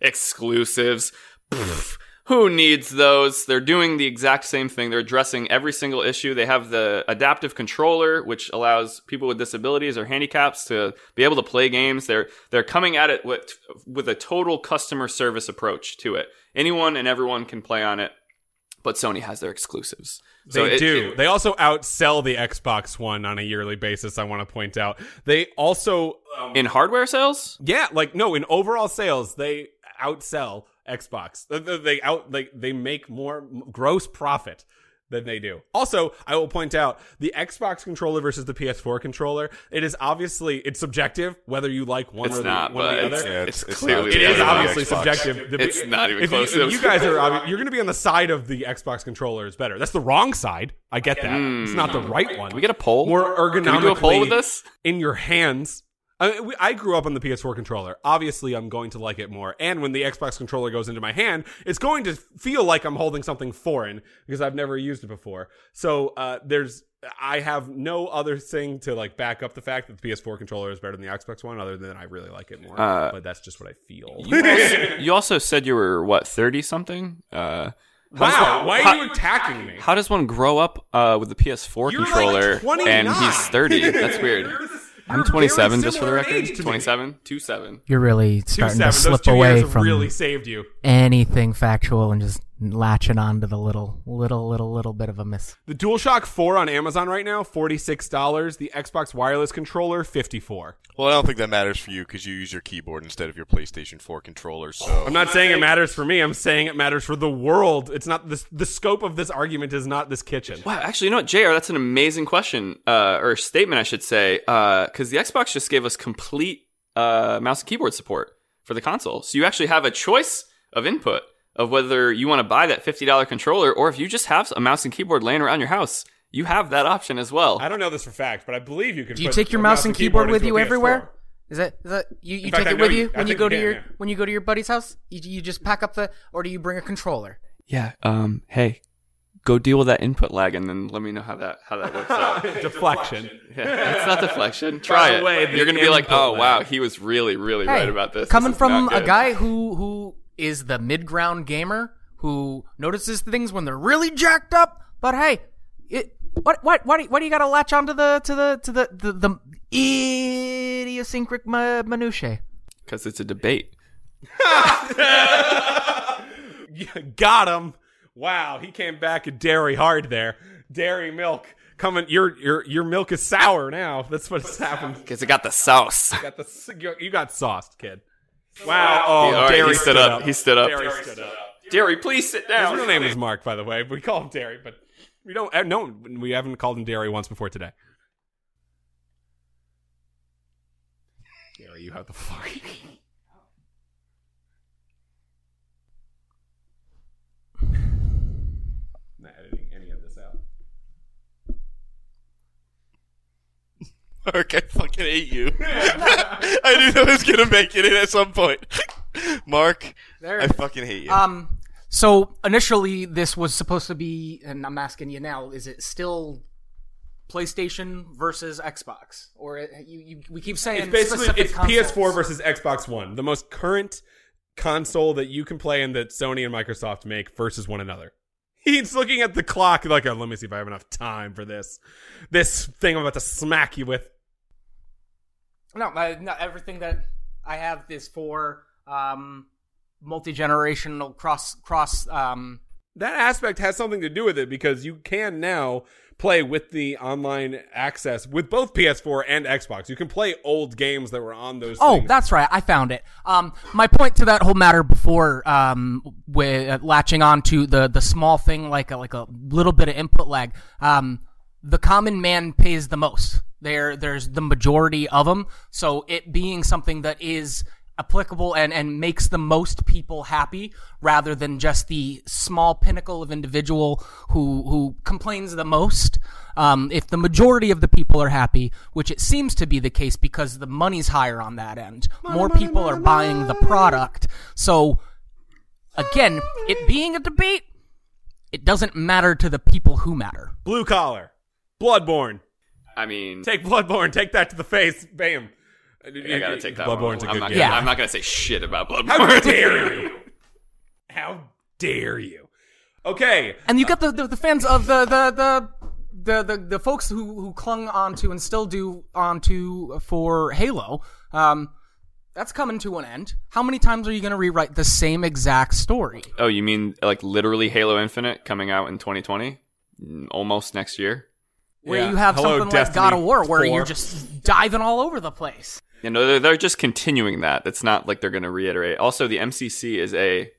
exclusives. 0.00 1.12
Pff, 1.50 1.96
who 2.26 2.50
needs 2.50 2.90
those? 2.90 3.46
They're 3.46 3.60
doing 3.60 3.98
the 3.98 4.06
exact 4.06 4.44
same 4.44 4.68
thing. 4.68 4.90
They're 4.90 4.98
addressing 4.98 5.48
every 5.48 5.72
single 5.72 6.02
issue. 6.02 6.34
They 6.34 6.46
have 6.46 6.70
the 6.70 7.04
adaptive 7.06 7.54
controller, 7.54 8.24
which 8.24 8.50
allows 8.52 9.00
people 9.06 9.28
with 9.28 9.38
disabilities 9.38 9.96
or 9.96 10.06
handicaps 10.06 10.64
to 10.64 10.92
be 11.14 11.22
able 11.22 11.36
to 11.36 11.42
play 11.44 11.68
games. 11.68 12.06
They're 12.06 12.28
they're 12.50 12.64
coming 12.64 12.96
at 12.96 13.10
it 13.10 13.24
with 13.24 13.56
with 13.86 14.08
a 14.08 14.16
total 14.16 14.58
customer 14.58 15.06
service 15.06 15.48
approach 15.48 15.98
to 15.98 16.16
it. 16.16 16.26
Anyone 16.54 16.96
and 16.96 17.06
everyone 17.06 17.44
can 17.44 17.62
play 17.62 17.84
on 17.84 18.00
it, 18.00 18.10
but 18.86 18.94
Sony 18.94 19.20
has 19.20 19.40
their 19.40 19.50
exclusives. 19.50 20.22
They 20.46 20.52
So 20.60 20.64
it- 20.64 20.78
do. 20.78 21.08
it- 21.10 21.16
they 21.16 21.26
also 21.26 21.54
outsell 21.54 22.22
the 22.22 22.36
Xbox 22.36 22.98
One 23.00 23.24
on 23.24 23.36
a 23.38 23.42
yearly 23.42 23.74
basis. 23.74 24.16
I 24.16 24.22
want 24.24 24.46
to 24.46 24.52
point 24.52 24.76
out. 24.76 25.00
They 25.24 25.46
also, 25.56 26.20
um, 26.38 26.52
in 26.54 26.66
hardware 26.66 27.04
sales. 27.06 27.58
yeah, 27.64 27.88
like 27.92 28.14
no, 28.14 28.34
in 28.36 28.44
overall 28.48 28.86
sales, 28.88 29.34
they 29.34 29.70
outsell 30.00 30.64
Xbox. 30.88 31.48
They- 31.48 31.58
They 31.58 31.76
they 31.78 32.00
out 32.02 32.30
like 32.30 32.50
they 32.54 32.72
make 32.72 33.08
more 33.10 33.40
gross 33.72 34.06
profit 34.06 34.64
than 35.10 35.24
they 35.24 35.38
do. 35.38 35.60
Also, 35.72 36.12
I 36.26 36.36
will 36.36 36.48
point 36.48 36.74
out 36.74 36.98
the 37.20 37.32
Xbox 37.36 37.84
controller 37.84 38.20
versus 38.20 38.44
the 38.44 38.54
PS4 38.54 39.00
controller. 39.00 39.50
It 39.70 39.84
is 39.84 39.96
obviously 40.00 40.58
it's 40.58 40.80
subjective 40.80 41.36
whether 41.46 41.70
you 41.70 41.84
like 41.84 42.12
one 42.12 42.28
It's 42.28 42.38
or 42.38 42.42
the, 42.42 42.48
not, 42.48 42.72
one 42.74 42.84
or 42.84 42.88
but 42.88 42.94
the 42.94 43.06
it's, 43.06 43.22
other. 43.22 43.32
Yeah, 43.32 43.42
it's, 43.44 43.62
it's- 43.62 43.68
it's 43.72 43.80
clearly 43.80 44.10
It 44.10 44.14
the 44.18 44.24
is 44.24 44.40
other 44.40 44.44
one. 44.46 44.56
obviously 44.56 44.82
Xbox. 44.84 44.86
subjective. 44.88 45.50
The- 45.50 45.62
It's 45.62 45.86
not 45.86 46.10
even 46.10 46.22
if 46.24 46.30
close. 46.30 46.54
You, 46.54 46.66
if 46.66 46.72
you 46.72 46.80
guys 46.82 47.02
are, 47.02 47.14
obvi- 47.14 47.48
you're 47.48 47.56
going 47.58 47.66
to 47.66 47.72
be 47.72 47.80
on 47.80 47.86
the 47.86 47.94
side 47.94 48.30
of 48.30 48.48
the 48.48 48.62
Xbox 48.68 49.04
controller 49.04 49.46
is 49.46 49.54
better. 49.56 49.78
That's 49.78 49.92
the 49.92 50.00
wrong 50.00 50.34
side. 50.34 50.72
I 50.90 51.00
get 51.00 51.20
that. 51.22 51.40
It's 51.62 51.72
not 51.74 51.92
the 51.92 52.00
hmm. 52.00 52.12
right 52.12 52.38
one. 52.38 52.50
Can 52.50 52.56
we 52.56 52.60
get 52.60 52.70
a 52.70 52.74
poll? 52.74 53.06
more 53.06 53.36
ergonomically 53.36 53.64
Can 53.64 53.74
we 53.76 53.80
do 53.82 53.88
a 53.88 53.94
poll 53.94 54.20
with 54.20 54.30
this? 54.30 54.62
in 54.84 54.98
your 55.00 55.14
hands. 55.14 55.82
I, 56.18 56.40
mean, 56.40 56.52
I 56.58 56.72
grew 56.72 56.96
up 56.96 57.06
on 57.06 57.14
the 57.14 57.20
PS4 57.20 57.54
controller. 57.54 57.96
Obviously, 58.04 58.54
I'm 58.54 58.68
going 58.68 58.90
to 58.90 58.98
like 58.98 59.18
it 59.18 59.30
more. 59.30 59.54
And 59.60 59.82
when 59.82 59.92
the 59.92 60.02
Xbox 60.02 60.38
controller 60.38 60.70
goes 60.70 60.88
into 60.88 61.00
my 61.00 61.12
hand, 61.12 61.44
it's 61.66 61.78
going 61.78 62.04
to 62.04 62.14
feel 62.14 62.64
like 62.64 62.84
I'm 62.84 62.96
holding 62.96 63.22
something 63.22 63.52
foreign 63.52 64.00
because 64.26 64.40
I've 64.40 64.54
never 64.54 64.78
used 64.78 65.04
it 65.04 65.08
before. 65.08 65.48
So 65.72 66.08
uh, 66.16 66.38
there's, 66.44 66.84
I 67.20 67.40
have 67.40 67.68
no 67.68 68.06
other 68.06 68.38
thing 68.38 68.78
to 68.80 68.94
like 68.94 69.16
back 69.16 69.42
up 69.42 69.52
the 69.52 69.60
fact 69.60 69.88
that 69.88 70.00
the 70.00 70.08
PS4 70.08 70.38
controller 70.38 70.70
is 70.70 70.80
better 70.80 70.96
than 70.96 71.02
the 71.02 71.12
Xbox 71.12 71.44
One, 71.44 71.60
other 71.60 71.76
than 71.76 71.96
I 71.96 72.04
really 72.04 72.30
like 72.30 72.50
it 72.50 72.62
more. 72.62 72.80
Uh, 72.80 73.12
but 73.12 73.22
that's 73.22 73.40
just 73.40 73.60
what 73.60 73.68
I 73.68 73.74
feel. 73.86 74.22
You 74.24 74.42
also, 74.46 74.96
you 74.98 75.12
also 75.12 75.38
said 75.38 75.66
you 75.66 75.74
were 75.74 76.04
what 76.04 76.26
thirty 76.26 76.62
something. 76.62 77.22
Uh, 77.30 77.72
wow, 78.10 78.66
why 78.66 78.82
are 78.82 78.96
you 78.96 79.10
attacking 79.10 79.66
me? 79.66 79.76
how 79.78 79.94
does 79.94 80.08
one 80.08 80.26
grow 80.26 80.58
up 80.58 80.86
uh, 80.92 81.16
with 81.20 81.28
the 81.28 81.34
PS4 81.34 81.92
You're 81.92 82.04
controller 82.04 82.58
29. 82.58 82.88
and 82.88 83.08
he's 83.08 83.48
thirty? 83.48 83.90
That's 83.90 84.18
weird. 84.18 84.50
I'm 85.08 85.22
27, 85.24 85.82
just 85.82 85.98
for 85.98 86.06
the 86.06 86.12
record. 86.12 86.30
Twenty-seven. 86.56 86.64
27, 86.64 87.14
27. 87.24 87.80
You're 87.86 88.00
really 88.00 88.40
starting 88.46 88.76
seven. 88.78 88.78
to 88.78 88.84
Those 88.84 89.02
slip 89.02 89.22
two 89.22 89.30
away 89.30 89.48
years 89.50 89.60
have 89.62 89.72
from 89.72 89.82
really 89.84 90.10
saved 90.10 90.46
you. 90.46 90.64
anything 90.82 91.52
factual 91.52 92.10
and 92.12 92.20
just 92.20 92.40
latching 92.60 93.18
on 93.18 93.40
to 93.40 93.46
the 93.46 93.58
little, 93.58 94.02
little, 94.06 94.48
little, 94.48 94.72
little 94.72 94.92
bit 94.92 95.08
of 95.08 95.18
a 95.18 95.24
miss. 95.24 95.56
The 95.66 95.74
DualShock 95.74 96.24
4 96.24 96.56
on 96.56 96.68
Amazon 96.68 97.08
right 97.08 97.24
now, 97.24 97.42
$46. 97.42 98.58
The 98.58 98.70
Xbox 98.74 99.14
wireless 99.14 99.52
controller, 99.52 100.04
54 100.04 100.78
Well, 100.96 101.08
I 101.08 101.10
don't 101.10 101.26
think 101.26 101.38
that 101.38 101.50
matters 101.50 101.78
for 101.78 101.90
you 101.90 102.02
because 102.02 102.26
you 102.26 102.34
use 102.34 102.52
your 102.52 102.62
keyboard 102.62 103.04
instead 103.04 103.28
of 103.28 103.36
your 103.36 103.46
PlayStation 103.46 104.00
4 104.00 104.20
controller. 104.20 104.72
So 104.72 105.04
I'm 105.06 105.12
not 105.12 105.30
saying 105.30 105.50
it 105.50 105.60
matters 105.60 105.94
for 105.94 106.04
me. 106.04 106.20
I'm 106.20 106.34
saying 106.34 106.66
it 106.66 106.76
matters 106.76 107.04
for 107.04 107.16
the 107.16 107.30
world. 107.30 107.90
It's 107.90 108.06
not 108.06 108.28
this. 108.28 108.46
The 108.50 108.66
scope 108.66 109.02
of 109.02 109.16
this 109.16 109.30
argument 109.30 109.72
is 109.72 109.86
not 109.86 110.08
this 110.08 110.22
kitchen. 110.22 110.62
Wow, 110.64 110.80
actually, 110.82 111.06
you 111.06 111.10
know 111.10 111.18
what, 111.18 111.26
JR, 111.26 111.52
that's 111.52 111.70
an 111.70 111.76
amazing 111.76 112.24
question, 112.24 112.78
uh, 112.86 113.18
or 113.20 113.36
statement, 113.36 113.78
I 113.78 113.82
should 113.82 114.02
say, 114.02 114.38
because 114.38 115.10
the 115.10 115.18
Xbox 115.18 115.52
just 115.52 115.70
gave 115.70 115.84
us 115.84 115.96
complete 115.96 116.62
uh, 116.94 117.38
mouse 117.42 117.60
and 117.60 117.68
keyboard 117.68 117.94
support 117.94 118.32
for 118.64 118.74
the 118.74 118.80
console. 118.80 119.22
So 119.22 119.38
you 119.38 119.44
actually 119.44 119.66
have 119.66 119.84
a 119.84 119.90
choice 119.90 120.44
of 120.72 120.86
input 120.86 121.22
of 121.56 121.70
whether 121.70 122.12
you 122.12 122.28
want 122.28 122.38
to 122.40 122.44
buy 122.44 122.66
that 122.66 122.84
$50 122.84 123.26
controller 123.28 123.72
or 123.72 123.88
if 123.88 123.98
you 123.98 124.06
just 124.08 124.26
have 124.26 124.52
a 124.56 124.60
mouse 124.60 124.84
and 124.84 124.92
keyboard 124.94 125.22
laying 125.22 125.42
around 125.42 125.58
your 125.60 125.68
house, 125.68 126.04
you 126.30 126.44
have 126.44 126.70
that 126.70 126.86
option 126.86 127.18
as 127.18 127.32
well. 127.32 127.58
I 127.60 127.68
don't 127.68 127.78
know 127.80 127.90
this 127.90 128.04
for 128.04 128.10
fact, 128.10 128.44
but 128.46 128.54
I 128.54 128.58
believe 128.58 128.96
you 128.96 129.04
can. 129.04 129.16
Do 129.16 129.22
you 129.22 129.28
put 129.30 129.34
take 129.36 129.52
your 129.52 129.60
mouse 129.62 129.84
and 129.84 129.94
keyboard 129.94 130.30
with 130.30 130.44
you 130.44 130.58
everywhere? 130.58 131.10
Is 131.48 131.58
that 131.58 131.74
is 131.84 131.90
that 131.92 132.06
you, 132.22 132.36
you 132.36 132.50
fact, 132.50 132.64
take 132.64 132.66
I 132.66 132.70
it 132.72 132.80
with 132.80 132.90
you- 132.92 133.02
you 133.02 133.10
when 133.14 133.26
you 133.28 133.34
go 133.36 133.44
you 133.44 133.50
to 133.50 133.56
can, 133.56 133.62
your 133.62 133.72
yeah. 133.74 133.80
when 133.98 134.08
you 134.08 134.16
go 134.16 134.24
to 134.26 134.32
your 134.32 134.40
buddy's 134.40 134.68
house? 134.68 134.96
You, 135.10 135.20
you 135.22 135.40
just 135.40 135.62
pack 135.62 135.82
up 135.84 135.94
the 135.94 136.10
or 136.32 136.42
do 136.42 136.50
you 136.50 136.58
bring 136.58 136.76
a 136.76 136.82
controller? 136.82 137.38
yeah, 137.68 137.92
um, 138.02 138.42
hey, 138.48 138.80
go 139.44 139.58
deal 139.58 139.78
with 139.78 139.86
that 139.86 140.02
input 140.02 140.32
lag 140.32 140.54
and 140.56 140.68
then 140.68 140.88
let 140.88 141.02
me 141.02 141.12
know 141.12 141.22
how 141.22 141.36
that 141.36 141.58
how 141.68 141.76
that 141.76 141.94
works 141.94 142.10
out. 142.10 142.42
Deflection. 142.62 143.30
Yeah, 143.56 143.96
it's 143.96 144.06
not 144.06 144.20
deflection. 144.20 144.80
Try 144.80 145.12
the 145.12 145.18
it. 145.18 145.24
way, 145.24 145.56
You're 145.56 145.66
gonna 145.66 145.78
be 145.80 145.88
like, 145.88 146.10
oh 146.10 146.32
lag. 146.32 146.38
wow, 146.40 146.60
he 146.62 146.80
was 146.80 146.98
really, 147.00 147.36
really 147.36 147.66
right 147.66 147.88
about 147.88 148.12
this. 148.12 148.28
Coming 148.28 148.50
This 148.50 148.58
from 148.58 148.88
a 148.88 149.00
guy 149.06 149.32
who 149.32 149.76
who 149.76 149.95
is 150.38 150.66
the 150.66 150.78
mid 150.78 151.06
ground 151.06 151.46
gamer 151.46 151.92
who 152.16 152.64
notices 152.78 153.20
things 153.20 153.52
when 153.52 153.64
they're 153.64 153.78
really 153.78 154.10
jacked 154.10 154.54
up. 154.54 154.82
But 155.00 155.14
hey, 155.14 155.40
it 155.88 156.16
what 156.34 156.62
what 156.64 156.84
why 156.86 156.96
do 156.98 157.02
you, 157.04 157.08
why 157.08 157.18
do 157.18 157.24
you 157.24 157.30
got 157.30 157.38
to 157.38 157.48
latch 157.48 157.72
onto 157.72 157.92
the 157.92 158.20
to 158.24 158.34
the 158.34 158.60
to 158.62 158.72
the 158.72 158.88
the, 158.92 159.12
the 159.12 159.38
idiosyncratic 159.72 161.46
ma- 161.46 161.82
minutiae? 161.82 162.40
because 162.84 163.04
it's 163.04 163.18
a 163.20 163.24
debate. 163.24 163.74
Got 167.16 167.48
him. 167.48 167.74
Wow, 168.14 168.58
he 168.60 168.70
came 168.70 168.98
back 168.98 169.26
at 169.26 169.38
dairy 169.38 169.74
hard 169.74 170.08
there. 170.08 170.36
Dairy 170.70 171.10
milk 171.10 171.54
coming. 171.76 172.06
Your 172.08 172.36
your 172.38 172.64
your 172.66 172.84
milk 172.84 173.12
is 173.12 173.22
sour 173.22 173.70
now. 173.70 174.02
That's 174.02 174.30
what's 174.30 174.58
happened. 174.58 174.96
Because 174.98 175.22
it 175.22 175.26
got 175.26 175.42
the 175.42 175.50
sauce. 175.50 176.12
You 176.12 176.22
Got 176.22 176.36
the 176.36 176.96
you 177.00 177.10
got 177.10 177.32
sauced, 177.32 177.78
kid. 177.78 178.00
Wow. 178.64 179.04
Oh, 179.06 179.12
All 179.12 179.32
right, 179.32 179.50
Dairy 179.50 179.68
he 179.70 179.74
stood 179.74 179.96
up. 179.96 180.22
He 180.22 180.32
stood 180.32 180.56
up. 180.58 180.68
Dairy 180.68 180.90
stood 181.02 181.18
up. 181.18 181.32
Jerry, 181.70 181.96
please 181.96 182.30
sit 182.30 182.46
down. 182.48 182.72
His 182.72 182.78
real 182.78 182.86
name 182.88 183.02
is 183.02 183.16
Mark, 183.16 183.42
by 183.42 183.56
the 183.56 183.64
way. 183.64 183.82
We 183.82 184.00
call 184.00 184.20
him 184.22 184.28
Dairy, 184.28 184.58
but 184.62 184.74
we 185.24 185.34
don't. 185.34 185.52
uh, 185.54 185.62
No, 185.64 185.84
we 186.08 186.30
haven't 186.30 186.56
called 186.56 186.78
him 186.78 186.84
Dairy 186.84 187.08
once 187.08 187.26
before 187.28 187.50
today. 187.50 187.72
Dairy, 191.58 191.82
you 191.82 191.90
have 191.92 192.06
the 192.06 192.12
floor. 192.12 192.40
Not 199.18 199.32
editing 199.38 199.68
any 199.74 199.90
of 199.90 200.02
this 200.02 200.18
out. 200.18 200.38
Mark, 204.32 204.54
I 204.54 204.60
fucking 204.60 205.04
hate 205.04 205.32
you. 205.32 205.46
I 205.60 206.76
knew 206.78 206.92
that 206.92 207.06
was 207.06 207.22
gonna 207.22 207.46
make 207.46 207.74
it 207.76 207.84
in 207.84 207.94
at 207.94 208.08
some 208.08 208.32
point. 208.32 208.60
Mark, 209.46 209.94
There. 210.20 210.40
I 210.40 210.48
fucking 210.48 210.84
hate 210.84 211.04
you. 211.04 211.10
Um. 211.10 211.58
So 211.88 212.36
initially, 212.44 213.04
this 213.04 213.36
was 213.36 213.54
supposed 213.54 213.86
to 213.86 213.94
be, 213.94 214.42
and 214.44 214.66
I'm 214.66 214.78
asking 214.78 215.10
you 215.10 215.20
now: 215.20 215.50
is 215.50 215.66
it 215.66 215.82
still 215.82 216.42
PlayStation 217.28 218.04
versus 218.16 218.60
Xbox, 218.62 219.28
or 219.34 219.58
it, 219.58 219.70
you, 219.86 220.00
you 220.00 220.20
we 220.30 220.40
keep 220.40 220.58
saying 220.58 220.82
It's 220.82 220.90
basically 220.90 221.42
it's 221.42 221.52
consoles? 221.52 221.92
PS4 221.92 222.14
versus 222.14 222.40
Xbox 222.40 222.88
One, 222.88 223.14
the 223.14 223.22
most 223.22 223.50
current 223.50 224.02
console 224.56 225.14
that 225.14 225.26
you 225.26 225.44
can 225.44 225.58
play 225.58 225.82
and 225.82 225.94
that 225.94 226.10
Sony 226.10 226.44
and 226.44 226.54
Microsoft 226.54 227.04
make 227.04 227.36
versus 227.36 227.68
one 227.68 227.80
another. 227.80 228.12
He's 228.56 228.94
looking 228.94 229.22
at 229.22 229.34
the 229.34 229.42
clock 229.42 229.84
like, 229.84 230.06
oh, 230.06 230.14
let 230.14 230.28
me 230.28 230.36
see 230.36 230.46
if 230.46 230.52
I 230.52 230.58
have 230.58 230.66
enough 230.66 230.88
time 230.90 231.34
for 231.34 231.44
this. 231.44 231.78
This 232.30 232.66
thing 232.66 232.96
I'm 232.96 233.02
about 233.02 233.14
to 233.14 233.20
smack 233.20 233.76
you 233.76 233.86
with. 233.86 234.08
No, 235.76 235.88
I, 235.88 236.16
not 236.20 236.40
everything 236.40 236.80
that 236.80 237.06
I 237.46 237.56
have 237.56 237.84
is 237.88 238.08
for 238.08 238.64
um, 238.86 239.46
multi 240.02 240.32
generational 240.32 241.16
cross 241.16 241.54
cross. 241.56 242.08
Um, 242.08 242.60
That 242.96 243.14
aspect 243.14 243.58
has 243.58 243.76
something 243.76 244.00
to 244.00 244.08
do 244.08 244.24
with 244.24 244.38
it 244.38 244.48
because 244.48 244.84
you 244.84 244.96
can 244.96 245.40
now 245.40 245.84
play 246.18 246.42
with 246.42 246.70
the 246.70 246.96
online 246.96 247.60
access 247.74 248.26
with 248.26 248.48
both 248.48 248.72
PS4 248.72 249.24
and 249.28 249.44
Xbox. 249.44 249.88
You 249.88 249.96
can 249.96 250.08
play 250.08 250.34
old 250.44 250.76
games 250.76 251.10
that 251.10 251.20
were 251.20 251.34
on 251.34 251.60
those. 251.60 251.76
oh, 251.80 251.96
things. 251.98 252.08
that's 252.08 252.32
right. 252.32 252.48
I 252.50 252.60
found 252.60 252.90
it. 252.90 253.02
Um, 253.26 253.52
my 253.74 253.86
point 253.86 254.16
to 254.16 254.24
that 254.26 254.42
whole 254.42 254.54
matter 254.54 254.82
before, 254.82 255.46
um, 255.46 256.02
with 256.26 256.68
uh, 256.68 256.78
latching 256.82 257.22
on 257.22 257.42
to 257.42 257.66
the 257.66 257.88
the 257.88 258.00
small 258.00 258.38
thing 258.38 258.70
like 258.70 258.90
a, 258.90 258.96
like 258.96 259.14
a 259.14 259.26
little 259.48 259.72
bit 259.72 259.88
of 259.88 259.96
input 259.96 260.26
lag. 260.26 260.54
Um, 260.80 261.20
the 261.62 261.78
common 261.78 262.20
man 262.20 262.52
pays 262.52 262.88
the 262.88 262.96
most. 262.96 263.42
There, 263.60 263.96
there's 263.96 264.30
the 264.30 264.42
majority 264.42 265.08
of 265.08 265.26
them. 265.26 265.46
So 265.70 266.04
it 266.08 266.32
being 266.32 266.62
something 266.62 267.02
that 267.02 267.20
is 267.20 267.64
applicable 267.98 268.54
and, 268.54 268.72
and 268.72 269.00
makes 269.00 269.28
the 269.28 269.38
most 269.38 269.86
people 269.86 270.24
happy 270.24 270.72
rather 271.00 271.34
than 271.34 271.58
just 271.58 271.88
the 271.88 272.22
small 272.26 272.74
pinnacle 272.74 273.22
of 273.22 273.32
individual 273.32 274.04
who 274.30 274.68
who 274.68 274.96
complains 275.04 275.54
the 275.54 275.64
most. 275.64 276.18
Um, 276.56 276.90
if 276.92 277.06
the 277.06 277.16
majority 277.16 277.70
of 277.70 277.80
the 277.80 277.88
people 277.88 278.20
are 278.22 278.28
happy, 278.28 278.72
which 278.92 279.10
it 279.10 279.20
seems 279.20 279.54
to 279.56 279.66
be 279.66 279.78
the 279.78 279.90
case 279.90 280.16
because 280.16 280.58
the 280.58 280.66
money's 280.66 281.08
higher 281.08 281.40
on 281.40 281.56
that 281.56 281.78
end, 281.78 282.08
more 282.28 282.48
people 282.48 282.84
are 282.84 283.00
buying 283.00 283.46
the 283.46 283.54
product. 283.54 284.26
So 284.54 284.98
again, 285.94 286.40
it 286.68 286.86
being 286.86 287.16
a 287.16 287.20
debate, 287.20 287.64
it 288.52 288.64
doesn't 288.64 288.94
matter 288.94 289.34
to 289.34 289.48
the 289.48 289.58
people 289.58 289.98
who 289.98 290.14
matter. 290.14 290.52
Blue 290.64 290.84
collar, 290.84 291.32
Bloodborne. 291.80 292.40
I 292.96 293.06
mean, 293.06 293.42
Take 293.42 293.62
Bloodborne. 293.64 294.12
Take 294.12 294.32
that 294.32 294.50
to 294.50 294.56
the 294.56 294.64
face. 294.64 295.06
Bam. 295.12 295.50
I 296.04 296.10
gotta 296.38 296.60
take 296.60 296.76
that. 296.76 296.86
Bloodborne's 296.86 297.24
one. 297.24 297.26
a 297.26 297.28
I'm 297.28 297.34
good 297.34 297.40
not, 297.40 297.48
game. 297.50 297.58
Yeah. 297.58 297.74
I'm 297.74 297.84
not 297.84 297.96
gonna 297.96 298.08
say 298.08 298.20
shit 298.20 298.62
about 298.62 298.88
Bloodborne. 298.88 299.08
How 299.08 299.40
dare 299.40 299.94
you? 300.02 300.10
How 301.10 301.40
dare 301.78 302.18
you? 302.18 302.48
Okay. 303.04 303.56
And 303.68 303.78
you 303.78 303.86
got 303.86 304.00
the, 304.00 304.12
the, 304.12 304.26
the 304.28 304.36
fans 304.36 304.64
of 304.64 304.86
the 304.86 305.04
the 305.04 305.30
the 305.30 305.68
the, 306.22 306.42
the, 306.42 306.56
the 306.56 306.78
folks 306.78 307.08
who, 307.08 307.40
who 307.40 307.52
clung 307.52 307.88
onto 307.88 308.30
and 308.30 308.40
still 308.42 308.66
do 308.66 309.04
onto 309.14 309.98
for 310.00 310.50
Halo. 310.50 311.02
Um, 311.32 311.68
that's 312.34 312.52
coming 312.52 312.78
to 312.80 312.98
an 312.98 313.04
end. 313.04 313.34
How 313.48 313.62
many 313.62 313.78
times 313.78 314.08
are 314.08 314.12
you 314.12 314.20
going 314.20 314.32
to 314.32 314.36
rewrite 314.36 314.74
the 314.74 314.82
same 314.82 315.22
exact 315.24 315.74
story? 315.74 316.22
Oh, 316.38 316.48
you 316.48 316.62
mean 316.62 316.94
like 317.00 317.22
literally 317.22 317.68
Halo 317.68 318.00
Infinite 318.02 318.44
coming 318.44 318.70
out 318.70 318.88
in 318.88 318.98
2020, 318.98 319.58
Mm, 320.04 320.26
almost 320.30 320.74
next 320.74 320.98
year? 320.98 321.26
Where 321.86 322.00
Yeah. 322.00 322.10
you 322.10 322.16
have 322.16 322.34
Hello, 322.34 322.58
something 322.58 322.76
like 322.78 322.92
God 322.94 323.12
of 323.12 323.20
War, 323.20 323.44
where 323.46 323.60
4. 323.60 323.66
you're 323.66 323.84
just 323.84 324.42
diving 324.42 324.80
all 324.80 325.00
over 325.00 325.20
the 325.20 325.30
place. 325.30 325.80
You 326.02 326.10
know, 326.10 326.26
they're, 326.26 326.40
they're 326.40 326.56
just 326.56 326.78
continuing 326.78 327.40
that. 327.42 327.62
It's 327.64 327.84
not 327.84 328.08
like 328.08 328.20
they're 328.20 328.30
going 328.30 328.42
to 328.42 328.50
reiterate. 328.50 328.98
Also, 328.98 329.26
the 329.28 329.38
MCC 329.38 329.98
is 329.98 330.12
a 330.14 330.50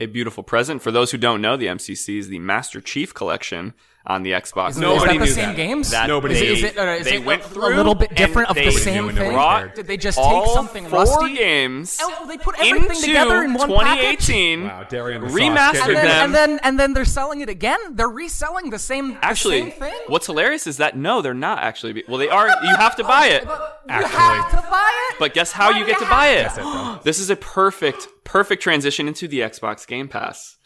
a 0.00 0.06
beautiful 0.06 0.42
present 0.42 0.82
for 0.82 0.90
those 0.90 1.10
who 1.12 1.18
don't 1.18 1.40
know. 1.40 1.56
The 1.56 1.66
MCC 1.66 2.18
is 2.18 2.28
the 2.28 2.38
Master 2.38 2.80
Chief 2.80 3.12
Collection 3.14 3.74
on 4.06 4.22
the 4.22 4.32
Xbox. 4.32 4.70
Isn't, 4.70 4.82
Nobody 4.82 5.00
is 5.00 5.06
that 5.06 5.18
the 5.18 5.24
knew 5.24 5.26
same 5.32 5.48
that. 5.48 5.56
games? 5.56 5.90
That 5.92 6.08
Nobody 6.08 6.34
is, 6.34 6.40
it- 6.42 6.44
knew. 6.44 6.52
is 6.52 6.62
it, 6.64 6.78
uh, 6.78 6.82
is 6.82 7.04
they 7.06 7.14
it 7.16 7.24
went 7.24 7.42
a, 7.42 7.48
through 7.48 7.68
a 7.68 7.76
little 7.76 7.94
bit 7.94 8.14
different 8.14 8.50
of 8.50 8.56
the 8.56 8.70
same 8.70 9.06
knew 9.06 9.12
thing? 9.12 9.32
brought 9.32 9.74
Did 9.74 9.86
they 9.86 9.96
just 9.96 10.18
take 10.18 10.26
all 10.26 10.54
something 10.54 10.84
four 10.86 10.98
rusty? 11.04 11.34
games 11.36 11.98
Oh, 12.02 12.26
they 12.28 12.36
put 12.36 12.54
everything 12.58 12.84
into 12.90 13.00
together 13.06 13.42
in 13.42 13.54
one 13.54 13.70
package? 13.70 14.26
2018. 14.26 14.64
Wow, 14.64 14.82
Darian 14.84 15.22
the 15.22 15.28
remastered 15.28 15.86
King. 15.86 15.96
and 15.96 15.96
then, 15.96 16.04
them. 16.04 16.24
and 16.24 16.34
then 16.34 16.60
and 16.64 16.80
then 16.80 16.92
they're 16.92 17.04
selling 17.06 17.40
it 17.40 17.48
again. 17.48 17.78
They're 17.92 18.06
reselling 18.08 18.68
the 18.68 18.78
same 18.78 19.14
the 19.14 19.24
Actually, 19.24 19.60
same 19.62 19.70
thing. 19.70 19.94
what's 20.08 20.26
hilarious 20.26 20.66
is 20.66 20.76
that 20.76 20.96
no, 20.98 21.22
they're 21.22 21.32
not 21.32 21.62
actually. 21.62 22.04
Well, 22.06 22.18
they 22.18 22.28
are. 22.28 22.46
You 22.48 22.76
have 22.76 22.96
to 22.96 23.04
buy 23.04 23.28
it. 23.28 23.44
But 23.46 23.80
Actually. 23.88 24.10
you 24.12 24.18
have 24.18 24.50
to 24.64 24.70
buy 24.70 25.08
it. 25.12 25.16
But 25.18 25.32
guess 25.34 25.50
how 25.52 25.70
you 25.70 25.86
get 25.86 25.98
to 25.98 26.06
buy 26.06 26.28
it? 26.28 26.42
That's 26.44 26.58
it, 26.58 26.62
bro. 26.62 26.98
this 27.04 27.18
is 27.20 27.30
a 27.30 27.36
perfect, 27.36 28.06
perfect 28.24 28.62
transition 28.62 29.08
into 29.08 29.28
the 29.28 29.40
Xbox 29.40 29.86
Game 29.86 30.08
Pass. 30.08 30.56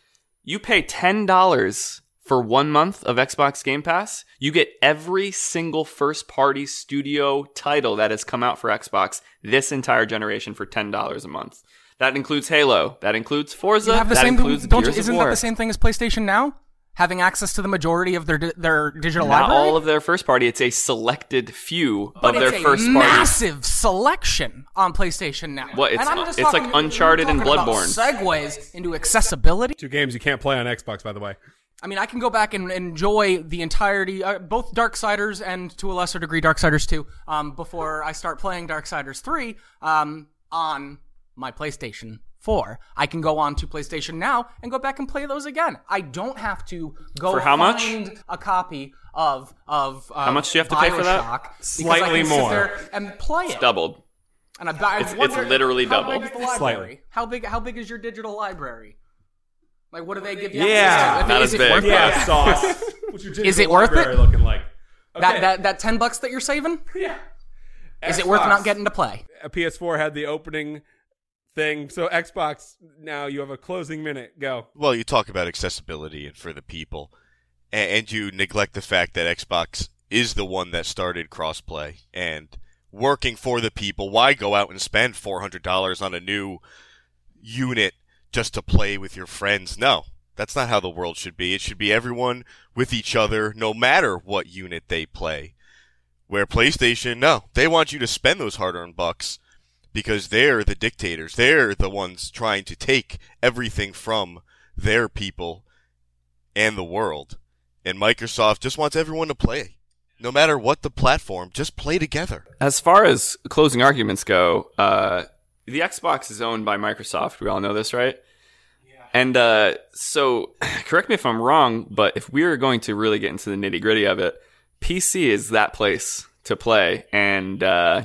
You 0.43 0.59
pay 0.59 0.83
ten 0.83 1.25
dollars 1.27 2.01
for 2.29 2.41
one 2.41 2.71
month 2.71 3.03
of 3.05 3.17
Xbox 3.17 3.65
Game 3.65 3.83
Pass. 3.83 4.25
You 4.39 4.53
get 4.53 4.69
every 4.81 5.31
single 5.33 5.85
first-party 5.85 6.67
studio 6.67 7.45
title 7.55 7.97
that 7.97 8.11
has 8.13 8.23
come 8.23 8.43
out 8.45 8.59
for 8.59 8.71
Xbox 8.71 9.21
this 9.43 9.73
entire 9.73 10.07
generation 10.07 10.55
for 10.55 10.67
ten 10.67 10.91
dollars 10.93 11.25
a 11.25 11.29
month. 11.29 11.63
That 11.99 12.15
includes 12.15 12.47
Halo. 12.49 12.99
That 13.01 13.17
includes 13.17 13.53
Forza. 13.55 13.91
You 13.91 13.97
have 13.99 14.09
the 14.09 14.15
that 14.15 14.21
same. 14.25 14.35
includes 14.35 14.67
Don't, 14.69 14.85
Gears 14.85 14.99
isn't 14.99 15.15
of 15.17 15.21
that 15.21 15.31
the 15.31 15.37
same 15.37 15.57
thing 15.57 15.69
as 15.71 15.77
PlayStation 15.77 16.23
now? 16.23 16.55
Having 16.95 17.21
access 17.21 17.53
to 17.55 17.63
the 17.63 17.69
majority 17.69 18.15
of 18.17 18.27
their 18.27 18.39
di- 18.39 18.53
their 18.57 18.91
digital 18.91 19.27
Not 19.29 19.43
library. 19.49 19.69
all 19.71 19.77
of 19.77 19.85
their 19.85 20.01
first 20.01 20.27
party. 20.27 20.47
It's 20.49 20.61
a 20.61 20.71
selected 20.71 21.55
few 21.55 22.13
but 22.21 22.37
of 22.37 22.43
it's 22.43 22.51
their 22.53 22.61
a 22.61 22.63
first 22.63 22.83
party. 22.85 22.99
massive 22.99 23.65
selection 23.65 24.65
on 24.77 24.93
PlayStation 24.93 25.51
now. 25.51 25.69
What, 25.75 25.93
it's- 25.93 26.09
And 26.09 26.19
I'm 26.19 26.27
just 26.27 26.39
it's 26.41 26.51
talking- 26.51 26.65
like 26.73 26.75
Uncharted 26.85 27.29
and 27.29 27.39
we're 27.45 27.55
about 27.55 27.69
Bloodborne. 27.69 27.97
Segues 27.97 28.75
into 28.75 28.95
accessibility. 28.97 29.75
Two 29.75 29.89
games 29.89 30.13
you 30.13 30.19
can't 30.21 30.41
play 30.41 30.59
on 30.59 30.67
Xbox, 30.67 31.03
by 31.05 31.13
the 31.13 31.21
way. 31.21 31.37
I 31.83 31.87
mean, 31.87 31.99
I 31.99 32.07
can 32.07 32.19
go 32.19 32.29
back 32.31 32.55
and 32.55 32.71
enjoy 32.73 33.43
the 33.43 33.63
entirety, 33.63 34.25
uh, 34.25 34.41
both 34.41 34.75
Darksiders 34.75 35.41
and 35.45 35.77
to 35.79 35.93
a 35.93 35.95
lesser 35.95 36.19
degree 36.19 36.41
Darksiders 36.41 36.87
2, 36.89 37.07
um, 37.29 37.53
before 37.53 38.03
I 38.03 38.13
start 38.13 38.41
playing 38.41 38.67
Darksiders 38.67 39.21
3 39.21 39.55
um, 39.81 40.27
on 40.51 40.99
my 41.37 41.53
PlayStation 41.53 42.19
4. 42.41 42.81
I 42.97 43.07
can 43.07 43.21
go 43.21 43.39
on 43.39 43.55
to 43.57 43.67
PlayStation 43.69 44.15
Now 44.15 44.49
and 44.63 44.73
go 44.73 44.79
back 44.81 44.99
and 44.99 45.09
play 45.09 45.27
those 45.27 45.47
again. 45.47 45.77
I 45.89 46.01
don't 46.01 46.39
have 46.39 46.65
to 46.67 46.95
go 47.21 47.33
For 47.33 47.41
how 47.41 47.57
much? 47.57 47.85
find 47.85 48.19
a 48.29 48.37
copy 48.39 48.93
of 49.15 49.55
of 49.69 50.11
uh, 50.15 50.25
How 50.27 50.33
much 50.33 50.51
do 50.53 50.59
you 50.59 50.61
have 50.61 50.69
to 50.69 50.77
pay 50.77 50.91
for 50.91 51.03
that? 51.05 51.23
Bioshock 51.23 51.65
Slightly 51.65 52.21
I 52.21 52.23
can 52.23 52.27
sit 52.27 52.39
more. 52.41 52.73
and 52.93 53.19
play 53.19 53.45
it. 53.47 53.61
Doubled. 53.61 54.03
And 54.61 54.69
I, 54.69 54.73
I 54.73 55.01
It's- 55.01 55.15
wonder, 55.17 55.43
it's 55.43 55.49
literally 55.49 55.87
how 55.87 56.03
doubled. 56.03 56.23
Big 56.23 56.33
is 56.33 56.37
the 56.37 56.45
library? 56.45 56.59
Slightly. 56.59 57.01
How 57.11 57.27
big? 57.27 57.45
How 57.45 57.61
big 57.61 57.79
is 57.79 57.89
your 57.89 57.99
digital 58.01 58.37
library? 58.37 58.97
Like, 59.93 60.05
what 60.07 60.15
do 60.17 60.21
they 60.21 60.37
give 60.37 60.55
you? 60.55 60.65
Yeah. 60.65 61.21
access 61.21 61.23
to? 61.23 61.29
Not 61.29 61.43
as 61.43 61.55
it 61.55 61.59
big. 61.59 61.71
worth 61.73 61.85
it? 61.85 61.89
Yeah, 61.89 62.25
sauce. 62.27 62.83
What's 63.11 63.25
your 63.25 63.33
Is 63.45 63.59
it 63.59 63.71
worth 63.71 63.93
it? 63.93 64.17
Looking 64.19 64.43
like 64.43 64.63
That, 65.15 65.25
Okay. 65.33 65.41
that 65.41 65.63
that 65.63 65.79
ten 65.79 65.99
bucks 65.99 66.19
that 66.19 66.31
you're 66.31 66.41
saving? 66.41 66.81
yeah. 66.95 67.17
Is 68.07 68.19
it 68.19 68.27
worth 68.27 68.43
not 68.43 68.65
getting 68.65 68.85
to 68.85 68.91
play? 68.91 69.25
Uh, 69.43 69.47
a 69.47 69.51
PS4 69.51 69.99
had 69.99 70.15
the 70.15 70.27
opening 70.27 70.83
thing, 71.57 71.89
so 71.91 72.09
Xbox 72.09 72.77
now 73.01 73.27
you 73.27 73.41
have 73.41 73.51
a 73.51 73.57
closing 73.57 74.05
minute. 74.05 74.39
Go. 74.39 74.69
Well, 74.75 74.95
you 74.95 75.03
talk 75.05 75.29
about 75.29 75.49
accessibility 75.49 76.27
and 76.27 76.37
for 76.37 76.53
the 76.53 76.63
people, 76.63 77.11
and, 77.73 77.91
and 77.91 78.13
you 78.13 78.31
neglect 78.31 78.75
the 78.75 78.81
fact 78.83 79.15
that 79.15 79.37
Xbox 79.39 79.89
is 80.11 80.35
the 80.35 80.45
one 80.45 80.71
that 80.71 80.87
started 80.87 81.29
crossplay 81.31 82.03
and 82.15 82.57
working 82.93 83.35
for 83.37 83.61
the 83.61 83.71
people. 83.73 84.11
Why 84.11 84.33
go 84.35 84.55
out 84.55 84.71
and 84.71 84.81
spend 84.81 85.17
four 85.17 85.41
hundred 85.41 85.63
dollars 85.63 86.01
on 86.01 86.15
a 86.15 86.21
new 86.21 86.59
unit 87.41 87.95
just 88.33 88.55
to 88.55 88.63
play 88.63 88.99
with 88.99 89.17
your 89.17 89.27
friends? 89.27 89.79
No, 89.79 90.05
that's 90.37 90.57
not 90.57 90.69
how 90.69 90.81
the 90.81 90.89
world 90.89 91.17
should 91.17 91.37
be. 91.37 91.55
It 91.55 91.61
should 91.61 91.79
be 91.79 91.93
everyone 91.93 92.45
with 92.75 92.93
each 92.93 93.17
other, 93.17 93.53
no 93.57 93.75
matter 93.75 94.17
what 94.17 94.47
unit 94.47 94.85
they 94.89 95.07
play. 95.07 95.55
Where 96.27 96.47
PlayStation, 96.47 97.19
no, 97.19 97.45
they 97.55 97.67
want 97.67 97.93
you 97.93 97.99
to 97.99 98.07
spend 98.07 98.39
those 98.39 98.57
hard-earned 98.57 98.97
bucks 98.97 99.39
because 99.93 100.29
they're 100.29 100.63
the 100.63 100.75
dictators. 100.75 101.35
They're 101.35 101.75
the 101.75 101.91
ones 101.91 102.31
trying 102.31 102.65
to 102.65 102.77
take 102.77 103.19
everything 103.43 103.93
from 103.93 104.41
their 104.77 105.09
people 105.09 105.65
and 106.55 106.77
the 106.77 106.85
world. 106.85 107.39
And 107.85 107.99
Microsoft 107.99 108.61
just 108.61 108.77
wants 108.77 108.95
everyone 108.95 109.29
to 109.29 109.35
play. 109.35 109.77
No 110.21 110.31
matter 110.31 110.59
what 110.59 110.83
the 110.83 110.91
platform, 110.91 111.51
just 111.53 111.77
play 111.77 111.99
together. 111.99 112.45
As 112.61 112.81
far 112.81 113.05
as 113.05 113.37
closing 113.49 113.83
arguments 113.83 114.25
go, 114.25 114.71
uh, 114.77 115.25
the 115.69 115.81
Xbox 115.81 116.31
is 116.31 116.41
owned 116.43 116.65
by 116.65 116.77
Microsoft. 116.77 117.41
We 117.41 117.49
all 117.49 117.61
know 117.61 117.75
this, 117.75 117.93
right? 117.93 118.17
And 119.15 119.37
uh, 119.37 119.75
so, 119.93 120.55
correct 120.61 121.09
me 121.09 121.15
if 121.15 121.25
I'm 121.25 121.41
wrong, 121.41 121.87
but 121.91 122.17
if 122.17 122.31
we 122.33 122.43
are 122.43 122.57
going 122.57 122.81
to 122.81 122.95
really 122.95 123.19
get 123.19 123.31
into 123.31 123.51
the 123.51 123.57
nitty 123.57 123.81
gritty 123.81 124.05
of 124.05 124.19
it, 124.19 124.35
PC 124.81 125.29
is 125.29 125.51
that 125.51 125.73
place 125.73 126.27
to 126.45 126.57
play, 126.57 127.05
and 127.13 127.63
uh, 127.63 128.03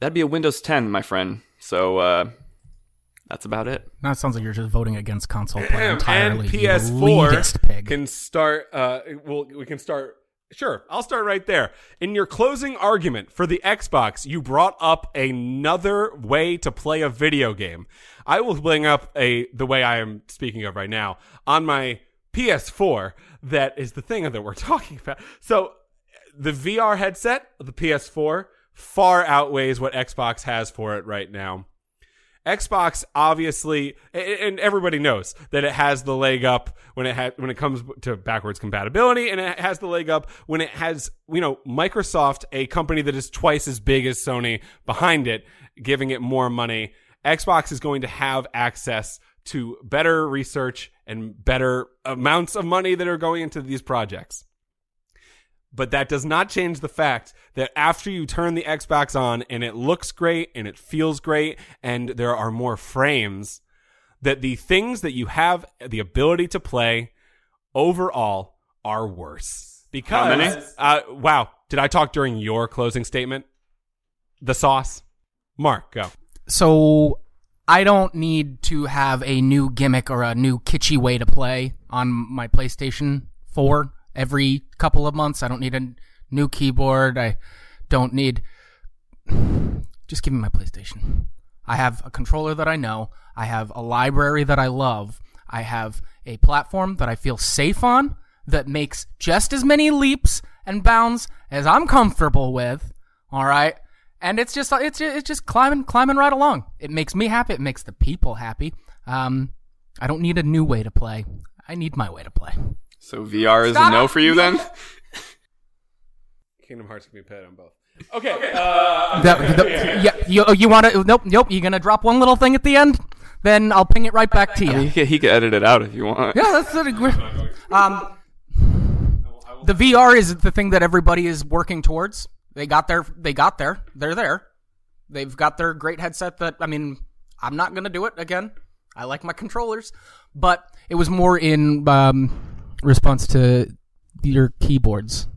that'd 0.00 0.14
be 0.14 0.20
a 0.20 0.26
Windows 0.26 0.60
10, 0.60 0.90
my 0.90 1.02
friend. 1.02 1.42
So 1.60 1.98
uh, 1.98 2.30
that's 3.28 3.44
about 3.44 3.68
it. 3.68 3.88
Now 4.02 4.10
it 4.10 4.16
sounds 4.16 4.34
like 4.34 4.44
you're 4.44 4.52
just 4.52 4.70
voting 4.70 4.96
against 4.96 5.28
console 5.28 5.62
play 5.66 5.84
and 5.84 5.92
entirely. 6.00 6.48
you 6.48 6.68
PS4 6.68 7.62
pig. 7.62 7.86
can 7.86 8.06
start. 8.06 8.66
Uh, 8.72 9.00
well, 9.24 9.44
we 9.44 9.66
can 9.66 9.78
start. 9.78 10.16
Sure, 10.50 10.84
I'll 10.88 11.02
start 11.02 11.26
right 11.26 11.44
there. 11.44 11.72
In 12.00 12.14
your 12.14 12.24
closing 12.24 12.74
argument 12.76 13.30
for 13.30 13.46
the 13.46 13.60
Xbox, 13.62 14.24
you 14.24 14.40
brought 14.40 14.76
up 14.80 15.14
another 15.14 16.14
way 16.16 16.56
to 16.56 16.72
play 16.72 17.02
a 17.02 17.10
video 17.10 17.52
game. 17.52 17.86
I 18.26 18.40
will 18.40 18.54
bring 18.54 18.86
up 18.86 19.10
a 19.14 19.46
the 19.52 19.66
way 19.66 19.82
I 19.82 19.98
am 19.98 20.22
speaking 20.28 20.64
of 20.64 20.74
right 20.74 20.88
now 20.88 21.18
on 21.46 21.66
my 21.66 22.00
PS4. 22.32 23.12
That 23.42 23.78
is 23.78 23.92
the 23.92 24.00
thing 24.00 24.30
that 24.30 24.42
we're 24.42 24.54
talking 24.54 24.98
about. 25.02 25.20
So, 25.40 25.72
the 26.36 26.52
VR 26.52 26.96
headset, 26.96 27.50
the 27.58 27.72
PS4, 27.72 28.46
far 28.72 29.26
outweighs 29.26 29.80
what 29.80 29.92
Xbox 29.92 30.42
has 30.42 30.70
for 30.70 30.96
it 30.96 31.04
right 31.04 31.30
now. 31.30 31.66
Xbox 32.48 33.04
obviously, 33.14 33.94
and 34.14 34.58
everybody 34.58 34.98
knows 34.98 35.34
that 35.50 35.64
it 35.64 35.72
has 35.72 36.02
the 36.04 36.16
leg 36.16 36.46
up 36.46 36.78
when 36.94 37.04
it 37.04 37.14
ha- 37.14 37.32
when 37.36 37.50
it 37.50 37.58
comes 37.58 37.82
to 38.00 38.16
backwards 38.16 38.58
compatibility, 38.58 39.28
and 39.28 39.38
it 39.38 39.60
has 39.60 39.80
the 39.80 39.86
leg 39.86 40.08
up 40.08 40.30
when 40.46 40.62
it 40.62 40.70
has 40.70 41.10
you 41.30 41.42
know 41.42 41.58
Microsoft, 41.68 42.44
a 42.50 42.66
company 42.66 43.02
that 43.02 43.14
is 43.14 43.28
twice 43.28 43.68
as 43.68 43.80
big 43.80 44.06
as 44.06 44.18
Sony 44.18 44.62
behind 44.86 45.26
it, 45.26 45.44
giving 45.82 46.10
it 46.10 46.22
more 46.22 46.48
money. 46.48 46.94
Xbox 47.22 47.70
is 47.70 47.80
going 47.80 48.00
to 48.00 48.08
have 48.08 48.46
access 48.54 49.20
to 49.44 49.76
better 49.82 50.26
research 50.26 50.90
and 51.06 51.44
better 51.44 51.88
amounts 52.04 52.56
of 52.56 52.64
money 52.64 52.94
that 52.94 53.06
are 53.06 53.18
going 53.18 53.42
into 53.42 53.60
these 53.60 53.82
projects. 53.82 54.44
But 55.72 55.90
that 55.90 56.08
does 56.08 56.24
not 56.24 56.48
change 56.48 56.80
the 56.80 56.88
fact 56.88 57.34
that 57.54 57.70
after 57.76 58.10
you 58.10 58.26
turn 58.26 58.54
the 58.54 58.62
Xbox 58.62 59.18
on 59.18 59.42
and 59.50 59.62
it 59.62 59.74
looks 59.74 60.12
great 60.12 60.50
and 60.54 60.66
it 60.66 60.78
feels 60.78 61.20
great 61.20 61.58
and 61.82 62.10
there 62.10 62.34
are 62.34 62.50
more 62.50 62.76
frames, 62.76 63.60
that 64.22 64.40
the 64.40 64.56
things 64.56 65.02
that 65.02 65.12
you 65.12 65.26
have 65.26 65.66
the 65.86 66.00
ability 66.00 66.48
to 66.48 66.60
play 66.60 67.12
overall 67.74 68.56
are 68.84 69.06
worse. 69.06 69.86
Because, 69.90 70.26
How 70.26 70.36
many? 70.36 70.62
Uh, 70.76 71.00
wow, 71.10 71.50
did 71.68 71.78
I 71.78 71.86
talk 71.86 72.12
during 72.12 72.36
your 72.36 72.68
closing 72.68 73.04
statement? 73.04 73.46
The 74.40 74.54
sauce? 74.54 75.02
Mark, 75.56 75.92
go. 75.92 76.10
so 76.46 77.18
I 77.66 77.84
don't 77.84 78.14
need 78.14 78.62
to 78.64 78.86
have 78.86 79.22
a 79.24 79.40
new 79.40 79.70
gimmick 79.70 80.08
or 80.08 80.22
a 80.22 80.34
new 80.34 80.60
kitschy 80.60 80.96
way 80.96 81.18
to 81.18 81.26
play 81.26 81.74
on 81.90 82.08
my 82.08 82.46
PlayStation 82.46 83.26
4 83.52 83.92
every 84.14 84.62
couple 84.78 85.06
of 85.06 85.14
months. 85.14 85.42
I 85.42 85.48
don't 85.48 85.60
need 85.60 85.74
a 85.74 85.94
new 86.30 86.48
keyboard. 86.48 87.18
I 87.18 87.36
don't 87.88 88.12
need. 88.12 88.42
Just 90.06 90.22
give 90.22 90.32
me 90.32 90.40
my 90.40 90.48
PlayStation. 90.48 91.26
I 91.66 91.76
have 91.76 92.02
a 92.04 92.10
controller 92.10 92.54
that 92.54 92.68
I 92.68 92.76
know. 92.76 93.10
I 93.36 93.44
have 93.44 93.70
a 93.74 93.82
library 93.82 94.44
that 94.44 94.58
I 94.58 94.68
love. 94.68 95.20
I 95.48 95.62
have 95.62 96.00
a 96.26 96.38
platform 96.38 96.96
that 96.96 97.08
I 97.08 97.14
feel 97.14 97.36
safe 97.36 97.84
on 97.84 98.16
that 98.46 98.66
makes 98.66 99.06
just 99.18 99.52
as 99.52 99.64
many 99.64 99.90
leaps 99.90 100.40
and 100.64 100.82
bounds 100.82 101.28
as 101.50 101.66
I'm 101.66 101.86
comfortable 101.86 102.52
with. 102.52 102.92
All 103.30 103.44
right. 103.44 103.74
And 104.20 104.40
it's 104.40 104.52
just 104.52 104.72
it's 104.72 105.00
it's 105.00 105.28
just 105.28 105.46
climbing 105.46 105.84
climbing 105.84 106.16
right 106.16 106.32
along. 106.32 106.64
It 106.80 106.90
makes 106.90 107.14
me 107.14 107.28
happy. 107.28 107.54
It 107.54 107.60
makes 107.60 107.82
the 107.82 107.92
people 107.92 108.34
happy. 108.34 108.74
Um, 109.06 109.50
I 110.00 110.06
don't 110.06 110.20
need 110.20 110.38
a 110.38 110.42
new 110.42 110.64
way 110.64 110.82
to 110.82 110.90
play. 110.90 111.24
I 111.68 111.74
need 111.74 111.96
my 111.96 112.10
way 112.10 112.22
to 112.22 112.30
play. 112.30 112.52
So 112.98 113.24
VR 113.24 113.66
is 113.66 113.72
Stop 113.72 113.92
a 113.92 113.96
no 113.96 114.08
for 114.08 114.20
you 114.20 114.34
then? 114.34 114.60
Kingdom 116.66 116.86
Hearts 116.86 117.06
can 117.06 117.18
be 117.18 117.22
paired 117.22 117.46
on 117.46 117.54
both. 117.54 117.72
Okay. 118.14 118.52
Uh, 118.54 119.22
The- 119.22 119.62
the- 119.62 119.68
yeah, 120.02 120.16
you 120.28 120.44
you 120.54 120.68
want 120.68 120.86
to? 120.86 121.02
Nope, 121.04 121.22
nope. 121.24 121.50
You 121.50 121.60
gonna 121.60 121.78
drop 121.78 122.04
one 122.04 122.18
little 122.18 122.36
thing 122.36 122.54
at 122.54 122.62
the 122.62 122.76
end? 122.76 122.98
Then 123.42 123.72
I'll 123.72 123.84
ping 123.86 124.04
it 124.04 124.12
right 124.12 124.28
back 124.30 124.54
to 124.56 124.64
you. 124.64 124.72
he, 124.78 124.90
could, 124.90 125.06
he 125.08 125.18
could 125.18 125.30
edit 125.30 125.54
it 125.54 125.62
out 125.64 125.82
if 125.82 125.94
you 125.94 126.04
want. 126.04 126.34
Yeah, 126.36 126.42
that's 126.62 126.74
a 126.74 126.92
great. 126.92 127.14
Um, 127.70 128.14
the 129.64 129.72
VR 129.74 130.16
is 130.16 130.36
the 130.36 130.50
thing 130.50 130.70
that 130.70 130.82
everybody 130.82 131.26
is 131.26 131.44
working 131.44 131.80
towards. 131.82 132.28
They 132.54 132.66
got 132.66 132.88
their, 132.88 133.04
they 133.16 133.32
got 133.32 133.58
there, 133.58 133.80
they're 133.94 134.14
there. 134.16 134.46
They've 135.08 135.34
got 135.34 135.56
their 135.56 135.72
great 135.74 136.00
headset. 136.00 136.38
That 136.38 136.56
I 136.60 136.66
mean, 136.66 136.98
I'm 137.40 137.56
not 137.56 137.74
gonna 137.74 137.88
do 137.90 138.04
it 138.06 138.14
again. 138.16 138.50
I 138.96 139.04
like 139.04 139.22
my 139.24 139.32
controllers, 139.32 139.92
but 140.34 140.64
it 140.88 140.96
was 140.96 141.08
more 141.08 141.38
in 141.38 141.88
um, 141.88 142.57
response 142.82 143.26
to 143.28 143.68
your 144.22 144.52
keyboards. 144.60 145.28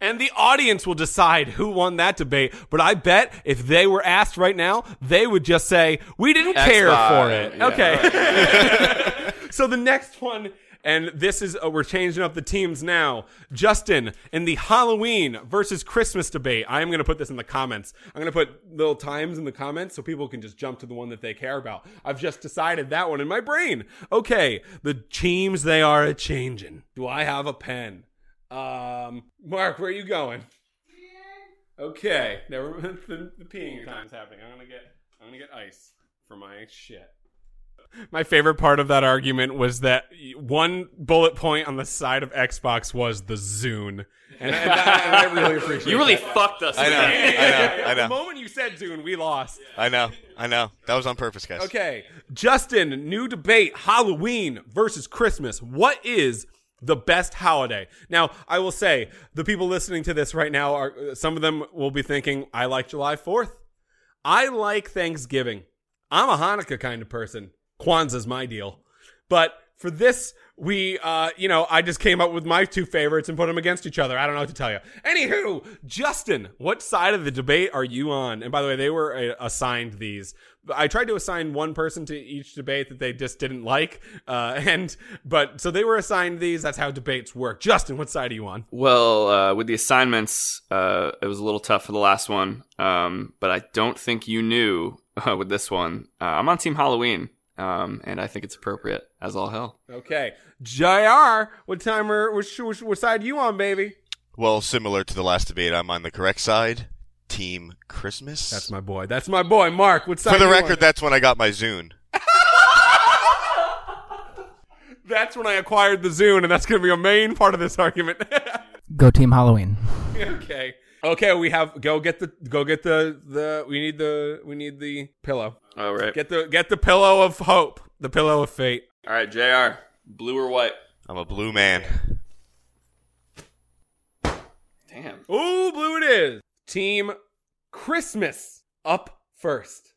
and 0.00 0.20
the 0.20 0.32
audience 0.36 0.84
will 0.84 0.94
decide 0.96 1.46
who 1.50 1.68
won 1.68 1.96
that 1.96 2.16
debate. 2.16 2.52
But 2.70 2.80
I 2.80 2.94
bet 2.94 3.32
if 3.44 3.66
they 3.66 3.86
were 3.86 4.04
asked 4.04 4.36
right 4.36 4.56
now, 4.56 4.82
they 5.00 5.26
would 5.28 5.44
just 5.44 5.68
say, 5.68 6.00
"We 6.18 6.32
didn't 6.32 6.54
care 6.54 6.88
for 6.88 7.30
it." 7.30 7.54
yeah. 7.56 7.66
Okay. 7.68 9.32
so 9.50 9.66
the 9.68 9.76
next 9.76 10.20
one, 10.20 10.50
and 10.84 11.10
this 11.14 11.42
is 11.42 11.56
uh, 11.62 11.70
we're 11.70 11.84
changing 11.84 12.22
up 12.22 12.34
the 12.34 12.42
teams 12.42 12.82
now. 12.82 13.26
Justin 13.52 14.12
in 14.32 14.44
the 14.44 14.56
Halloween 14.56 15.38
versus 15.48 15.82
Christmas 15.82 16.30
debate. 16.30 16.64
I 16.68 16.82
am 16.82 16.88
going 16.88 16.98
to 16.98 17.04
put 17.04 17.18
this 17.18 17.30
in 17.30 17.36
the 17.36 17.44
comments. 17.44 17.92
I'm 18.14 18.20
going 18.20 18.32
to 18.32 18.32
put 18.32 18.76
little 18.76 18.94
times 18.94 19.38
in 19.38 19.44
the 19.44 19.52
comments 19.52 19.94
so 19.94 20.02
people 20.02 20.28
can 20.28 20.40
just 20.40 20.56
jump 20.56 20.78
to 20.80 20.86
the 20.86 20.94
one 20.94 21.08
that 21.10 21.20
they 21.20 21.34
care 21.34 21.56
about. 21.56 21.86
I've 22.04 22.20
just 22.20 22.40
decided 22.40 22.90
that 22.90 23.08
one 23.08 23.20
in 23.20 23.28
my 23.28 23.40
brain. 23.40 23.84
Okay, 24.10 24.62
the 24.82 24.94
teams 24.94 25.62
they 25.62 25.82
are 25.82 26.04
a 26.04 26.14
changing. 26.14 26.82
Do 26.94 27.06
I 27.06 27.24
have 27.24 27.46
a 27.46 27.54
pen? 27.54 28.04
Um, 28.50 29.24
Mark, 29.44 29.78
where 29.78 29.88
are 29.88 29.92
you 29.92 30.04
going? 30.04 30.42
Okay, 31.78 32.40
never 32.48 32.74
mind. 32.74 32.98
The, 33.08 33.32
the 33.38 33.44
peeing 33.44 33.84
time's 33.84 34.12
happening. 34.12 34.40
I'm 34.44 34.56
gonna 34.56 34.68
get 34.68 34.82
I'm 35.20 35.28
gonna 35.28 35.38
get 35.38 35.52
ice 35.54 35.92
for 36.28 36.36
my 36.36 36.66
shit. 36.68 37.08
My 38.10 38.22
favorite 38.24 38.54
part 38.56 38.80
of 38.80 38.88
that 38.88 39.04
argument 39.04 39.54
was 39.54 39.80
that 39.80 40.04
one 40.36 40.88
bullet 40.98 41.34
point 41.34 41.68
on 41.68 41.76
the 41.76 41.84
side 41.84 42.22
of 42.22 42.32
Xbox 42.32 42.92
was 42.94 43.22
the 43.22 43.34
Zune, 43.34 44.04
and, 44.40 44.54
and, 44.54 44.54
that- 44.54 45.02
and 45.06 45.14
I 45.16 45.32
really 45.32 45.56
appreciate. 45.56 45.90
You 45.90 45.98
really 45.98 46.14
that. 46.16 46.34
fucked 46.34 46.62
us. 46.62 46.76
I 46.78 46.88
know. 46.88 47.00
I 47.00 47.50
know, 47.50 47.84
I 47.86 47.94
The 48.02 48.08
moment 48.08 48.38
you 48.38 48.48
said 48.48 48.72
Zune, 48.72 49.02
we 49.04 49.16
lost. 49.16 49.60
I 49.76 49.88
know, 49.88 50.10
I 50.36 50.46
know. 50.46 50.70
That 50.86 50.94
was 50.94 51.06
on 51.06 51.16
purpose, 51.16 51.46
guys. 51.46 51.62
Okay, 51.62 52.04
Justin, 52.32 53.08
new 53.08 53.28
debate: 53.28 53.76
Halloween 53.76 54.60
versus 54.68 55.06
Christmas. 55.06 55.60
What 55.62 56.04
is 56.04 56.46
the 56.80 56.96
best 56.96 57.34
holiday? 57.34 57.86
Now, 58.08 58.30
I 58.48 58.58
will 58.58 58.72
say 58.72 59.10
the 59.34 59.44
people 59.44 59.68
listening 59.68 60.02
to 60.04 60.14
this 60.14 60.34
right 60.34 60.50
now 60.50 60.74
are 60.74 61.14
some 61.14 61.36
of 61.36 61.42
them 61.42 61.64
will 61.72 61.90
be 61.90 62.02
thinking, 62.02 62.46
"I 62.52 62.64
like 62.66 62.88
July 62.88 63.16
Fourth. 63.16 63.56
I 64.24 64.48
like 64.48 64.90
Thanksgiving. 64.90 65.64
I'm 66.10 66.28
a 66.28 66.36
Hanukkah 66.36 66.78
kind 66.78 67.02
of 67.02 67.08
person. 67.08 67.50
Kwanzaa's 67.82 68.26
my 68.26 68.46
deal. 68.46 68.80
But 69.28 69.54
for 69.76 69.90
this, 69.90 70.34
we, 70.56 70.98
uh, 71.00 71.30
you 71.36 71.48
know, 71.48 71.66
I 71.68 71.82
just 71.82 71.98
came 71.98 72.20
up 72.20 72.32
with 72.32 72.44
my 72.44 72.64
two 72.64 72.86
favorites 72.86 73.28
and 73.28 73.36
put 73.36 73.46
them 73.46 73.58
against 73.58 73.86
each 73.86 73.98
other. 73.98 74.18
I 74.18 74.26
don't 74.26 74.34
know 74.34 74.42
what 74.42 74.48
to 74.48 74.54
tell 74.54 74.70
you. 74.70 74.78
Anywho, 75.04 75.66
Justin, 75.84 76.50
what 76.58 76.82
side 76.82 77.14
of 77.14 77.24
the 77.24 77.30
debate 77.30 77.70
are 77.72 77.82
you 77.82 78.10
on? 78.10 78.42
And 78.42 78.52
by 78.52 78.62
the 78.62 78.68
way, 78.68 78.76
they 78.76 78.90
were 78.90 79.16
uh, 79.16 79.34
assigned 79.44 79.94
these. 79.94 80.34
I 80.72 80.86
tried 80.86 81.08
to 81.08 81.16
assign 81.16 81.54
one 81.54 81.74
person 81.74 82.06
to 82.06 82.16
each 82.16 82.54
debate 82.54 82.88
that 82.90 83.00
they 83.00 83.12
just 83.12 83.38
didn't 83.38 83.64
like, 83.64 84.00
uh, 84.28 84.54
and 84.58 84.94
but 85.24 85.60
so 85.60 85.70
they 85.70 85.84
were 85.84 85.96
assigned 85.96 86.38
these. 86.38 86.62
That's 86.62 86.78
how 86.78 86.90
debates 86.90 87.34
work. 87.34 87.60
Justin, 87.60 87.96
what 87.96 88.10
side 88.10 88.30
are 88.30 88.34
you 88.34 88.46
on? 88.46 88.64
Well, 88.70 89.28
uh, 89.28 89.54
with 89.54 89.66
the 89.66 89.74
assignments, 89.74 90.62
uh, 90.70 91.12
it 91.20 91.26
was 91.26 91.38
a 91.38 91.44
little 91.44 91.60
tough 91.60 91.84
for 91.84 91.92
the 91.92 91.98
last 91.98 92.28
one, 92.28 92.62
um, 92.78 93.32
but 93.40 93.50
I 93.50 93.62
don't 93.72 93.98
think 93.98 94.28
you 94.28 94.42
knew 94.42 94.98
uh, 95.26 95.36
with 95.36 95.48
this 95.48 95.70
one. 95.70 96.06
Uh, 96.20 96.26
I'm 96.26 96.48
on 96.48 96.58
Team 96.58 96.76
Halloween, 96.76 97.30
um, 97.58 98.00
and 98.04 98.20
I 98.20 98.26
think 98.26 98.44
it's 98.44 98.54
appropriate 98.56 99.02
as 99.20 99.36
all 99.36 99.48
hell. 99.50 99.78
Okay, 99.90 100.32
Jr. 100.62 101.52
What 101.66 101.80
timer? 101.80 102.30
Which, 102.32 102.58
which, 102.58 102.82
what 102.82 102.98
side 102.98 103.22
you 103.22 103.38
on, 103.38 103.56
baby? 103.56 103.94
Well, 104.36 104.60
similar 104.60 105.04
to 105.04 105.14
the 105.14 105.22
last 105.22 105.48
debate, 105.48 105.72
I'm 105.74 105.90
on 105.90 106.02
the 106.02 106.10
correct 106.10 106.40
side. 106.40 106.86
Team 107.28 107.74
Christmas. 107.88 108.50
That's 108.50 108.70
my 108.70 108.80
boy. 108.80 109.06
That's 109.06 109.28
my 109.28 109.42
boy, 109.42 109.70
Mark. 109.70 110.06
What 110.06 110.18
side? 110.20 110.32
For 110.32 110.38
the 110.38 110.44
you 110.46 110.54
on? 110.54 110.62
record, 110.62 110.80
that's 110.80 111.00
when 111.00 111.12
I 111.12 111.18
got 111.20 111.38
my 111.38 111.48
Zune. 111.50 111.92
That's 115.04 115.36
when 115.36 115.46
I 115.46 115.54
acquired 115.54 116.02
the 116.02 116.08
Zune, 116.08 116.42
and 116.42 116.50
that's 116.50 116.64
going 116.64 116.80
to 116.80 116.82
be 116.82 116.90
a 116.90 116.96
main 116.96 117.34
part 117.34 117.54
of 117.54 117.60
this 117.60 117.78
argument. 117.78 118.22
Go 118.96 119.10
Team 119.10 119.32
Halloween. 119.32 119.76
okay. 120.16 120.74
Okay, 121.04 121.34
we 121.34 121.50
have 121.50 121.80
go 121.80 121.98
get 121.98 122.20
the 122.20 122.28
go 122.48 122.64
get 122.64 122.84
the 122.84 123.20
the 123.26 123.64
we 123.68 123.80
need 123.80 123.98
the 123.98 124.40
we 124.44 124.54
need 124.54 124.78
the 124.78 125.08
pillow. 125.22 125.56
All 125.76 125.94
right. 125.94 126.14
Get 126.14 126.28
the 126.28 126.46
get 126.48 126.68
the 126.68 126.76
pillow 126.76 127.22
of 127.22 127.38
hope, 127.38 127.80
the 127.98 128.08
pillow 128.08 128.42
of 128.42 128.50
fate. 128.50 128.84
All 129.06 129.12
right, 129.12 129.30
Jr. 129.30 129.78
Blue 130.06 130.38
or 130.38 130.48
white? 130.48 130.74
I'm 131.08 131.16
a 131.16 131.24
blue 131.24 131.52
man. 131.52 131.82
Damn. 134.22 135.20
Ooh, 135.28 135.72
blue 135.72 135.96
it 135.96 136.04
is. 136.04 136.40
Team 136.68 137.12
Christmas 137.72 138.62
up 138.84 139.22
first. 139.36 139.94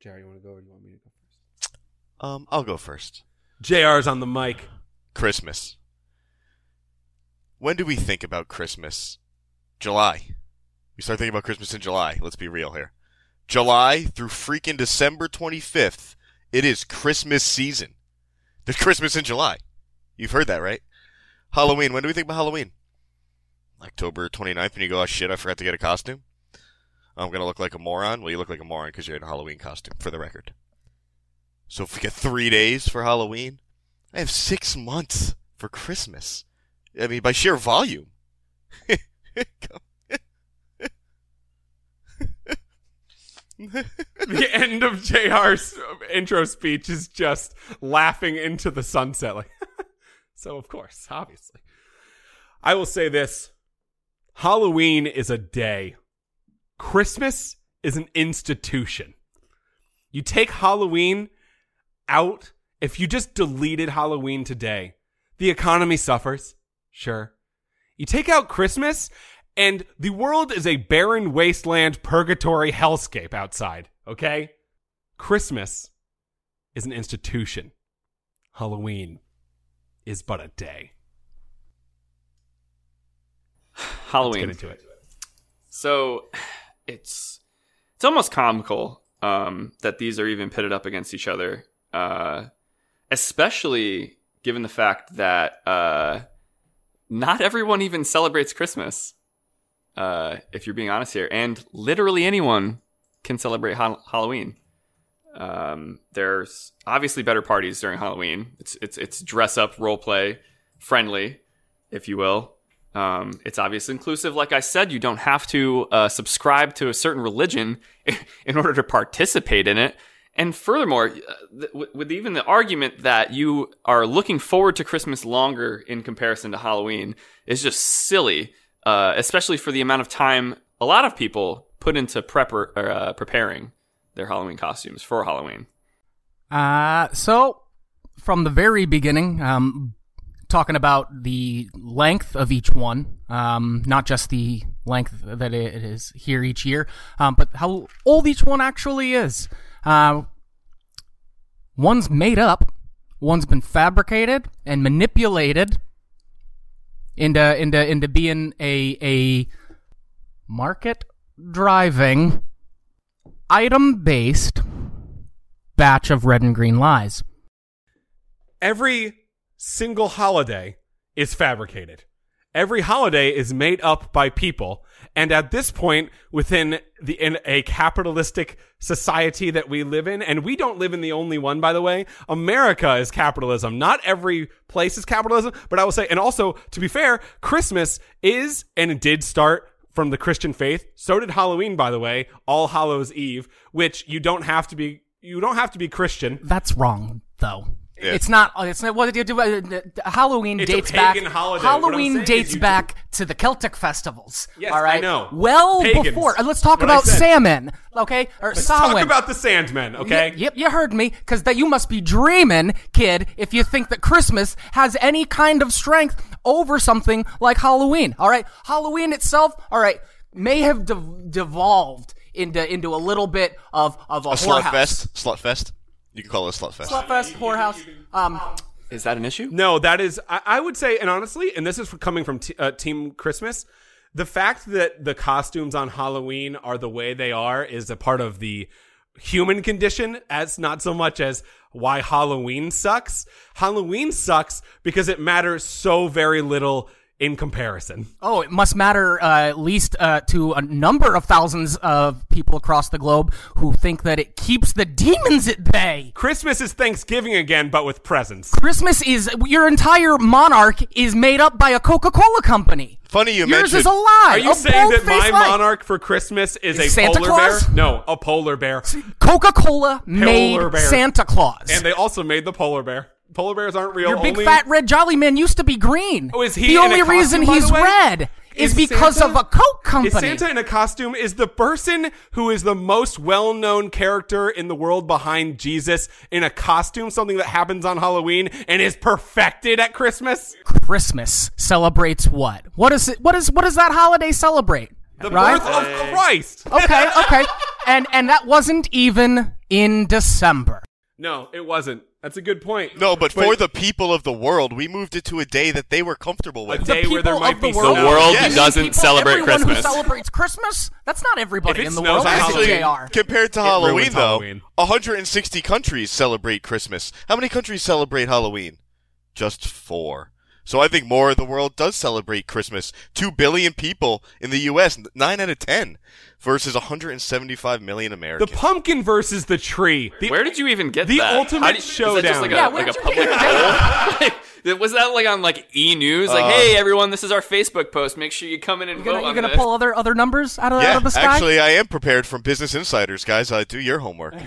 Jerry, 0.00 0.20
you 0.20 0.26
want 0.26 0.40
to 0.40 0.48
go 0.48 0.54
or 0.54 0.60
do 0.60 0.66
you 0.66 0.72
want 0.72 0.84
me 0.84 0.90
to 0.92 0.96
go 0.96 1.10
first? 1.20 1.78
Um, 2.20 2.46
I'll 2.50 2.62
go 2.62 2.76
first. 2.78 3.24
JR's 3.60 4.06
on 4.06 4.20
the 4.20 4.26
mic. 4.26 4.68
Christmas. 5.14 5.76
When 7.58 7.76
do 7.76 7.84
we 7.84 7.96
think 7.96 8.22
about 8.22 8.48
Christmas? 8.48 9.18
July. 9.80 10.28
We 10.96 11.02
start 11.02 11.18
thinking 11.18 11.30
about 11.30 11.44
Christmas 11.44 11.74
in 11.74 11.80
July. 11.80 12.18
Let's 12.20 12.36
be 12.36 12.48
real 12.48 12.72
here. 12.72 12.92
July 13.46 14.04
through 14.04 14.28
freaking 14.28 14.76
December 14.76 15.28
25th, 15.28 16.16
it 16.52 16.64
is 16.64 16.84
Christmas 16.84 17.44
season. 17.44 17.94
There's 18.64 18.76
Christmas 18.82 19.14
in 19.14 19.24
July. 19.24 19.58
You've 20.16 20.30
heard 20.30 20.46
that, 20.46 20.62
right? 20.62 20.80
Halloween. 21.52 21.92
When 21.92 22.02
do 22.02 22.08
we 22.08 22.12
think 22.12 22.24
about 22.24 22.36
Halloween? 22.36 22.72
October 23.82 24.28
29th 24.30 24.74
when 24.74 24.82
you 24.82 24.88
go, 24.88 25.02
oh 25.02 25.06
shit, 25.06 25.30
I 25.30 25.36
forgot 25.36 25.58
to 25.58 25.64
get 25.64 25.74
a 25.74 25.78
costume. 25.78 26.22
I'm 27.16 27.28
going 27.28 27.40
to 27.40 27.46
look 27.46 27.60
like 27.60 27.74
a 27.74 27.78
moron. 27.78 28.22
Well, 28.22 28.30
you 28.30 28.38
look 28.38 28.48
like 28.48 28.60
a 28.60 28.64
moron 28.64 28.88
because 28.88 29.06
you're 29.06 29.16
in 29.16 29.22
a 29.22 29.26
Halloween 29.26 29.58
costume, 29.58 29.94
for 29.98 30.10
the 30.10 30.18
record. 30.18 30.54
So 31.68 31.84
if 31.84 31.94
we 31.94 32.00
get 32.00 32.12
three 32.12 32.48
days 32.48 32.88
for 32.88 33.02
Halloween, 33.02 33.60
I 34.14 34.18
have 34.20 34.30
six 34.30 34.76
months 34.76 35.34
for 35.56 35.68
Christmas. 35.68 36.44
I 36.98 37.06
mean, 37.06 37.20
by 37.20 37.32
sheer 37.32 37.56
volume. 37.56 38.08
the 43.58 44.48
end 44.52 44.82
of 44.82 45.02
JR's 45.02 45.74
intro 46.12 46.44
speech 46.44 46.88
is 46.88 47.08
just 47.08 47.54
laughing 47.80 48.36
into 48.36 48.70
the 48.70 48.82
sunset. 48.82 49.34
Like, 49.34 49.50
so 50.34 50.56
of 50.56 50.68
course, 50.68 51.06
obviously. 51.10 51.60
I 52.62 52.74
will 52.74 52.86
say 52.86 53.08
this 53.08 53.50
Halloween 54.34 55.06
is 55.06 55.30
a 55.30 55.38
day, 55.38 55.96
Christmas 56.78 57.56
is 57.82 57.96
an 57.96 58.08
institution. 58.14 59.14
You 60.10 60.22
take 60.22 60.50
Halloween 60.50 61.30
out, 62.08 62.52
if 62.80 63.00
you 63.00 63.06
just 63.06 63.34
deleted 63.34 63.90
Halloween 63.90 64.44
today, 64.44 64.94
the 65.38 65.50
economy 65.50 65.96
suffers. 65.96 66.54
Sure. 66.90 67.32
You 67.96 68.04
take 68.04 68.28
out 68.28 68.48
Christmas, 68.48 69.08
and 69.56 69.84
the 69.98 70.10
world 70.10 70.52
is 70.52 70.66
a 70.66 70.76
barren 70.76 71.32
wasteland 71.32 72.02
purgatory 72.02 72.72
hellscape 72.72 73.32
outside, 73.32 73.88
okay? 74.06 74.50
Christmas 75.18 75.90
is 76.74 76.84
an 76.84 76.92
institution. 76.92 77.72
Halloween 78.52 79.20
is 80.04 80.22
but 80.22 80.40
a 80.40 80.48
day. 80.48 80.92
Halloween. 84.08 84.48
Let's 84.48 84.60
get 84.60 84.70
into 84.70 84.74
it. 84.74 84.82
So 85.68 86.26
it's 86.86 87.40
it's 87.94 88.04
almost 88.04 88.30
comical 88.30 89.02
um, 89.22 89.72
that 89.82 89.98
these 89.98 90.20
are 90.20 90.26
even 90.26 90.50
pitted 90.50 90.72
up 90.72 90.86
against 90.86 91.14
each 91.14 91.28
other, 91.28 91.64
uh, 91.92 92.44
especially 93.10 94.18
given 94.42 94.62
the 94.62 94.68
fact 94.68 95.16
that 95.16 95.60
uh, 95.66 96.20
not 97.08 97.40
everyone 97.40 97.82
even 97.82 98.04
celebrates 98.04 98.52
Christmas. 98.52 99.14
Uh, 99.96 100.36
if 100.52 100.66
you're 100.66 100.74
being 100.74 100.90
honest 100.90 101.12
here, 101.14 101.28
and 101.30 101.64
literally 101.72 102.24
anyone 102.24 102.80
can 103.24 103.38
celebrate 103.38 103.74
ha- 103.74 103.98
Halloween. 104.10 104.56
Um, 105.34 106.00
there's 106.12 106.72
obviously 106.86 107.22
better 107.22 107.42
parties 107.42 107.80
during 107.80 107.98
Halloween. 107.98 108.52
It's 108.58 108.76
it's 108.82 108.98
it's 108.98 109.20
dress 109.22 109.58
up, 109.58 109.78
role 109.78 109.98
play, 109.98 110.38
friendly, 110.78 111.40
if 111.90 112.08
you 112.08 112.16
will. 112.16 112.54
Um, 112.94 113.32
it's 113.44 113.58
obviously 113.58 113.92
inclusive. 113.92 114.34
Like 114.34 114.52
I 114.52 114.60
said, 114.60 114.90
you 114.90 114.98
don't 114.98 115.18
have 115.18 115.46
to 115.48 115.86
uh, 115.92 116.08
subscribe 116.08 116.74
to 116.76 116.88
a 116.88 116.94
certain 116.94 117.22
religion 117.22 117.78
in 118.46 118.56
order 118.56 118.72
to 118.72 118.82
participate 118.82 119.68
in 119.68 119.76
it. 119.76 119.94
And 120.34 120.54
furthermore, 120.54 121.08
uh, 121.08 121.32
th- 121.60 121.72
with- 121.74 121.94
with 121.94 122.12
even 122.12 122.32
the 122.32 122.44
argument 122.44 123.02
that 123.02 123.32
you 123.32 123.70
are 123.84 124.06
looking 124.06 124.38
forward 124.38 124.76
to 124.76 124.84
Christmas 124.84 125.24
longer 125.26 125.82
in 125.86 126.02
comparison 126.02 126.52
to 126.52 126.58
Halloween 126.58 127.14
is 127.46 127.62
just 127.62 127.80
silly, 127.80 128.52
uh, 128.86 129.12
especially 129.16 129.58
for 129.58 129.72
the 129.72 129.82
amount 129.82 130.00
of 130.00 130.08
time 130.08 130.54
a 130.80 130.86
lot 130.86 131.04
of 131.04 131.16
people 131.16 131.66
put 131.80 131.96
into 131.96 132.22
prep 132.22 132.52
or, 132.52 132.72
uh, 132.78 133.12
preparing 133.12 133.72
their 134.14 134.26
Halloween 134.26 134.56
costumes 134.56 135.02
for 135.02 135.24
Halloween. 135.24 135.66
Uh, 136.50 137.08
so 137.12 137.62
from 138.18 138.44
the 138.44 138.50
very 138.50 138.86
beginning, 138.86 139.42
um, 139.42 139.94
talking 140.48 140.76
about 140.76 141.22
the 141.24 141.68
length 141.74 142.36
of 142.36 142.52
each 142.52 142.72
one, 142.72 143.18
um, 143.28 143.82
not 143.86 144.06
just 144.06 144.30
the 144.30 144.62
length 144.84 145.20
that 145.24 145.52
it 145.52 145.82
is 145.82 146.12
here 146.14 146.44
each 146.44 146.64
year, 146.64 146.86
um, 147.18 147.34
but 147.34 147.48
how 147.54 147.88
old 148.04 148.26
each 148.26 148.44
one 148.44 148.60
actually 148.60 149.14
is. 149.14 149.48
Uh, 149.84 150.22
one's 151.76 152.08
made 152.08 152.38
up, 152.38 152.72
one's 153.20 153.46
been 153.46 153.60
fabricated 153.60 154.48
and 154.64 154.82
manipulated 154.82 155.78
into 157.16 157.56
into 157.56 157.86
into 157.86 158.08
being 158.08 158.52
a 158.60 158.96
a 159.02 159.48
market 160.48 161.04
driving 161.50 162.42
item 163.50 164.02
based 164.02 164.62
batch 165.76 166.10
of 166.10 166.24
red 166.24 166.42
and 166.42 166.54
green 166.54 166.78
lies. 166.78 167.22
every 168.62 169.18
single 169.56 170.08
holiday 170.08 170.76
is 171.14 171.34
fabricated. 171.34 172.04
Every 172.54 172.80
holiday 172.80 173.28
is 173.30 173.52
made 173.52 173.80
up 173.82 174.12
by 174.12 174.30
people. 174.30 174.84
And 175.14 175.32
at 175.32 175.50
this 175.50 175.70
point, 175.70 176.10
within 176.30 176.78
the, 177.02 177.14
in 177.14 177.38
a 177.44 177.62
capitalistic 177.62 178.58
society 178.78 179.50
that 179.50 179.68
we 179.68 179.82
live 179.82 180.06
in, 180.06 180.20
and 180.22 180.44
we 180.44 180.56
don't 180.56 180.78
live 180.78 180.92
in 180.92 181.00
the 181.00 181.12
only 181.12 181.38
one, 181.38 181.60
by 181.60 181.72
the 181.72 181.80
way, 181.80 182.06
America 182.28 182.96
is 182.96 183.10
capitalism. 183.10 183.78
Not 183.78 184.00
every 184.04 184.48
place 184.68 184.98
is 184.98 185.04
capitalism, 185.04 185.52
but 185.70 185.78
I 185.78 185.84
will 185.84 185.92
say, 185.92 186.06
and 186.08 186.18
also, 186.18 186.54
to 186.70 186.80
be 186.80 186.88
fair, 186.88 187.20
Christmas 187.40 187.98
is 188.22 188.64
and 188.76 189.00
did 189.00 189.24
start 189.24 189.70
from 189.92 190.10
the 190.10 190.18
Christian 190.18 190.52
faith. 190.52 190.86
So 190.94 191.18
did 191.18 191.30
Halloween, 191.30 191.74
by 191.74 191.90
the 191.90 191.98
way, 191.98 192.28
All 192.46 192.68
Hallows 192.68 193.12
Eve, 193.14 193.48
which 193.72 194.04
you 194.06 194.20
don't 194.20 194.42
have 194.42 194.68
to 194.68 194.76
be, 194.76 195.00
you 195.22 195.40
don't 195.40 195.56
have 195.56 195.70
to 195.70 195.78
be 195.78 195.88
Christian. 195.88 196.38
That's 196.42 196.76
wrong, 196.76 197.22
though. 197.38 197.68
Yeah. 197.98 198.12
It's 198.12 198.28
not. 198.28 198.52
It's 198.58 198.82
not. 198.82 198.94
What 198.94 199.06
did 199.06 199.16
you 199.16 199.24
do? 199.24 199.40
uh, 199.40 199.80
Halloween 200.04 200.60
It's 200.60 200.70
a 200.70 200.74
dates 200.76 200.92
back. 200.92 201.16
holiday. 201.18 201.64
Halloween 201.64 202.24
dates 202.24 202.54
you- 202.54 202.60
back 202.60 202.94
to 203.12 203.24
the 203.24 203.34
Celtic 203.34 203.74
festivals. 203.74 204.48
Yes, 204.58 204.70
all 204.72 204.82
right. 204.82 204.98
I 204.98 205.00
know. 205.00 205.28
Well 205.32 205.80
Pagans. 205.82 206.04
before. 206.08 206.38
uh, 206.38 206.42
Let's 206.42 206.60
talk 206.60 206.80
What 206.80 206.84
about 206.84 207.04
salmon. 207.04 207.72
Okay, 207.96 208.28
or 208.42 208.50
Let's 208.50 208.64
Samhain. 208.66 208.92
talk 208.96 209.02
about 209.02 209.26
the 209.26 209.32
Sandmen, 209.32 209.96
okay? 209.96 210.34
Yep, 210.36 210.52
you 210.56 210.68
heard 210.70 210.92
me, 210.92 211.08
because 211.08 211.44
that 211.44 211.56
you 211.56 211.64
must 211.66 211.88
be 211.88 212.02
dreaming, 212.02 212.74
kid, 212.92 213.26
if 213.38 213.54
you 213.54 213.62
think 213.64 213.88
that 213.88 214.02
Christmas 214.02 214.54
has 214.72 214.98
any 215.00 215.24
kind 215.24 215.62
of 215.62 215.72
strength 215.72 216.22
over 216.44 216.78
something 216.78 217.24
like 217.40 217.56
Halloween. 217.56 218.14
All 218.18 218.28
right, 218.28 218.44
Halloween 218.66 219.14
itself, 219.14 219.54
all 219.72 219.80
right, 219.80 219.98
may 220.34 220.60
have 220.60 220.84
de- 220.84 221.14
devolved 221.30 222.12
into 222.34 222.70
into 222.70 222.94
a 222.94 222.98
little 222.98 223.26
bit 223.26 223.56
of 223.72 223.96
of 224.10 224.26
a, 224.26 224.30
A 224.30 224.34
slut 224.34 224.70
fest. 224.70 225.14
Slut 225.14 225.38
fest. 225.38 225.72
You 226.16 226.22
can 226.22 226.30
call 226.30 226.48
it 226.48 226.56
a 226.56 226.58
slut 226.58 226.72
fest. 226.72 226.90
Slutfest, 226.90 227.34
whorehouse. 227.34 227.86
Um, 228.12 228.40
Is 228.90 229.02
that 229.02 229.18
an 229.18 229.26
issue? 229.26 229.50
No, 229.52 229.78
that 229.78 230.00
is, 230.00 230.18
I, 230.28 230.40
I 230.46 230.60
would 230.60 230.76
say, 230.76 230.96
and 230.96 231.10
honestly, 231.10 231.54
and 231.54 231.66
this 231.66 231.78
is 231.78 231.90
coming 231.94 232.24
from 232.24 232.38
t- 232.38 232.54
uh, 232.58 232.70
Team 232.70 233.10
Christmas, 233.10 233.66
the 234.14 234.24
fact 234.24 234.64
that 234.66 235.04
the 235.04 235.14
costumes 235.14 235.74
on 235.74 235.88
Halloween 235.88 236.56
are 236.56 236.78
the 236.78 236.88
way 236.88 237.12
they 237.12 237.32
are 237.32 237.62
is 237.62 237.90
a 237.90 237.96
part 237.96 238.22
of 238.22 238.38
the 238.38 238.66
human 239.18 239.60
condition, 239.60 240.20
as 240.30 240.58
not 240.58 240.80
so 240.80 240.94
much 240.94 241.20
as 241.20 241.42
why 241.72 242.00
Halloween 242.00 242.70
sucks. 242.70 243.26
Halloween 243.54 244.10
sucks 244.10 244.62
because 244.82 245.08
it 245.08 245.20
matters 245.20 245.64
so 245.64 246.08
very 246.08 246.40
little 246.40 246.88
in 247.18 247.34
comparison. 247.36 248.06
Oh, 248.20 248.42
it 248.42 248.50
must 248.50 248.76
matter 248.76 249.22
uh, 249.22 249.48
at 249.48 249.58
least 249.58 249.96
uh, 249.98 250.20
to 250.28 250.52
a 250.52 250.60
number 250.62 251.14
of 251.14 251.24
thousands 251.24 251.76
of 251.76 252.28
people 252.28 252.56
across 252.56 252.88
the 252.90 252.98
globe 252.98 253.32
who 253.56 253.72
think 253.72 254.02
that 254.02 254.18
it 254.18 254.36
keeps 254.36 254.72
the 254.72 254.84
demons 254.84 255.48
at 255.48 255.64
bay. 255.72 256.12
Christmas 256.14 256.60
is 256.60 256.72
Thanksgiving 256.74 257.34
again, 257.34 257.70
but 257.70 257.84
with 257.86 258.02
presents. 258.02 258.50
Christmas 258.54 259.00
is 259.02 259.30
your 259.46 259.66
entire 259.66 260.18
monarch 260.18 260.80
is 260.96 261.14
made 261.14 261.40
up 261.40 261.58
by 261.58 261.70
a 261.70 261.80
Coca-Cola 261.80 262.42
company. 262.42 262.98
Funny 263.08 263.32
you 263.32 263.46
Yours 263.46 263.50
mentioned. 263.72 263.80
is 263.80 263.86
a 263.86 263.90
lie. 263.90 264.26
Are 264.32 264.38
you 264.38 264.50
a 264.50 264.54
saying 264.54 264.90
that 264.90 265.04
my 265.06 265.12
bold-faced 265.12 265.32
lie. 265.32 265.48
monarch 265.48 265.84
for 265.84 265.98
Christmas 265.98 266.56
is, 266.56 266.78
Is 266.78 266.86
a 266.86 266.88
Santa 266.90 267.18
polar 267.20 267.28
Claus? 267.28 267.66
bear? 267.66 267.74
No, 267.76 268.04
a 268.08 268.16
polar 268.16 268.56
bear. 268.56 268.82
Coca-Cola 269.20 270.02
made 270.06 270.58
bear. 270.70 270.80
Santa 270.80 271.24
Claus. 271.24 271.68
And 271.70 271.84
they 271.84 271.92
also 271.92 272.22
made 272.22 272.44
the 272.44 272.52
polar 272.52 272.82
bear. 272.82 273.08
Polar 273.34 273.54
bears 273.54 273.76
aren't 273.76 273.94
real. 273.94 274.08
Your 274.10 274.22
big 274.22 274.34
only- 274.34 274.44
fat 274.44 274.66
red 274.66 274.86
jolly 274.86 275.16
man 275.16 275.36
used 275.36 275.56
to 275.58 275.64
be 275.64 275.76
green. 275.76 276.30
Oh, 276.32 276.42
is 276.42 276.54
he 276.54 276.68
the 276.68 276.78
only 276.78 276.98
costume, 276.98 277.10
reason 277.18 277.42
he's 277.42 277.70
red 277.70 278.28
is, 278.54 278.70
Is 278.70 278.88
because 278.88 279.16
Santa- 279.16 279.30
of 279.34 279.40
a 279.40 279.44
Coke 279.44 279.84
company. 279.84 280.08
Is 280.14 280.20
Santa 280.38 280.48
in 280.50 280.56
a 280.56 280.64
costume 280.64 281.14
is 281.14 281.34
the 281.34 281.46
person 281.46 282.10
who 282.32 282.48
is 282.50 282.62
the 282.62 282.74
most 282.74 283.18
well-known 283.18 283.90
character 283.90 284.48
in 284.48 284.68
the 284.68 284.74
world 284.74 285.06
behind 285.06 285.58
Jesus 285.58 286.08
in 286.30 286.42
a 286.42 286.48
costume, 286.50 287.10
something 287.10 287.36
that 287.36 287.46
happens 287.46 287.84
on 287.84 287.98
Halloween 287.98 288.48
and 288.66 288.80
is 288.80 288.96
perfected 288.96 289.78
at 289.78 289.92
Christmas. 289.92 290.56
Christmas 290.64 291.50
celebrates 291.56 292.26
what? 292.28 292.64
What 292.74 292.92
is 292.92 293.08
it? 293.08 293.20
What 293.20 293.34
is 293.34 293.50
what 293.52 293.62
does 293.62 293.74
that 293.74 293.92
holiday 293.92 294.32
celebrate? 294.32 294.90
The 295.20 295.30
right? 295.30 295.58
birth 295.60 295.68
of 295.68 296.12
Christ. 296.14 296.66
okay, 296.72 297.10
okay, 297.26 297.44
and 297.86 298.06
and 298.12 298.28
that 298.28 298.46
wasn't 298.46 298.88
even 298.92 299.52
in 299.68 300.06
December. 300.06 300.82
No, 301.18 301.48
it 301.52 301.64
wasn't. 301.66 302.02
That's 302.26 302.36
a 302.36 302.42
good 302.42 302.60
point. 302.60 302.98
no, 302.98 303.14
but 303.14 303.30
for 303.32 303.54
the 303.54 303.68
people 303.68 304.12
of 304.12 304.24
the 304.24 304.32
world, 304.32 304.72
we 304.72 304.88
moved 304.88 305.14
it 305.14 305.22
to 305.26 305.38
a 305.38 305.44
day 305.44 305.70
that 305.70 305.90
they 305.90 306.02
were 306.02 306.16
comfortable 306.16 306.66
with. 306.66 306.78
a 306.78 306.80
with. 306.80 306.86
day 306.88 307.02
the 307.04 307.08
where 307.10 307.22
there 307.22 307.34
people 307.34 307.40
might 307.40 307.54
of 307.54 307.60
the 307.60 307.70
be 307.70 307.76
world, 307.76 307.96
The 307.98 308.02
world 308.04 308.32
Yes. 308.34 308.54
doesn't 308.56 308.82
people, 308.82 308.94
celebrate 309.00 309.32
everyone 309.34 309.46
Christmas. 309.62 309.76
Who 309.76 309.82
celebrates 309.82 310.30
Christmas? 310.30 310.90
That's 311.04 311.22
not 311.22 311.38
everybody 311.38 311.80
in 311.86 311.94
the 311.94 312.00
snows 312.00 312.24
world. 312.24 312.26
Actually, 312.26 312.66
That's 312.66 312.82
Halloween- 312.82 313.08
Compared 313.12 313.52
to 313.52 313.60
It 313.60 313.62
Halloween, 313.62 314.12
though, 314.12 314.18
Halloween. 314.40 314.62
160 314.74 315.62
countries 315.62 316.10
celebrate 316.10 316.64
Christmas. 316.64 317.12
How 317.28 317.36
many 317.36 317.48
countries 317.48 317.82
celebrate 317.82 318.26
Halloween? 318.28 318.78
Just 319.36 319.64
four. 319.68 320.32
So 320.66 320.80
I 320.80 320.88
think 320.88 321.06
more 321.06 321.30
of 321.30 321.36
the 321.38 321.44
world 321.46 321.74
does 321.76 321.96
celebrate 321.96 322.46
Christmas. 322.46 322.92
Two 323.14 323.30
billion 323.30 323.72
people 323.72 324.22
in 324.40 324.50
the 324.50 324.58
U.S., 324.58 324.98
nine 325.14 325.40
out 325.40 325.48
of 325.48 325.58
ten, 325.60 325.96
versus 326.40 326.74
175 326.74 327.80
million 327.80 328.12
Americans. 328.12 328.50
The 328.50 328.56
pumpkin 328.56 329.02
versus 329.02 329.46
the 329.46 329.56
tree. 329.56 330.12
The- 330.20 330.28
Where 330.30 330.44
did 330.44 330.58
you 330.58 330.66
even 330.66 330.90
get 330.90 331.06
The 331.06 331.18
that? 331.18 331.32
The 331.32 331.38
ultimate 331.38 331.64
How 331.66 331.72
do 331.72 331.78
you- 331.78 331.78
is 331.78 331.86
that 331.86 331.88
just 331.88 331.96
showdown. 331.96 332.42
like 332.42 332.50
a, 332.50 332.54
Yeah, 332.54 332.66
like 332.66 332.88
a 332.88 332.92
public 333.00 333.28
poll? 333.30 334.78
Was 334.80 334.92
that 334.94 335.06
like 335.14 335.28
on 335.28 335.40
like 335.42 335.68
E 335.76 335.94
News? 335.94 336.28
Like, 336.28 336.44
Uh, 336.44 336.50
hey 336.50 336.76
everyone, 336.76 337.10
this 337.10 337.22
is 337.22 337.30
our 337.30 337.40
Facebook 337.40 337.92
post. 337.92 338.16
Make 338.16 338.32
sure 338.32 338.48
you 338.48 338.58
come 338.58 338.82
in 338.82 338.88
and 338.88 338.98
You 338.98 339.04
vote 339.04 339.10
gonna, 339.12 339.22
you 339.22 339.28
on 339.28 339.34
gonna 339.36 339.48
this. 339.48 339.56
pull 339.56 339.70
other 339.72 339.94
other 339.96 340.12
numbers 340.12 340.58
out 340.58 340.72
of, 340.72 340.82
out 340.82 340.96
of 340.96 341.04
the 341.04 341.10
sky? 341.10 341.22
actually, 341.22 341.60
I 341.60 341.68
am 341.70 341.86
prepared 341.86 342.26
from 342.26 342.42
Business 342.42 342.74
Insiders, 342.74 343.24
guys. 343.24 343.52
Uh, 343.52 343.62
do 343.66 343.78
your 343.78 344.00
homework. 344.00 344.34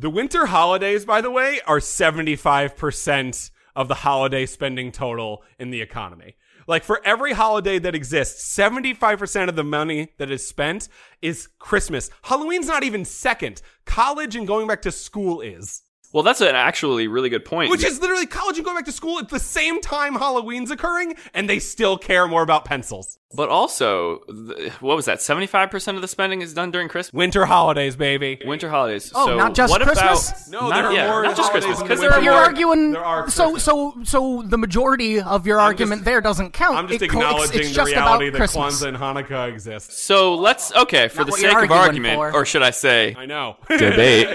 The 0.00 0.10
winter 0.10 0.46
holidays, 0.46 1.04
by 1.04 1.20
the 1.20 1.30
way, 1.32 1.58
are 1.66 1.80
75% 1.80 3.50
of 3.74 3.88
the 3.88 3.94
holiday 3.94 4.46
spending 4.46 4.92
total 4.92 5.42
in 5.58 5.70
the 5.70 5.80
economy. 5.80 6.36
Like 6.66 6.84
for 6.84 7.00
every 7.04 7.32
holiday 7.32 7.78
that 7.78 7.94
exists, 7.94 8.56
75% 8.56 9.48
of 9.48 9.56
the 9.56 9.64
money 9.64 10.12
that 10.18 10.30
is 10.30 10.46
spent 10.46 10.88
is 11.22 11.48
Christmas. 11.58 12.10
Halloween's 12.22 12.66
not 12.66 12.84
even 12.84 13.04
second. 13.04 13.62
College 13.86 14.36
and 14.36 14.46
going 14.46 14.66
back 14.66 14.82
to 14.82 14.92
school 14.92 15.40
is. 15.40 15.82
Well, 16.12 16.22
that's 16.22 16.40
an 16.40 16.54
actually 16.54 17.06
really 17.06 17.28
good 17.28 17.44
point. 17.44 17.70
Which 17.70 17.84
is 17.84 18.00
literally 18.00 18.26
college 18.26 18.56
and 18.56 18.64
going 18.64 18.76
back 18.76 18.86
to 18.86 18.92
school 18.92 19.18
at 19.18 19.28
the 19.28 19.38
same 19.38 19.80
time 19.82 20.14
Halloween's 20.14 20.70
occurring, 20.70 21.16
and 21.34 21.48
they 21.50 21.58
still 21.58 21.98
care 21.98 22.26
more 22.26 22.42
about 22.42 22.64
pencils. 22.64 23.18
but 23.36 23.50
also, 23.50 24.20
th- 24.56 24.72
what 24.80 24.96
was 24.96 25.04
that? 25.04 25.20
Seventy-five 25.20 25.70
percent 25.70 25.96
of 25.96 26.00
the 26.02 26.08
spending 26.08 26.40
is 26.40 26.54
done 26.54 26.70
during 26.70 26.88
Christmas, 26.88 27.12
Winter 27.12 27.44
holidays, 27.44 27.94
baby. 27.94 28.40
winter 28.46 28.70
holidays. 28.70 29.12
Oh, 29.14 29.26
so 29.26 29.36
not 29.36 29.54
just 29.54 29.70
what 29.70 29.82
Christmas? 29.82 30.48
About, 30.48 30.62
No, 30.62 30.68
not, 30.70 30.74
there 30.76 30.86
are 30.86 30.92
yeah, 30.94 31.08
more 31.10 31.22
not 31.24 31.36
just 31.36 31.50
Christmas 31.50 31.82
because 31.82 32.00
the 32.00 32.06
there 32.08 32.14
are. 32.14 32.22
You're 32.22 32.32
more. 32.32 32.42
arguing. 32.42 32.92
there 32.92 33.04
are 33.04 33.28
so 33.30 33.52
Christmas. 33.52 33.64
so 33.64 33.94
so 34.04 34.42
the 34.46 34.56
majority 34.56 35.20
of 35.20 35.46
your 35.46 35.60
argument 35.60 36.00
just- 36.00 36.04
there 36.06 36.20
doesn't 36.22 36.52
count. 36.54 36.78
I'm 36.78 36.88
just 36.88 37.02
It 37.02 37.08
co- 37.10 37.18
it's- 37.18 37.30
acknowledging 37.32 37.60
it's 37.60 37.68
the 37.68 37.74
just 37.74 37.92
reality 37.92 38.28
about 38.28 38.32
that 38.32 38.38
Christmas. 38.38 38.82
Kwanzaa 38.82 38.88
and 38.88 38.96
Hanukkah 38.96 39.48
exist. 39.52 39.92
So 40.06 40.34
let's 40.36 40.72
okay 40.74 41.08
for 41.08 41.18
Not 41.18 41.26
the 41.26 41.32
sake 41.32 41.54
of 41.64 41.70
argument, 41.70 42.14
for. 42.16 42.32
or 42.32 42.46
should 42.46 42.62
I 42.62 42.70
say 42.70 43.14
I 43.18 43.26
know. 43.26 43.56
debate? 43.68 44.28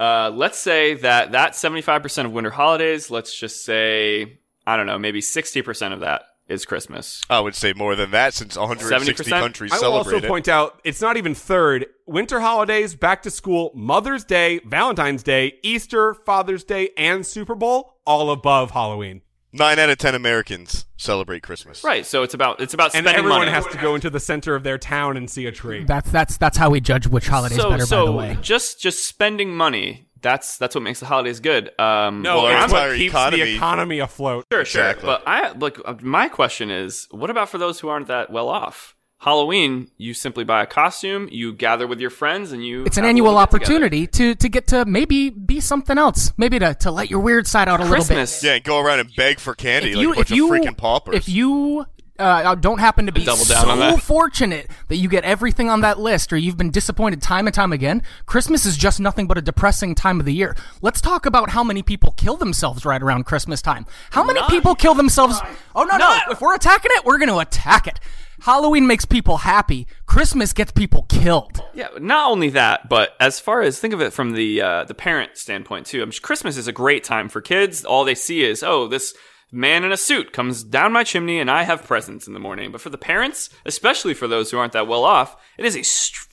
Uh, 0.00 0.30
let's 0.34 0.58
say 0.58 0.94
that 0.94 1.32
that 1.32 1.52
75% 1.52 2.24
of 2.24 2.32
winter 2.32 2.50
holidays, 2.50 3.10
let's 3.10 3.38
just 3.38 3.64
say, 3.64 4.38
I 4.66 4.78
don't 4.78 4.86
know, 4.86 4.98
maybe 4.98 5.20
60% 5.20 5.92
of 5.92 6.00
that 6.00 6.22
is 6.48 6.64
Christmas. 6.64 7.22
I 7.28 7.38
would 7.38 7.54
say 7.54 7.74
more 7.74 7.94
than 7.94 8.10
that 8.12 8.32
since 8.32 8.56
160 8.56 9.24
70%? 9.24 9.28
countries 9.38 9.72
I 9.72 9.78
will 9.86 9.92
also 9.92 10.16
it. 10.16 10.24
point 10.24 10.48
out 10.48 10.80
it's 10.84 11.02
not 11.02 11.18
even 11.18 11.34
third. 11.34 11.86
Winter 12.06 12.40
holidays, 12.40 12.94
back 12.94 13.22
to 13.22 13.30
school, 13.30 13.72
Mother's 13.74 14.24
Day, 14.24 14.60
Valentine's 14.66 15.22
Day, 15.22 15.58
Easter, 15.62 16.14
Father's 16.14 16.64
Day, 16.64 16.90
and 16.96 17.24
Super 17.24 17.54
Bowl, 17.54 17.98
all 18.06 18.30
above 18.30 18.70
Halloween. 18.70 19.20
Nine 19.52 19.78
out 19.78 19.90
of 19.90 19.98
ten 19.98 20.14
Americans 20.14 20.86
celebrate 20.96 21.42
Christmas. 21.42 21.82
Right. 21.82 22.06
So 22.06 22.22
it's 22.22 22.34
about 22.34 22.60
it's 22.60 22.74
about 22.74 22.94
And 22.94 23.04
spending 23.04 23.14
everyone 23.16 23.40
money. 23.40 23.50
has 23.50 23.66
to 23.68 23.78
go 23.78 23.94
into 23.94 24.08
the 24.10 24.20
center 24.20 24.54
of 24.54 24.62
their 24.62 24.78
town 24.78 25.16
and 25.16 25.28
see 25.28 25.46
a 25.46 25.52
tree. 25.52 25.84
That's 25.84 26.10
that's 26.10 26.36
that's 26.36 26.56
how 26.56 26.70
we 26.70 26.80
judge 26.80 27.06
which 27.06 27.26
holiday's 27.28 27.58
so 27.58 27.70
better. 27.70 27.86
so 27.86 28.06
by 28.06 28.10
the 28.12 28.16
way, 28.16 28.38
just 28.42 28.80
just 28.80 29.04
spending 29.06 29.54
money. 29.54 30.06
That's 30.22 30.58
that's 30.58 30.74
what 30.74 30.82
makes 30.82 31.00
the 31.00 31.06
holidays 31.06 31.40
good. 31.40 31.70
Um, 31.80 32.22
No, 32.22 32.42
Well, 32.42 32.46
our 32.54 32.64
it's 32.64 32.72
what 32.72 32.90
keeps 32.96 33.10
economy- 33.14 33.42
the 33.42 33.54
economy 33.56 33.98
afloat. 34.00 34.44
Sure, 34.52 34.64
sure. 34.64 34.82
Exactly. 34.82 35.06
But 35.06 35.22
I 35.26 35.52
look. 35.52 35.80
uh, 35.84 35.94
My 36.02 36.28
question 36.28 36.70
is, 36.70 37.08
what 37.10 37.30
about 37.30 37.48
for 37.48 37.56
those 37.58 37.80
who 37.80 37.88
aren't 37.88 38.08
that 38.08 38.30
well 38.30 38.48
off? 38.50 38.94
Halloween, 39.20 39.90
you 39.98 40.14
simply 40.14 40.44
buy 40.44 40.62
a 40.62 40.66
costume, 40.66 41.28
you 41.30 41.52
gather 41.52 41.86
with 41.86 42.00
your 42.00 42.08
friends, 42.08 42.52
and 42.52 42.64
you. 42.64 42.86
it's 42.86 42.96
an 42.96 43.04
annual 43.04 43.32
little 43.34 43.40
get-together. 43.40 43.64
opportunity 43.74 44.06
to 44.06 44.34
to 44.34 44.48
get 44.48 44.66
to 44.68 44.86
maybe 44.86 45.28
be 45.28 45.60
something 45.60 45.98
else. 45.98 46.32
Maybe 46.38 46.58
to 46.58 46.74
to 46.76 46.90
let 46.90 47.10
your 47.10 47.20
weird 47.20 47.46
side 47.46 47.68
out 47.68 47.80
a 47.80 47.84
little 47.84 48.04
bit. 48.06 48.42
Yeah, 48.42 48.54
and 48.54 48.64
go 48.64 48.80
around 48.80 49.00
and 49.00 49.14
beg 49.14 49.38
for 49.38 49.54
candy 49.54 49.90
if 49.90 49.96
like 49.96 50.02
you 50.02 50.12
a 50.12 50.14
bunch 50.16 50.30
if 50.30 50.36
you 50.36 50.54
of 50.54 50.60
freaking 50.60 50.76
paupers. 50.76 51.16
if 51.16 51.28
you 51.28 51.84
uh, 52.18 52.54
don't 52.54 52.78
happen 52.78 53.06
to 53.06 53.12
be 53.12 53.24
Double 53.24 53.44
down 53.44 53.68
on 53.68 53.78
so 53.78 53.80
that. 53.80 54.00
fortunate 54.00 54.70
that 54.88 54.96
you 54.96 55.08
get 55.08 55.24
everything 55.24 55.68
on 55.68 55.82
that 55.82 55.98
list, 55.98 56.32
or 56.32 56.38
you've 56.38 56.56
been 56.56 56.70
disappointed 56.70 57.20
time 57.20 57.46
and 57.46 57.54
time 57.54 57.72
again, 57.72 58.02
Christmas 58.26 58.64
is 58.64 58.76
just 58.76 59.00
nothing 59.00 59.26
but 59.26 59.36
a 59.38 59.42
depressing 59.42 59.94
time 59.94 60.20
of 60.20 60.26
the 60.26 60.34
year. 60.34 60.56
Let's 60.80 61.00
talk 61.00 61.26
about 61.26 61.50
how 61.50 61.64
many 61.64 61.82
people 61.82 62.12
kill 62.12 62.36
themselves 62.36 62.86
right 62.86 63.02
around 63.02 63.24
Christmas 63.24 63.60
time. 63.60 63.86
How 64.10 64.24
many 64.24 64.40
people 64.48 64.74
kill 64.74 64.94
themselves? 64.94 65.40
Oh 65.74 65.84
no, 65.84 65.98
no! 65.98 66.18
If 66.30 66.40
we're 66.40 66.54
attacking 66.54 66.90
it, 66.94 67.04
we're 67.04 67.18
going 67.18 67.28
to 67.28 67.38
attack 67.38 67.86
it. 67.86 68.00
Halloween 68.42 68.86
makes 68.86 69.04
people 69.04 69.38
happy. 69.38 69.86
Christmas 70.06 70.52
gets 70.52 70.72
people 70.72 71.04
killed. 71.08 71.62
Yeah, 71.74 71.88
not 71.98 72.30
only 72.30 72.50
that, 72.50 72.88
but 72.88 73.10
as 73.20 73.38
far 73.38 73.62
as 73.62 73.78
think 73.78 73.94
of 73.94 74.00
it 74.00 74.12
from 74.12 74.32
the 74.32 74.60
uh, 74.60 74.84
the 74.84 74.94
parent 74.94 75.36
standpoint 75.36 75.86
too. 75.86 76.02
I 76.02 76.04
mean, 76.04 76.12
Christmas 76.22 76.56
is 76.56 76.68
a 76.68 76.72
great 76.72 77.04
time 77.04 77.28
for 77.28 77.40
kids. 77.40 77.84
All 77.84 78.04
they 78.04 78.14
see 78.14 78.42
is, 78.42 78.62
oh, 78.62 78.88
this 78.88 79.14
man 79.52 79.84
in 79.84 79.92
a 79.92 79.96
suit 79.96 80.32
comes 80.32 80.62
down 80.62 80.92
my 80.92 81.04
chimney, 81.04 81.38
and 81.40 81.50
I 81.50 81.64
have 81.64 81.84
presents 81.84 82.26
in 82.26 82.34
the 82.34 82.40
morning. 82.40 82.72
But 82.72 82.80
for 82.80 82.90
the 82.90 82.98
parents, 82.98 83.50
especially 83.66 84.14
for 84.14 84.28
those 84.28 84.50
who 84.50 84.58
aren't 84.58 84.72
that 84.72 84.86
well 84.86 85.04
off, 85.04 85.36
it 85.58 85.64
is 85.64 85.76
a 85.76 85.82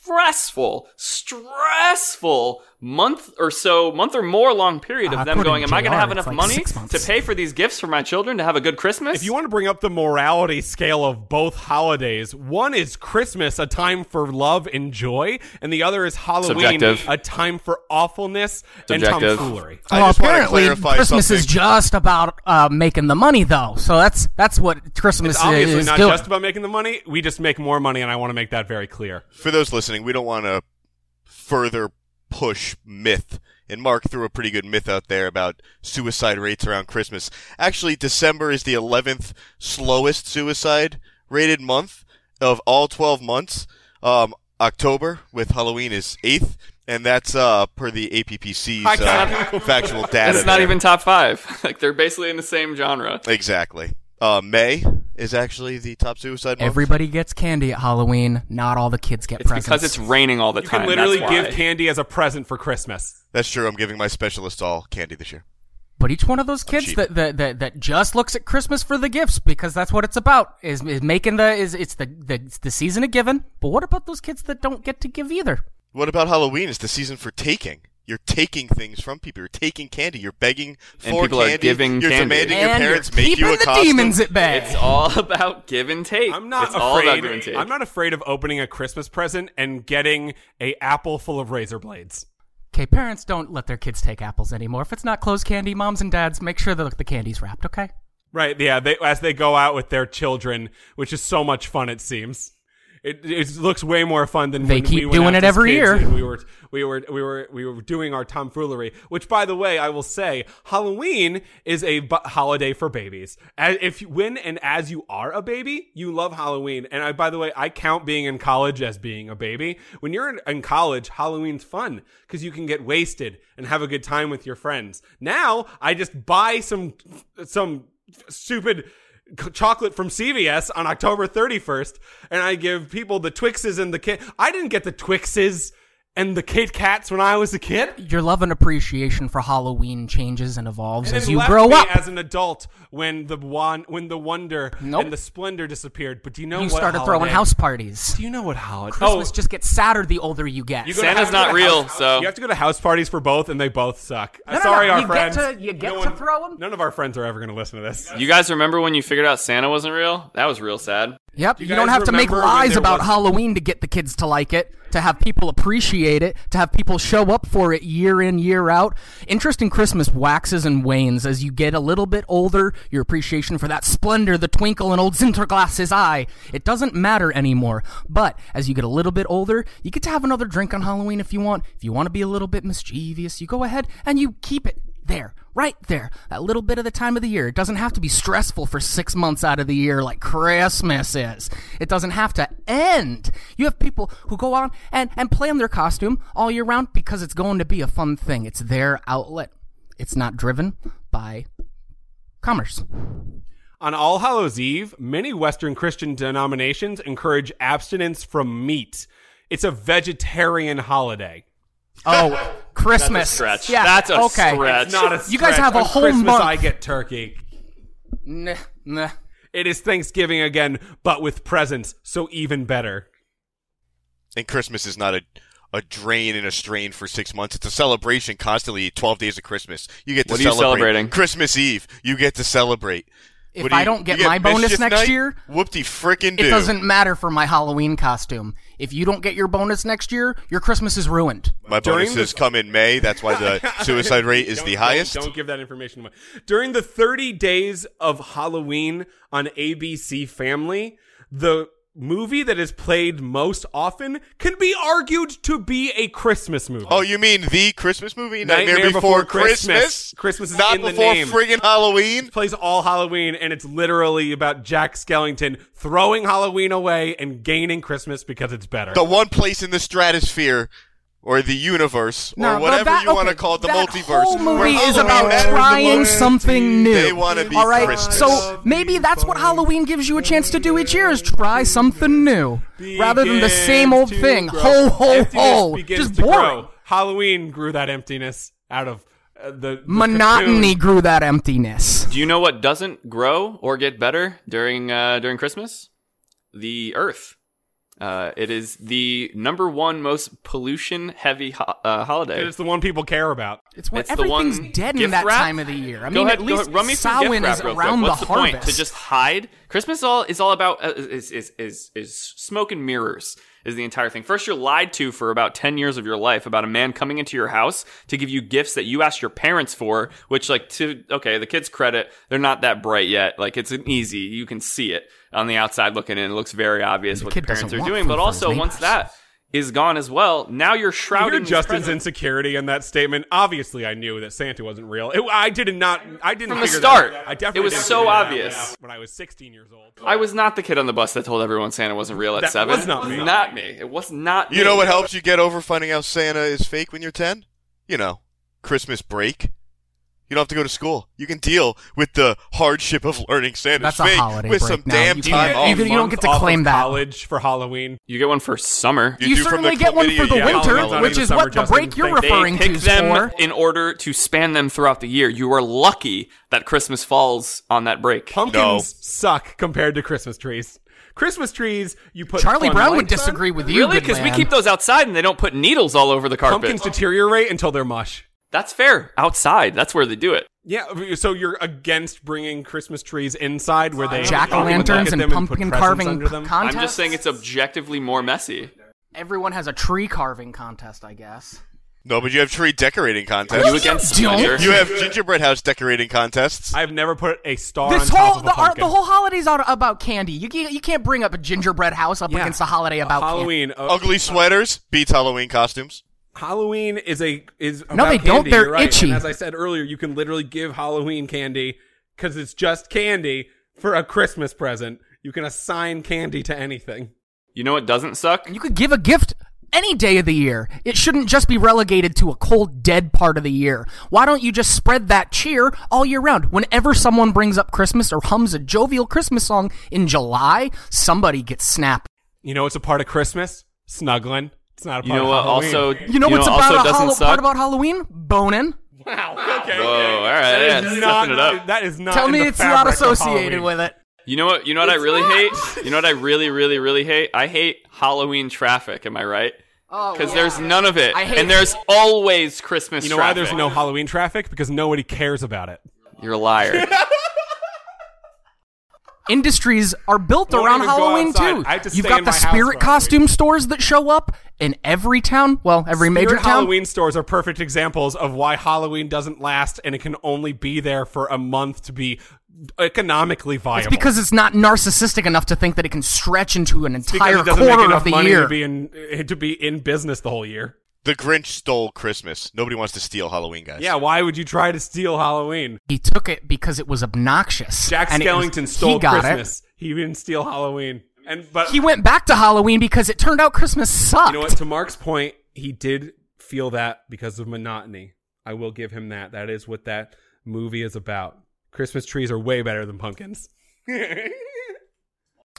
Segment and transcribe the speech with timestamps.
[0.07, 5.63] stressful, stressful month or so, month or more long period of Uh, them going.
[5.63, 7.87] to Am I going to have enough like money to pay for these gifts for
[7.87, 9.15] my children to have a good Christmas?
[9.15, 13.57] If you want to bring up the morality scale of both holidays, one is Christmas,
[13.57, 17.03] a time for love and joy, and the other is Halloween, Subjective.
[17.09, 19.11] a time for awfulness Subjective.
[19.23, 19.79] and tomfoolery.
[19.89, 23.43] I well, just want to apparently clarify Christmas is just about uh, making the money,
[23.43, 23.73] though.
[23.77, 26.09] So that's that's what Christmas It's obviously is not doing.
[26.11, 27.01] just about making the money.
[27.07, 29.23] We just make more money, and I want to make that very clear.
[29.31, 30.61] for those listening, we don't want to
[31.23, 31.91] further
[32.29, 33.39] push myth.
[33.69, 37.29] And Mark threw a pretty good myth out there about suicide rates around Christmas.
[37.59, 42.05] Actually, December is the 11th slowest suicide rated month
[42.39, 43.67] of all 12 months.
[44.01, 46.55] Um, October with Halloween is 8th,
[46.87, 50.37] and that's uh, per the APPC's uh, factual data.
[50.37, 50.63] it's not there.
[50.63, 51.45] even top five.
[51.63, 53.19] like they're basically in the same genre.
[53.27, 53.91] Exactly.
[54.19, 54.83] Uh, May
[55.15, 56.61] is actually the top suicide month.
[56.61, 58.41] Everybody gets candy at Halloween.
[58.49, 59.67] Not all the kids get It's presents.
[59.67, 60.81] because it's raining all the You time.
[60.81, 61.51] can literally That's give why.
[61.51, 63.23] candy as a present for Christmas.
[63.31, 63.67] That's true.
[63.67, 65.45] I'm giving my specialist all candy this year.
[65.99, 68.99] But each one of those kids that, that that that just looks at Christmas for
[68.99, 72.35] the gifts because that's what it's about is, is making the is it's the, the
[72.35, 73.43] it's the season of giving.
[73.59, 75.65] But what about those kids that don't get to give either?
[75.93, 76.69] What about Halloween?
[76.69, 77.81] It's the season for taking.
[78.07, 79.41] You're taking things from people.
[79.41, 80.19] You're taking candy.
[80.19, 81.61] You're begging And for people are candy.
[81.61, 82.23] giving you're candy.
[82.35, 83.83] demanding your and parents make you a the costume.
[83.97, 84.59] demons at bay.
[84.63, 86.33] It's all about give and take.
[86.33, 87.41] I'm not it's all about and afraid.
[87.43, 87.55] take.
[87.57, 91.79] I'm not afraid of opening a Christmas present and getting a apple full of razor
[91.79, 92.25] blades.
[92.73, 94.83] Okay, parents don't let their kids take apples anymore.
[94.83, 97.65] If it's not closed candy, moms and dads make sure that the candy's wrapped.
[97.65, 97.89] Okay.
[98.31, 98.57] Right?
[98.59, 98.79] Yeah.
[98.79, 101.89] They as they go out with their children, which is so much fun.
[101.89, 102.53] It seems.
[103.03, 105.97] It, it looks way more fun than They keep we doing it every year.
[106.09, 106.39] We were
[106.71, 108.93] we were we were we were doing our tomfoolery.
[109.09, 113.37] Which, by the way, I will say, Halloween is a bu- holiday for babies.
[113.57, 116.87] As, if when and as you are a baby, you love Halloween.
[116.91, 119.79] And I, by the way, I count being in college as being a baby.
[119.99, 123.87] When you're in, in college, Halloween's fun because you can get wasted and have a
[123.87, 125.01] good time with your friends.
[125.19, 126.93] Now, I just buy some
[127.45, 127.85] some
[128.29, 128.89] stupid
[129.53, 131.97] chocolate from CVS on October 31st,
[132.31, 134.21] and I give people the Twixes and the Kit.
[134.37, 135.71] I didn't get the Twixes
[136.17, 138.11] and the Kit Kats when I was a kid.
[138.11, 141.75] Your love and appreciation for Halloween changes and evolves And as you left grow me
[141.75, 141.95] up.
[141.95, 145.03] as an adult when the one when the wonder Nope.
[145.05, 146.21] and the splendor disappeared.
[146.23, 148.15] But do you know you what started throwing house parties.
[148.15, 148.97] Do you know what holiday?
[148.97, 149.33] Christmas oh.
[149.33, 150.87] just gets sadder the older you get.
[150.87, 152.81] You Santa's not you go to real, house- so- you have to go to house
[152.81, 154.39] parties for both, and they both suck.
[154.47, 155.35] No, no, Sorry, no, our you get friends.
[155.57, 156.57] to- you get to throw 'em?
[156.57, 158.11] None of our friends are ever going to listen to this.
[158.17, 160.31] You guys remember when you figured out Santa wasn't real?
[160.33, 161.17] That was real sad.
[161.37, 161.57] Yep.
[161.57, 164.15] Do You, you don't have to make lies about was- Halloween to get the kids
[164.17, 167.83] to like it, to have people appreciate it, to have people show up for it
[167.83, 168.97] year in, year out.
[169.27, 172.73] Interest in Christmas waxes and wanes as you get a little bit older.
[172.89, 177.83] Your appreciation for that splendor, the twinkle in old Sinterklaas's eye, it doesn't matter anymore.
[178.09, 180.81] But as you get a little bit older, you get to have another drink on
[180.81, 181.63] Halloween if you want.
[181.75, 184.65] If you want to be a little bit mischievous, you go ahead and you keep
[184.65, 187.47] it there, right there, that little bit of the time of the year.
[187.47, 191.15] It doesn't have to be stressful for six months out of the year like Christmas
[191.15, 191.49] is.
[191.79, 193.31] It doesn't have to end.
[193.57, 197.21] You have people who go on and, and plan their costume all year round because
[197.21, 198.45] it's going to be a fun thing.
[198.45, 199.51] It's their outlet.
[199.97, 200.77] It's not driven
[201.11, 201.45] by
[202.41, 202.83] commerce.
[203.79, 209.05] On All Hallows Eve, many Western Christian denominations encourage abstinence from meat.
[209.49, 211.45] It's a vegetarian holiday.
[212.05, 212.56] Oh,
[212.87, 213.29] Christmas.
[213.29, 213.69] stretch.
[213.69, 214.53] Yeah, That's a okay.
[214.53, 214.85] stretch.
[214.87, 215.31] It's not a stretch.
[215.31, 216.43] You guys have a On whole Christmas, month.
[216.43, 217.37] I get turkey.
[218.25, 219.09] Nah, nah.
[219.53, 223.07] It is Thanksgiving again, but with presents, so even better.
[224.35, 225.21] And Christmas is not a
[225.73, 227.55] a drain and a strain for six months.
[227.55, 228.89] It's a celebration constantly.
[228.89, 229.87] Twelve days of Christmas.
[230.05, 231.09] You get to What are you celebrating?
[231.09, 231.87] Christmas Eve.
[232.03, 233.07] You get to celebrate.
[233.57, 235.07] If What do I you- don't get you my bonus Mischief next Night?
[235.09, 236.45] year, whoop-de frickin' do.
[236.45, 238.53] It doesn't matter for my Halloween costume.
[238.77, 241.53] If you don't get your bonus next year, your Christmas is ruined.
[241.67, 242.99] My During bonuses the- come in May.
[242.99, 245.13] That's why the suicide rate is Don't- the don't- highest.
[245.15, 246.11] Don't, give that information away.
[246.45, 250.97] During the 30 days of Halloween on ABC Family,
[251.31, 251.67] the
[251.97, 256.85] movie that is played most often can be argued to be a Christmas movie.
[256.89, 258.45] Oh, you mean the Christmas movie?
[258.45, 260.13] Nightmare Before, Before Christmas.
[260.15, 262.29] Christmas is not before friggin' Halloween.
[262.29, 268.23] plays all Halloween, and it's literally about Jack Skellington throwing Halloween away and gaining Christmas
[268.23, 268.93] because it's better.
[268.93, 270.69] The one place in the stratosphere.
[271.29, 274.23] Or the universe, No, or whatever that- you want to call it, the that multiverse.
[274.23, 276.93] whole where movie is about trying something new.
[276.93, 278.17] They want to be All right, Christmas.
[278.17, 281.63] so maybe that's what Halloween gives you a chance to do each year: is try
[281.63, 282.61] something new,
[282.97, 284.47] rather than the same old thing.
[284.47, 284.61] grow.
[284.61, 285.77] Ho ho Emptiness ho!
[285.85, 286.31] Just boring.
[286.39, 286.69] grow.
[286.85, 289.03] Halloween grew that emptiness out of
[289.37, 290.79] uh, the, the Monotony cocoon.
[290.79, 292.05] grew that emptiness.
[292.05, 295.89] Do you know what doesn't grow or get better during uh, during Christmas?
[296.53, 297.35] The Earth.
[297.99, 302.43] Uh, it is the number one most pollution heavy ho- uh, holiday.
[302.45, 303.61] It's the one people care about.
[303.75, 305.39] It's when It's the everything's one dead in that wrap?
[305.39, 306.05] time of the year.
[306.05, 307.63] I go mean, ahead, at go least ahead, run me through Samhain gift wrap is
[307.63, 307.85] real quick.
[307.85, 308.53] around What's the the, harvest.
[308.53, 308.63] point?
[308.65, 309.49] To just hide?
[309.69, 313.35] Christmas all is all about uh, is, is is is smoke and mirrors
[313.67, 314.23] is the entire thing.
[314.23, 317.19] First, you're lied to for about ten years of your life about a man coming
[317.19, 320.09] into your house to give you gifts that you asked your parents for.
[320.29, 323.37] Which, like, to okay, the kids' credit, they're not that bright yet.
[323.37, 324.19] Like, it's an easy.
[324.19, 325.03] You can see it
[325.33, 326.31] on the outside looking in.
[326.31, 328.07] It looks very obvious The what the parents are doing.
[328.07, 329.13] But also, once that
[329.53, 331.41] is gone as well, now you're You hear shrouded.
[331.41, 332.05] in Justin's presents.
[332.05, 333.25] insecurity in that statement.
[333.31, 335.09] Obviously, I knew that Santa wasn't real.
[335.11, 336.01] It, I did not.
[336.21, 337.13] I didn't From the start.
[337.13, 337.27] That.
[337.29, 338.75] I definitely It was so figure that out obvious.
[338.81, 339.93] when I was 16 years old.
[340.05, 342.41] I was not the kid on the bus that told everyone Santa wasn't real at
[342.41, 342.75] That seven.
[342.75, 343.23] was not me.
[343.23, 343.61] Not me.
[343.61, 344.51] It was not.
[344.51, 344.63] You me.
[344.65, 347.45] know what helps you get over finding out Santa is fake when you're 10?
[347.87, 348.19] You know,
[348.61, 349.51] Christmas break.
[350.29, 351.07] You don't have to go to school.
[351.17, 354.71] You can deal with the hardship of learning Santa's That's a fake holiday with break
[354.71, 354.93] some now.
[354.95, 355.69] damn You time off.
[355.69, 356.71] you can- don't get to claim that.
[356.73, 357.97] college for Halloween.
[358.07, 359.15] You get one for summer.
[359.21, 361.95] You You, certainly get one for the yeah, winter, Halloween's which is what the break
[361.95, 363.33] you're They They referring pick to them for.
[363.39, 365.29] in order to span them throughout the year.
[365.29, 368.29] You are lucky that Christmas falls on that break.
[368.31, 368.79] Pumpkins No.
[368.79, 370.79] suck compared to Christmas trees.
[371.15, 373.17] Christmas trees, you put Charlie Brown would lights on.
[373.17, 373.79] disagree with you.
[373.87, 373.99] Really?
[373.99, 376.61] Because we keep those outside and they don't put needles all over the carpet.
[376.61, 378.25] Pumpkins deteriorate until they're mush.
[378.51, 379.11] That's fair.
[379.17, 379.75] Outside.
[379.75, 380.47] That's where they do it.
[380.63, 384.87] Yeah, so you're against bringing Christmas trees inside where they jack o' you can look
[384.89, 386.45] lanterns and pumpkin presents carving under them.
[386.45, 386.75] contests.
[386.75, 388.69] I'm just saying it's objectively more messy.
[389.15, 391.61] Everyone has a tree carving contest, I guess.
[392.03, 393.65] No, but you have tree decorating Are contests.
[393.67, 394.61] you against don't.
[394.61, 396.73] You have gingerbread house decorating contests.
[396.73, 398.81] I've never put a star This on top of a the, ar- pumpkin.
[398.81, 400.31] the whole holiday's out about candy.
[400.31, 402.39] You can't, you can't bring up a gingerbread house up Yeah.
[402.41, 403.35] against a holiday about candy.
[403.37, 403.71] Halloween.
[403.71, 406.03] uh, Ugly sweaters beats Halloween costumes.
[406.37, 408.49] Halloween is a is No, about they don't.
[408.49, 408.87] They're you're right.
[408.87, 409.07] itchy.
[409.07, 411.77] And as I said earlier, you can literally give Halloween candy
[412.15, 414.99] because it's just candy for a Christmas present.
[415.23, 417.11] You can assign candy to anything.
[417.53, 418.49] You know what doesn't suck?
[418.49, 419.33] You could give a gift
[419.73, 420.69] any day of the year.
[420.85, 423.87] It shouldn't just be relegated to a cold, dead part of the year.
[424.09, 426.51] Why don't you just spread that cheer all year round?
[426.51, 431.65] Whenever someone brings up Christmas or hums a jovial Christmas song in July, somebody gets
[431.65, 432.07] snapped.
[432.41, 433.65] You know, it's a part of Christmas.
[433.87, 434.51] Snuggling.
[434.77, 435.63] It's not a You part know of what?
[435.65, 435.75] Halloween.
[435.97, 437.27] Also, You know what's about also a doesn't hollow suck?
[437.27, 438.05] part about Halloween?
[438.09, 438.73] Boning.
[439.05, 439.59] wow.
[439.63, 439.77] Okay.
[439.79, 441.31] Whoa, all right, That yeah, is not.
[441.31, 441.67] it up.
[441.67, 442.13] That is not.
[442.13, 443.95] Tell me it's not associated with it.
[444.25, 444.67] You know what?
[444.67, 445.85] You know what I really hate?
[445.85, 447.29] You know what I really, really, really hate?
[447.33, 449.05] I hate Halloween traffic.
[449.05, 449.53] Am I right?
[449.89, 450.41] Oh, Because yeah.
[450.41, 451.53] there's none of it, I hate and it.
[451.53, 453.03] there's always Christmas.
[453.05, 454.49] You know why there's no Halloween traffic?
[454.49, 455.79] Because nobody cares about it.
[456.21, 456.85] You're a liar.
[459.29, 461.63] industries are built Won't around Halloween too.
[461.63, 465.59] To You've got the spirit costume stores that show up in every town.
[465.63, 466.51] Well, every major Spirit town.
[466.51, 470.79] Halloween stores are perfect examples of why Halloween doesn't last and it can only be
[470.79, 472.19] there for a month to be
[472.79, 473.87] economically viable.
[473.87, 477.39] It's because it's not narcissistic enough to think that it can stretch into an entire
[477.39, 478.41] it doesn't make quarter of the year.
[478.43, 480.75] to be in to be in business the whole year.
[481.07, 482.51] The Grinch stole Christmas.
[482.53, 483.79] Nobody wants to steal Halloween, guys.
[483.81, 485.79] Yeah, why would you try to steal Halloween?
[485.87, 487.89] he took it because it was obnoxious.
[487.89, 489.61] Jack and it was- Skellington stole he got Christmas.
[489.77, 491.03] He didn't steal Halloween.
[491.25, 494.27] And but He went back to Halloween because it turned out Christmas sucked.
[494.31, 494.57] you know what?
[494.57, 498.11] To Mark's point, he did feel that because of monotony.
[498.45, 499.31] I will give him that.
[499.31, 501.37] That is what that movie is about.
[501.71, 503.47] Christmas trees are way better than pumpkins.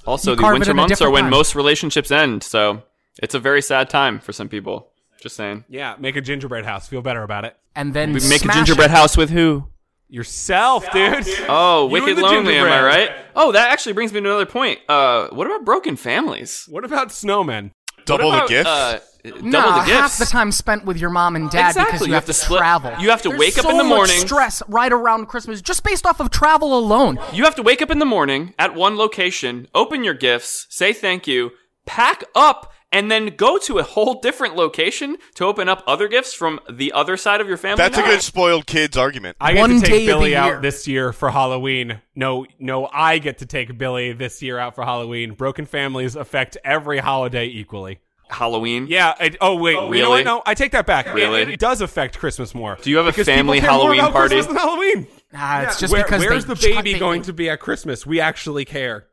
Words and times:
Also, 0.07 0.31
You 0.31 0.37
the 0.37 0.43
winter 0.53 0.75
months 0.75 1.03
are 1.03 1.11
when 1.11 1.25
time. 1.25 1.31
most 1.31 1.55
relationships 1.55 2.11
end, 2.11 2.43
so 2.43 2.83
it's 3.23 3.35
a 3.35 3.39
very 3.39 3.61
sad 3.61 3.91
time 3.91 4.21
for 4.21 4.33
some 4.33 4.49
people. 4.49 4.91
Just 5.21 5.37
saying. 5.37 5.65
yeah, 5.69 5.97
make 5.99 6.17
a 6.17 6.21
gingerbread 6.21 6.65
house. 6.65 6.87
Feel 6.89 7.03
better 7.03 7.23
about 7.23 7.45
it. 7.45 7.57
and 7.75 7.93
then 7.95 8.13
We 8.13 8.21
make 8.29 8.45
a 8.45 8.49
gingerbread 8.53 8.91
it. 8.91 8.95
house 8.95 9.17
with 9.17 9.31
who? 9.31 9.69
Yourself, 10.09 10.91
dude. 10.91 11.27
Oh, 11.49 11.87
You 11.87 11.93
Wicked 11.93 12.19
Lonely, 12.19 12.57
am 12.57 12.67
I 12.67 12.83
right? 12.83 13.11
Oh, 13.37 13.53
that 13.53 13.71
actually 13.71 13.93
brings 13.93 14.13
me 14.13 14.21
to 14.21 14.27
another 14.27 14.47
point. 14.47 14.79
Uh, 14.89 15.29
what 15.29 15.47
about 15.47 15.65
broken 15.65 15.97
families? 15.97 16.65
What 16.69 16.85
about 16.85 17.09
snowmen? 17.11 17.73
Double 18.07 18.29
about, 18.33 18.49
the 18.49 18.55
gifts. 18.55 18.69
Uh, 18.71 19.01
double 19.23 19.43
Nah, 19.51 19.81
the 19.81 19.87
gifts. 19.87 19.99
half 20.01 20.19
the 20.19 20.25
time 20.25 20.51
spent 20.51 20.87
with 20.87 20.97
your 20.97 21.11
mom 21.11 21.37
and 21.37 21.51
dad 21.51 21.69
Exactly. 21.71 21.85
because 21.93 22.01
you, 22.01 22.07
You 22.07 22.15
have, 22.15 22.23
have 22.27 22.35
to 22.35 22.41
to 22.41 22.47
split- 22.47 22.59
travel. 22.59 22.95
you 23.01 23.11
have 23.11 23.21
to 23.23 23.29
There's 23.29 23.39
wake 23.39 23.59
up 23.59 23.67
in 23.67 23.77
the 23.77 23.85
much 23.85 23.95
morning. 23.97 24.17
stress 24.21 24.63
right 24.69 24.91
around 24.93 25.27
Christmas 25.27 25.61
just 25.61 25.85
based 25.85 26.07
off 26.07 26.21
of 26.21 26.31
travel 26.31 26.79
alone. 26.79 27.19
You 27.35 27.45
have 27.45 27.55
to 27.57 27.63
wake 27.63 27.83
up 27.83 27.91
in 27.91 27.99
the 27.99 28.07
morning 28.07 28.55
at 28.59 28.75
one 28.75 28.97
location, 28.97 29.69
open 29.75 30.05
your 30.05 30.15
gifts, 30.15 30.67
say 30.71 30.95
thank 30.95 31.27
you, 31.27 31.51
pack 31.85 32.25
up, 32.35 32.73
and 32.93 33.11
then 33.11 33.35
go 33.37 33.59
to 33.59 33.79
a 33.79 33.83
whole 33.83 34.21
different 34.21 34.57
location 34.57 35.17
to 35.35 35.45
open 35.45 35.69
up 35.69 35.83
other 35.87 36.09
gifts 36.09 36.33
from 36.35 36.59
the 36.71 36.93
other 36.93 37.17
side 37.17 37.41
of 37.41 37.49
your 37.49 37.57
family. 37.57 37.77
That's 37.77 37.99
a 37.99 38.03
good 38.03 38.23
spoiled 38.23 38.67
kids 38.67 38.97
argument. 38.97 39.37
I 39.41 39.53
get 39.53 39.61
One 39.61 39.81
to 39.81 39.87
take 39.87 40.07
Billy 40.07 40.35
out 40.35 40.63
this 40.63 40.87
year 40.89 41.13
for 41.13 41.31
Halloween. 41.31 42.01
No, 42.15 42.47
no, 42.59 42.89
I 42.93 43.19
get 43.19 43.39
to 43.39 43.47
take 43.47 43.77
Billy 43.77 44.13
this 44.13 44.41
year 44.43 44.59
out 44.59 44.75
for 44.75 44.85
Halloween. 44.85 45.33
Broken 45.33 45.67
families 45.67 46.17
affect 46.17 46.57
every 46.65 46.99
holiday 46.99 47.47
equally. 47.47 48.01
Halloween. 48.31 48.87
Yeah. 48.89 49.15
I, 49.19 49.35
oh 49.41 49.57
wait, 49.57 49.73
you 49.73 49.81
know 49.81 49.89
really? 49.91 50.09
what? 50.09 50.25
No, 50.27 50.43
I 50.45 50.55
take 50.55 50.73
that 50.73 50.85
back. 50.85 51.07
It- 51.07 51.15
Really? 51.15 51.43
it, 51.55 51.59
does 51.59 51.81
affect 51.81 52.19
Christmas 52.19 52.55
more. 52.55 52.77
Do 52.83 52.91
you 52.91 52.99
have 52.99 53.07
a 53.07 53.11
Because 53.11 53.27
family 53.27 53.59
care 53.61 53.71
more 53.71 53.79
Halloween 53.81 54.01
about 54.01 54.13
party? 54.13 54.35
Christmas 54.37 54.47
than 54.55 54.57
Halloween. 54.69 55.07
Nah, 55.33 55.61
it's 55.63 55.77
Yeah, 55.77 55.81
just 55.81 55.93
where- 55.93 56.05
because 56.05 56.21
where's 56.25 56.45
they 56.45 56.55
the 56.55 56.75
baby 56.77 56.93
they- 56.93 56.99
going 56.99 57.23
to 57.23 57.33
be 57.33 57.49
at 57.49 57.59
Christmas? 57.61 58.07
We 58.07 58.21
actually 58.21 58.65
care. 58.67 59.07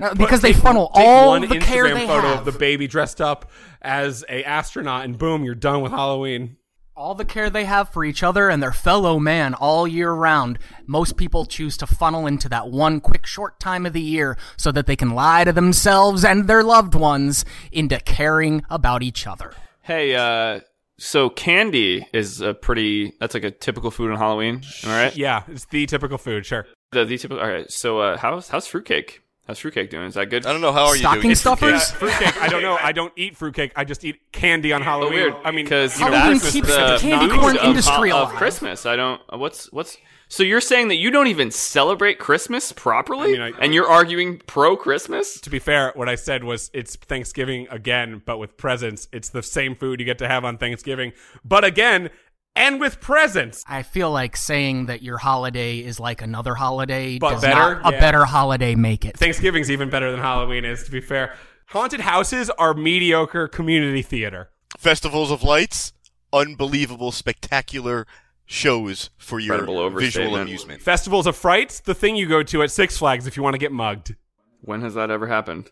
No, 0.00 0.14
because 0.14 0.40
they 0.40 0.52
Take- 0.52 0.62
funnel 0.62 0.90
take 0.94 1.06
all 1.06 1.28
one 1.28 1.42
the 1.48 1.58
care 1.58 1.84
Instagram 1.84 1.94
they 1.94 2.06
photo 2.06 2.28
have. 2.28 2.38
of 2.46 2.52
the 2.52 2.58
baby 2.58 2.86
dressed 2.86 3.20
up 3.20 3.50
as 3.82 4.24
a 4.28 4.44
astronaut, 4.44 5.04
and 5.04 5.18
boom, 5.18 5.44
you're 5.44 5.54
done 5.54 5.80
with 5.82 5.92
Halloween. 5.92 6.56
all 6.96 7.14
the 7.14 7.24
care 7.24 7.48
they 7.48 7.64
have 7.64 7.88
for 7.90 8.04
each 8.04 8.24
other 8.24 8.48
and 8.48 8.60
their 8.60 8.72
fellow 8.72 9.20
man 9.20 9.54
all 9.54 9.86
year 9.86 10.12
round, 10.12 10.58
most 10.86 11.16
people 11.16 11.46
choose 11.46 11.76
to 11.76 11.86
funnel 11.86 12.26
into 12.26 12.48
that 12.48 12.68
one 12.70 13.00
quick 13.00 13.24
short 13.24 13.60
time 13.60 13.86
of 13.86 13.92
the 13.92 14.00
year 14.00 14.36
so 14.56 14.72
that 14.72 14.86
they 14.86 14.96
can 14.96 15.10
lie 15.10 15.44
to 15.44 15.52
themselves 15.52 16.24
and 16.24 16.48
their 16.48 16.64
loved 16.64 16.96
ones 16.96 17.44
into 17.70 18.00
caring 18.00 18.64
about 18.68 19.02
each 19.04 19.28
other. 19.28 19.52
Hey, 19.82 20.16
uh, 20.16 20.58
so 20.98 21.30
candy 21.30 22.04
is 22.12 22.40
a 22.40 22.52
pretty. 22.52 23.12
That's 23.20 23.32
like 23.34 23.44
a 23.44 23.52
typical 23.52 23.92
food 23.92 24.10
on 24.10 24.18
Halloween. 24.18 24.62
Am 24.82 24.90
I 24.90 25.04
right? 25.04 25.16
Yeah, 25.16 25.44
it's 25.46 25.66
the 25.66 25.86
typical 25.86 26.18
food. 26.18 26.44
Sure. 26.44 26.66
The, 26.90 27.04
the 27.04 27.16
typical. 27.16 27.40
All 27.40 27.48
right. 27.48 27.70
So, 27.70 28.00
uh, 28.00 28.16
how's 28.16 28.48
how's 28.48 28.66
fruitcake? 28.66 29.22
How's 29.48 29.58
fruitcake 29.58 29.88
doing? 29.88 30.04
Is 30.06 30.14
that 30.14 30.26
good? 30.28 30.44
I 30.44 30.52
don't 30.52 30.60
know 30.60 30.72
how 30.72 30.84
are 30.86 30.94
you 30.94 31.00
Stocking 31.00 31.22
doing. 31.22 31.34
stuffers? 31.34 31.90
fruitcake. 31.92 32.36
I 32.40 32.48
don't 32.48 32.60
know. 32.60 32.76
I 32.80 32.92
don't 32.92 33.14
eat 33.16 33.34
fruitcake. 33.34 33.72
I 33.74 33.84
just 33.84 34.04
eat 34.04 34.20
candy 34.30 34.74
on 34.74 34.82
Halloween. 34.82 35.14
weird. 35.14 35.34
I 35.42 35.50
mean, 35.52 35.64
because 35.64 35.98
you 35.98 36.04
know, 36.04 36.12
Halloween 36.12 36.38
Christmas 36.38 36.52
keeps 36.52 36.68
is 36.68 36.76
the 36.76 36.86
just 36.86 37.02
candy 37.02 37.34
corn 37.34 37.56
of, 37.56 37.64
industry 37.64 38.12
of 38.12 38.28
alive. 38.28 38.34
Christmas. 38.36 38.84
I 38.84 38.94
don't. 38.96 39.22
uh, 39.32 39.38
What's 39.38 39.72
what's. 39.72 39.96
So 40.30 40.42
you're 40.42 40.60
saying 40.60 40.88
that 40.88 40.96
you 40.96 41.10
don't 41.10 41.28
even 41.28 41.50
celebrate 41.50 42.18
Christmas 42.18 42.70
properly, 42.72 43.30
I 43.30 43.32
mean, 43.32 43.40
I- 43.40 43.64
and 43.64 43.72
you're 43.72 43.88
arguing 43.88 44.42
pro 44.46 44.76
Christmas? 44.76 45.40
To 45.40 45.48
be 45.48 45.58
fair, 45.58 45.92
what 45.96 46.06
I 46.10 46.16
said 46.16 46.44
was 46.44 46.70
it's 46.74 46.96
Thanksgiving 46.96 47.66
again, 47.70 48.20
but 48.26 48.36
with 48.36 48.58
presents. 48.58 49.08
It's 49.10 49.30
the 49.30 49.42
same 49.42 49.74
food 49.74 49.98
you 50.00 50.04
get 50.04 50.18
to 50.18 50.28
have 50.28 50.44
on 50.44 50.58
Thanksgiving, 50.58 51.12
but 51.46 51.64
again, 51.64 52.10
and 52.58 52.80
with 52.80 53.00
presents. 53.00 53.64
I 53.68 53.82
feel 53.82 54.10
like 54.10 54.36
saying 54.36 54.86
that 54.86 55.02
your 55.02 55.18
holiday 55.18 55.78
is 55.78 55.98
like 56.00 56.20
another 56.22 56.54
holiday 56.54 57.18
But 57.18 57.30
does 57.32 57.42
better? 57.42 57.80
not 57.80 57.92
a 57.92 57.94
Yeah. 57.94 58.00
better 58.00 58.24
holiday 58.24 58.74
make 58.74 59.04
it. 59.04 59.16
Thanksgiving's 59.16 59.70
even 59.70 59.88
better 59.90 60.10
than 60.10 60.20
Halloween 60.20 60.64
is, 60.64 60.82
to 60.84 60.90
be 60.90 61.00
fair. 61.00 61.34
Haunted 61.68 62.00
houses 62.00 62.50
are 62.58 62.74
mediocre 62.74 63.46
community 63.48 64.02
theater. 64.02 64.50
Festivals 64.78 65.30
of 65.30 65.42
Lights, 65.42 65.92
unbelievable, 66.32 67.12
spectacular 67.12 68.06
shows 68.46 69.10
for 69.18 69.38
your 69.38 69.90
visual 69.90 70.36
amusement. 70.36 70.80
Festivals 70.82 71.26
of 71.26 71.36
Frights, 71.36 71.80
the 71.80 71.94
thing 71.94 72.16
you 72.16 72.26
go 72.26 72.42
to 72.42 72.62
at 72.62 72.70
Six 72.70 72.96
Flags 72.98 73.26
if 73.26 73.36
you 73.36 73.42
want 73.42 73.54
to 73.54 73.58
get 73.58 73.72
mugged. 73.72 74.16
When 74.62 74.80
has 74.82 74.94
that 74.94 75.10
ever 75.10 75.26
happened? 75.26 75.70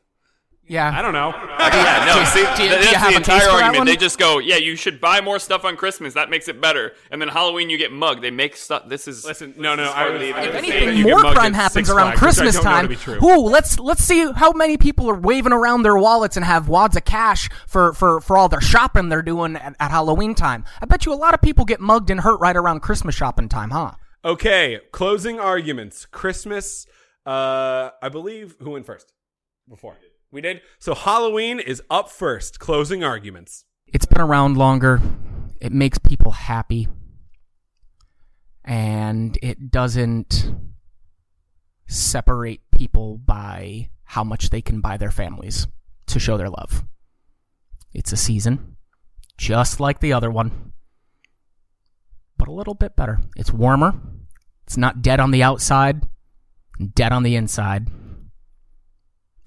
Yeah. 0.68 0.92
I 0.96 1.02
don't 1.02 1.12
know. 1.12 1.30
yeah, 1.30 2.04
no. 2.06 2.24
See, 2.24 2.40
do 2.56 2.64
you- 2.64 2.70
do 2.70 2.84
that's 2.84 3.08
the 3.08 3.16
entire 3.16 3.48
argument. 3.48 3.86
They 3.86 3.96
just 3.96 4.18
go, 4.18 4.38
yeah, 4.38 4.56
you 4.56 4.76
should 4.76 5.00
buy 5.00 5.20
more 5.20 5.38
stuff 5.38 5.64
on 5.64 5.76
Christmas. 5.76 6.14
That 6.14 6.28
makes 6.30 6.48
it 6.48 6.60
better. 6.60 6.92
And 7.10 7.20
then 7.20 7.28
Halloween, 7.28 7.70
you 7.70 7.78
get 7.78 7.92
mugged. 7.92 8.22
They 8.22 8.30
make 8.30 8.56
stuff. 8.56 8.88
This 8.88 9.06
is 9.08 9.24
Listen, 9.24 9.54
no, 9.56 9.74
no, 9.74 9.84
is 9.84 9.88
I 9.90 9.92
hardly 9.92 10.32
was- 10.32 10.44
If 10.44 10.54
was 10.54 10.62
it's 10.62 10.68
saying 10.68 10.84
that 10.86 10.92
anything, 10.92 11.10
more 11.10 11.32
crime 11.32 11.52
happens 11.54 11.90
around 11.90 12.06
Flags, 12.08 12.18
Christmas 12.20 12.54
don't 12.56 12.64
know 12.64 12.88
to 12.88 12.96
time. 12.96 13.20
be. 13.20 13.26
Ooh, 13.26 13.40
let's 13.48 13.78
let's 13.78 14.02
see 14.04 14.30
how 14.32 14.52
many 14.52 14.76
people 14.76 15.08
are 15.10 15.14
waving 15.18 15.52
around 15.52 15.82
their 15.82 15.96
wallets 15.96 16.36
and 16.36 16.44
have 16.44 16.68
wads 16.68 16.96
of 16.96 17.04
cash 17.04 17.48
for 17.66 17.92
for 17.92 18.20
for 18.20 18.36
all 18.36 18.48
their 18.48 18.60
shopping 18.60 19.08
they're 19.08 19.22
doing 19.22 19.56
at, 19.56 19.76
at 19.78 19.90
Halloween 19.90 20.34
time. 20.34 20.64
I 20.82 20.86
bet 20.86 21.06
you 21.06 21.12
a 21.12 21.14
lot 21.14 21.34
of 21.34 21.40
people 21.40 21.64
get 21.64 21.80
mugged 21.80 22.10
and 22.10 22.20
hurt 22.20 22.40
right 22.40 22.56
around 22.56 22.80
Christmas 22.80 23.14
shopping 23.14 23.48
time, 23.48 23.70
huh? 23.70 23.92
Okay, 24.24 24.80
closing 24.92 25.38
arguments. 25.38 26.06
Christmas. 26.06 26.86
Uh, 27.24 27.90
I 28.02 28.08
believe 28.08 28.56
who 28.60 28.70
went 28.70 28.86
first? 28.86 29.12
Before 29.68 29.96
we 30.36 30.42
did. 30.42 30.60
So 30.78 30.94
Halloween 30.94 31.58
is 31.58 31.82
up 31.90 32.10
first. 32.10 32.60
Closing 32.60 33.02
arguments. 33.02 33.64
It's 33.86 34.06
been 34.06 34.20
around 34.20 34.56
longer. 34.56 35.00
It 35.60 35.72
makes 35.72 35.98
people 35.98 36.32
happy. 36.32 36.86
And 38.62 39.38
it 39.42 39.70
doesn't 39.70 40.50
separate 41.86 42.60
people 42.70 43.16
by 43.16 43.88
how 44.04 44.22
much 44.22 44.50
they 44.50 44.60
can 44.60 44.80
buy 44.80 44.98
their 44.98 45.10
families 45.10 45.66
to 46.08 46.20
show 46.20 46.36
their 46.36 46.50
love. 46.50 46.84
It's 47.94 48.12
a 48.12 48.16
season, 48.16 48.76
just 49.38 49.80
like 49.80 50.00
the 50.00 50.12
other 50.12 50.30
one, 50.30 50.72
but 52.36 52.48
a 52.48 52.52
little 52.52 52.74
bit 52.74 52.94
better. 52.94 53.20
It's 53.36 53.52
warmer. 53.52 53.94
It's 54.66 54.76
not 54.76 55.00
dead 55.00 55.20
on 55.20 55.30
the 55.30 55.42
outside, 55.42 56.02
dead 56.94 57.12
on 57.12 57.22
the 57.22 57.36
inside. 57.36 57.88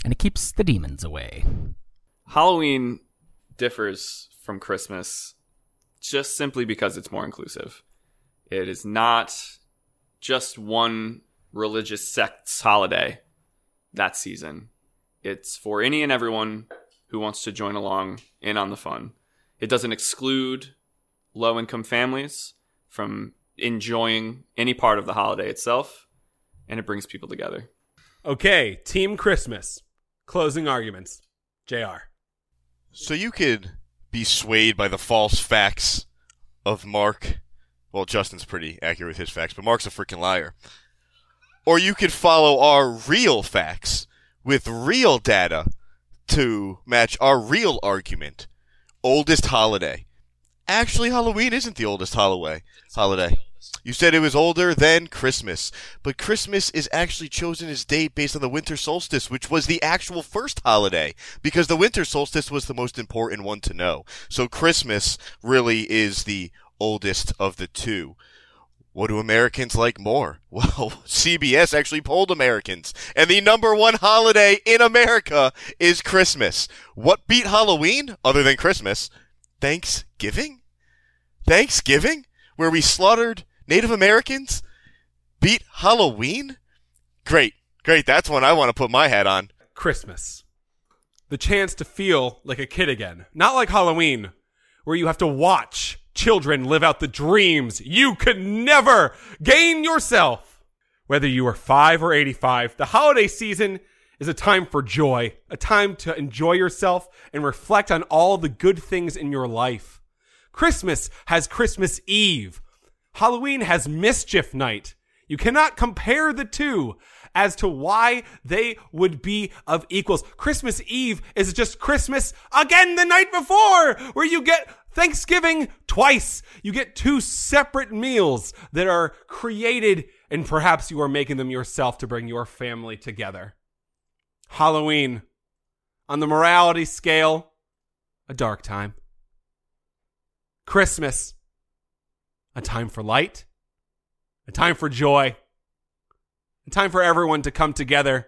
And 0.04 0.14
it 0.14 0.20
keeps 0.20 0.52
the 0.52 0.64
demons 0.64 1.04
away. 1.04 1.43
Halloween 2.28 3.00
differs 3.58 4.30
from 4.41 4.60
Christmas 4.60 5.36
just 6.00 6.38
simply 6.38 6.66
because 6.66 6.97
it's 6.97 7.12
more 7.12 7.26
inclusive. 7.26 7.84
It 8.50 8.70
is 8.70 8.86
not 8.86 9.36
just 10.22 10.58
one 10.58 11.22
religious 11.52 12.08
sect's 12.08 12.62
holiday 12.62 13.20
that 13.93 14.16
season. 14.16 14.70
It's 15.24 15.58
for 15.58 15.82
any 15.82 16.04
and 16.04 16.12
everyone 16.12 16.68
who 17.08 17.20
wants 17.20 17.43
to 17.43 17.52
join 17.52 17.76
along 17.76 18.22
in 18.41 18.58
on 18.58 18.70
the 18.70 18.78
fun. 18.78 19.12
It 19.60 19.70
doesn't 19.70 19.91
exclude 19.91 20.76
low 21.34 21.60
income 21.60 21.84
families 21.84 22.54
from 22.88 23.34
enjoying 23.58 24.43
any 24.56 24.74
part 24.74 25.00
of 25.00 25.06
the 25.06 25.14
holiday 25.14 25.50
itself, 25.50 26.08
and 26.68 26.80
it 26.80 26.86
brings 26.86 27.06
people 27.06 27.28
together. 27.28 27.70
Okay, 28.26 28.80
Team 28.86 29.18
Christmas. 29.18 29.82
Closing 30.30 30.67
arguments. 30.67 31.23
JR. 31.65 32.03
So 32.91 33.15
you 33.15 33.32
could 33.32 33.71
be 34.11 34.23
swayed 34.23 34.77
by 34.77 34.88
the 34.88 34.99
false 34.99 35.39
facts 35.39 36.05
of 36.63 36.86
Marc. 36.86 37.39
Well, 37.91 38.05
Justin's 38.05 38.45
pretty 38.45 38.77
accurate 38.80 39.07
with 39.07 39.17
his 39.17 39.32
facts, 39.32 39.55
but 39.55 39.65
Marc's 39.65 39.88
a 39.88 39.89
freaking 39.89 40.19
liar. 40.19 40.53
Or 41.65 41.80
you 41.80 41.95
could 41.95 42.13
follow 42.13 42.59
our 42.59 42.91
real 42.91 43.41
facts 43.41 44.05
with 44.43 44.67
real 44.67 45.17
data 45.17 45.65
to 46.27 46.77
match 46.86 47.17
our 47.19 47.39
real 47.39 47.80
argument. 47.82 48.45
Oldest 49.03 49.47
holiday. 49.47 50.05
Actually, 50.67 51.09
Halloween 51.09 51.53
isn't 51.53 51.75
the 51.75 51.86
oldest 51.86 52.13
holiday. 52.13 52.61
Holiday. 52.93 53.36
You 53.84 53.93
said 53.93 54.14
it 54.14 54.20
was 54.20 54.36
older 54.36 54.74
than 54.74 55.07
Christmas, 55.07 55.72
but 56.03 56.18
Christmas 56.18 56.70
is 56.70 56.89
actually 56.93 57.30
chosen 57.30 57.70
as 57.70 57.86
date 57.86 58.16
based 58.16 58.36
on 58.36 58.41
the 58.41 58.49
winter 58.49 58.78
solstice, 58.78 59.30
which 59.30 59.49
was 59.49 59.66
the 59.66 59.82
actual 59.82 60.24
first 60.24 60.62
holiday, 60.64 61.14
because 61.41 61.68
the 61.68 61.76
winter 61.76 62.05
solstice 62.05 62.51
was 62.51 62.66
the 62.66 62.74
most 62.74 62.99
important 62.99 63.43
one 63.43 63.60
to 63.62 63.74
know. 63.74 64.05
So 64.30 64.47
Christmas 64.47 65.18
really 65.43 65.89
is 65.91 66.24
the 66.24 66.51
oldest 66.80 67.34
of 67.39 67.57
the 67.57 67.68
two. 67.68 68.16
What 68.91 69.07
do 69.07 69.20
Americans 69.20 69.76
like 69.76 69.99
more? 69.99 70.39
Well, 70.51 70.91
CBS 71.05 71.78
actually 71.78 72.01
polled 72.01 72.32
Americans, 72.32 72.93
and 73.16 73.30
the 73.30 73.41
number 73.41 73.76
one 73.76 73.95
holiday 73.95 74.57
in 74.66 74.82
America 74.82 75.53
is 75.80 76.01
Christmas. 76.01 76.68
What 76.95 77.28
beat 77.28 77.45
Halloween 77.45 78.16
other 78.24 78.43
than 78.43 78.57
Christmas? 78.57 79.10
Thanksgiving? 79.62 80.62
Thanksgiving? 81.45 82.26
Where 82.55 82.70
we 82.70 82.82
slaughtered 82.82 83.45
Native 83.70 83.91
Americans? 83.91 84.63
Beat 85.39 85.63
Halloween? 85.76 86.57
Great, 87.24 87.53
great. 87.84 88.07
That's 88.07 88.28
one 88.28 88.43
I 88.43 88.51
want 88.51 88.70
to 88.70 88.74
put 88.74 88.89
my 88.89 89.09
hat 89.09 89.28
on. 89.28 89.51
Christmas. 89.76 90.43
The 91.30 91.38
chance 91.38 91.76
to 91.76 91.86
feel 91.86 92.39
like 92.43 92.57
a 92.57 92.65
kid 92.65 92.89
again. 92.89 93.28
Not 93.32 93.53
like 93.53 93.70
Halloween, 93.70 94.32
where 94.86 94.95
you 94.95 95.05
have 95.05 95.20
to 95.20 95.28
watch 95.28 95.99
children 96.15 96.63
live 96.63 96.82
out 96.82 96.99
the 96.99 97.07
dreams 97.07 97.80
you 97.80 98.15
could 98.15 98.41
never 98.41 99.13
gain 99.43 99.84
yourself. 99.84 100.63
Whether 101.05 101.28
you 101.28 101.45
are 101.45 101.53
5 101.53 102.01
or 102.01 102.11
85, 102.11 102.76
the 102.76 102.86
holiday 102.86 103.28
season 103.28 103.82
is 104.20 104.28
a 104.28 104.34
time 104.34 104.65
for 104.65 104.82
joy, 104.82 105.36
a 105.47 105.57
time 105.57 105.95
to 105.97 106.17
enjoy 106.17 106.53
yourself 106.53 107.07
and 107.32 107.43
reflect 107.43 107.91
on 107.91 108.01
all 108.03 108.39
the 108.39 108.49
good 108.49 108.82
things 108.82 109.15
in 109.15 109.32
your 109.32 109.47
life. 109.47 110.01
Christmas 110.51 111.11
has 111.28 111.45
Christmas 111.45 112.01
Eve. 112.07 112.63
Halloween 113.14 113.62
has 113.62 113.88
Mischief 113.88 114.53
Night. 114.53 114.95
You 115.28 115.38
cannot 115.38 115.78
compare 115.78 116.34
the 116.34 116.45
two 116.45 116.97
as 117.36 117.55
to 117.57 117.68
why 117.68 118.24
they 118.43 118.78
would 118.91 119.22
be 119.22 119.51
of 119.68 119.86
equals. 119.89 120.24
Christmas 120.38 120.82
Eve 120.88 121.22
is 121.36 121.53
just 121.53 121.80
Christmas 121.80 122.34
again 122.51 122.95
the 122.95 123.05
night 123.05 123.32
before, 123.32 123.93
where 124.14 124.26
you 124.26 124.41
get 124.41 124.68
Thanksgiving 124.91 125.68
twice. 125.88 126.41
You 126.64 126.72
get 126.72 126.95
two 126.95 127.22
separate 127.22 127.91
meals 127.91 128.53
that 128.74 128.88
are 128.88 129.14
created, 129.28 130.05
and 130.32 130.45
perhaps 130.45 130.89
you 130.89 130.99
are 131.01 131.07
making 131.07 131.38
them 131.38 131.51
yourself 131.51 131.99
to 131.99 132.07
bring 132.07 132.28
your 132.28 132.45
family 132.45 132.97
together. 132.97 133.53
Halloween, 134.49 135.22
on 136.07 136.20
the 136.20 136.28
morality 136.28 136.86
scale, 136.86 137.51
a 138.28 138.34
dark 138.34 138.64
time. 138.64 138.95
Christmas, 140.66 141.36
a 142.56 142.62
time 142.62 142.89
for 142.89 143.04
light, 143.04 143.45
a 144.47 144.52
time 144.52 144.76
for 144.76 144.89
joy, 144.89 145.36
a 146.68 146.70
time 146.70 146.91
for 146.91 147.02
everyone 147.02 147.41
to 147.43 147.52
come 147.52 147.74
together 147.74 148.28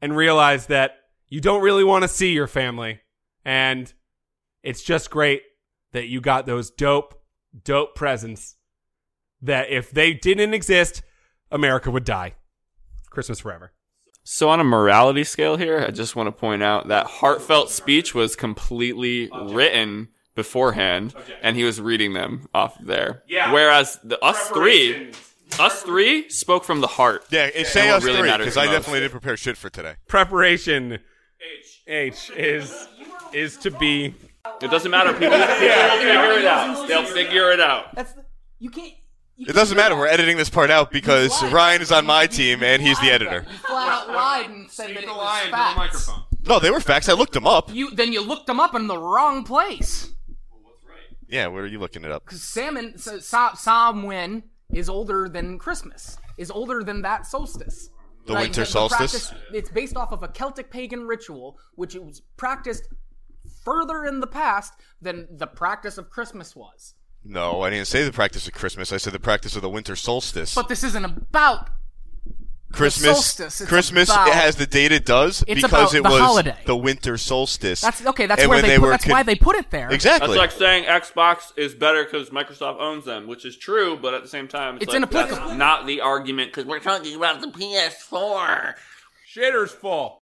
and 0.00 0.16
realize 0.16 0.66
that 0.66 0.92
you 1.28 1.40
don't 1.40 1.62
really 1.62 1.84
want 1.84 2.02
to 2.02 2.08
see 2.08 2.32
your 2.32 2.46
family. 2.46 3.00
And 3.44 3.92
it's 4.62 4.82
just 4.82 5.10
great 5.10 5.42
that 5.92 6.08
you 6.08 6.20
got 6.20 6.46
those 6.46 6.70
dope, 6.70 7.22
dope 7.64 7.94
presents 7.94 8.56
that 9.42 9.70
if 9.70 9.90
they 9.90 10.12
didn't 10.12 10.54
exist, 10.54 11.02
America 11.50 11.90
would 11.90 12.04
die. 12.04 12.34
Christmas 13.10 13.40
forever. 13.40 13.72
So, 14.22 14.48
on 14.50 14.60
a 14.60 14.64
morality 14.64 15.24
scale 15.24 15.56
here, 15.56 15.84
I 15.86 15.90
just 15.90 16.14
want 16.14 16.26
to 16.26 16.32
point 16.32 16.62
out 16.62 16.88
that 16.88 17.06
heartfelt 17.06 17.70
speech 17.70 18.14
was 18.14 18.36
completely 18.36 19.30
written 19.32 20.08
beforehand, 20.34 21.14
and 21.42 21.56
he 21.56 21.64
was 21.64 21.80
reading 21.80 22.12
them 22.12 22.48
off 22.54 22.76
there. 22.80 23.22
Yeah. 23.28 23.52
Whereas 23.52 23.98
the 24.04 24.18
us 24.24 24.48
three, 24.48 25.12
us 25.58 25.82
three 25.82 26.28
spoke 26.28 26.64
from 26.64 26.80
the 26.80 26.86
heart. 26.86 27.24
Yeah, 27.30 27.50
and 27.54 27.66
say 27.66 27.88
what 27.88 27.96
us 27.96 28.04
really 28.04 28.18
three, 28.18 28.28
matters 28.28 28.46
because 28.46 28.56
I 28.56 28.66
most. 28.66 28.74
definitely 28.74 29.00
didn't 29.00 29.12
prepare 29.12 29.36
shit 29.36 29.56
for 29.56 29.70
today. 29.70 29.94
Preparation 30.08 30.98
H 31.40 31.82
H 31.86 32.30
is 32.36 32.88
is 33.32 33.56
to 33.58 33.70
be 33.70 34.14
It 34.62 34.70
doesn't 34.70 34.90
matter. 34.90 35.12
People, 35.12 35.36
people 35.36 35.38
will 35.38 35.98
figure 35.98 36.38
it 36.38 36.44
out. 36.46 36.88
They'll 36.88 37.04
figure 37.04 37.50
it 37.52 37.60
out. 37.60 37.94
That's 37.94 38.12
the, 38.12 38.24
you 38.58 38.70
can't. 38.70 38.94
You 39.36 39.46
It 39.48 39.54
doesn't 39.54 39.76
matter. 39.76 39.96
We're 39.96 40.06
editing 40.06 40.36
this 40.36 40.50
part 40.50 40.70
out 40.70 40.90
because 40.90 41.42
Ryan 41.44 41.80
is 41.80 41.90
on 41.90 42.04
my 42.04 42.26
team 42.26 42.62
and 42.62 42.82
he's 42.82 43.00
the 43.00 43.10
editor. 43.10 43.46
You 43.50 43.56
flat 43.58 43.88
out 43.88 44.08
lied 44.08 44.50
and 44.50 44.70
said 44.70 44.90
that 44.90 45.02
it 45.02 45.08
was 45.08 45.48
facts. 45.48 46.10
No, 46.46 46.58
they 46.58 46.70
were 46.70 46.80
facts. 46.80 47.08
I 47.08 47.14
looked 47.14 47.32
them 47.32 47.46
up. 47.46 47.72
You 47.72 47.90
then 47.90 48.12
you 48.12 48.22
looked 48.22 48.46
them 48.46 48.60
up 48.60 48.74
in 48.74 48.86
the 48.86 48.98
wrong 48.98 49.44
place. 49.44 50.10
Yeah, 51.30 51.46
where 51.46 51.62
are 51.62 51.66
you 51.66 51.78
looking 51.78 52.04
it 52.04 52.10
up? 52.10 52.24
Because 52.24 52.42
salmon, 52.42 52.98
so, 52.98 53.18
Sa- 53.20 53.54
Samhain 53.54 54.42
is 54.72 54.88
older 54.88 55.28
than 55.28 55.58
Christmas. 55.58 56.18
Is 56.36 56.50
older 56.50 56.82
than 56.82 57.02
that 57.02 57.26
solstice. 57.26 57.90
The 58.26 58.34
winter 58.34 58.64
solstice? 58.64 59.28
practice- 59.28 59.32
it's 59.52 59.70
based 59.70 59.96
off 59.96 60.12
of 60.12 60.22
a 60.22 60.28
Celtic 60.28 60.70
pagan 60.70 61.06
ritual, 61.06 61.58
which 61.74 61.94
was 61.94 62.22
practiced 62.36 62.88
further 63.64 64.04
in 64.04 64.20
the 64.20 64.26
past 64.26 64.74
than 65.00 65.26
the 65.30 65.46
practice 65.46 65.98
of 65.98 66.10
Christmas 66.10 66.54
was. 66.56 66.94
No, 67.24 67.62
I 67.62 67.70
didn't 67.70 67.86
say 67.88 68.04
the 68.04 68.12
practice 68.12 68.46
of 68.46 68.54
Christmas. 68.54 68.92
I 68.92 68.96
said 68.96 69.12
the 69.12 69.20
practice 69.20 69.54
of 69.54 69.62
the 69.62 69.68
winter 69.68 69.94
solstice. 69.94 70.54
But 70.54 70.68
this 70.68 70.82
isn't 70.82 71.04
about. 71.04 71.70
Christmas, 72.72 73.34
solstice, 73.34 73.68
Christmas, 73.68 74.08
about- 74.10 74.28
it 74.28 74.34
has 74.34 74.56
the 74.56 74.66
date 74.66 74.92
it 74.92 75.04
does 75.04 75.42
It's 75.48 75.60
because 75.62 75.92
about 75.92 75.94
it 75.94 76.02
the 76.02 76.08
was 76.10 76.20
holiday. 76.20 76.56
the 76.66 76.76
winter 76.76 77.18
solstice. 77.18 77.80
That's 77.80 78.04
okay. 78.06 78.26
That's 78.26 78.40
And 78.42 78.48
where 78.50 78.62
they, 78.62 78.68
they 78.68 78.76
put. 78.76 78.82
were 78.82 78.90
That's 78.90 79.04
con- 79.04 79.12
why 79.12 79.22
they 79.24 79.34
put 79.34 79.56
it 79.56 79.70
there. 79.70 79.90
exactly. 79.92 80.28
That's 80.28 80.38
like 80.38 80.52
saying 80.52 80.84
Xbox 80.84 81.52
is 81.56 81.74
better 81.74 82.04
because 82.04 82.30
Microsoft 82.30 82.78
owns 82.80 83.04
them, 83.04 83.26
which 83.26 83.44
is 83.44 83.56
true, 83.56 83.98
but 84.00 84.14
at 84.14 84.22
the 84.22 84.28
same 84.28 84.46
time, 84.48 84.76
it's, 84.76 84.84
It's 84.84 84.88
like, 84.92 84.96
inapplicable. 84.98 85.36
that's 85.48 85.58
not 85.58 85.86
the 85.86 86.00
argument 86.00 86.50
because 86.52 86.64
we're 86.66 86.78
talking 86.80 87.14
about 87.16 87.40
the 87.40 87.48
PS4. 87.48 88.74
shitter's 89.36 89.72
full. 89.72 90.19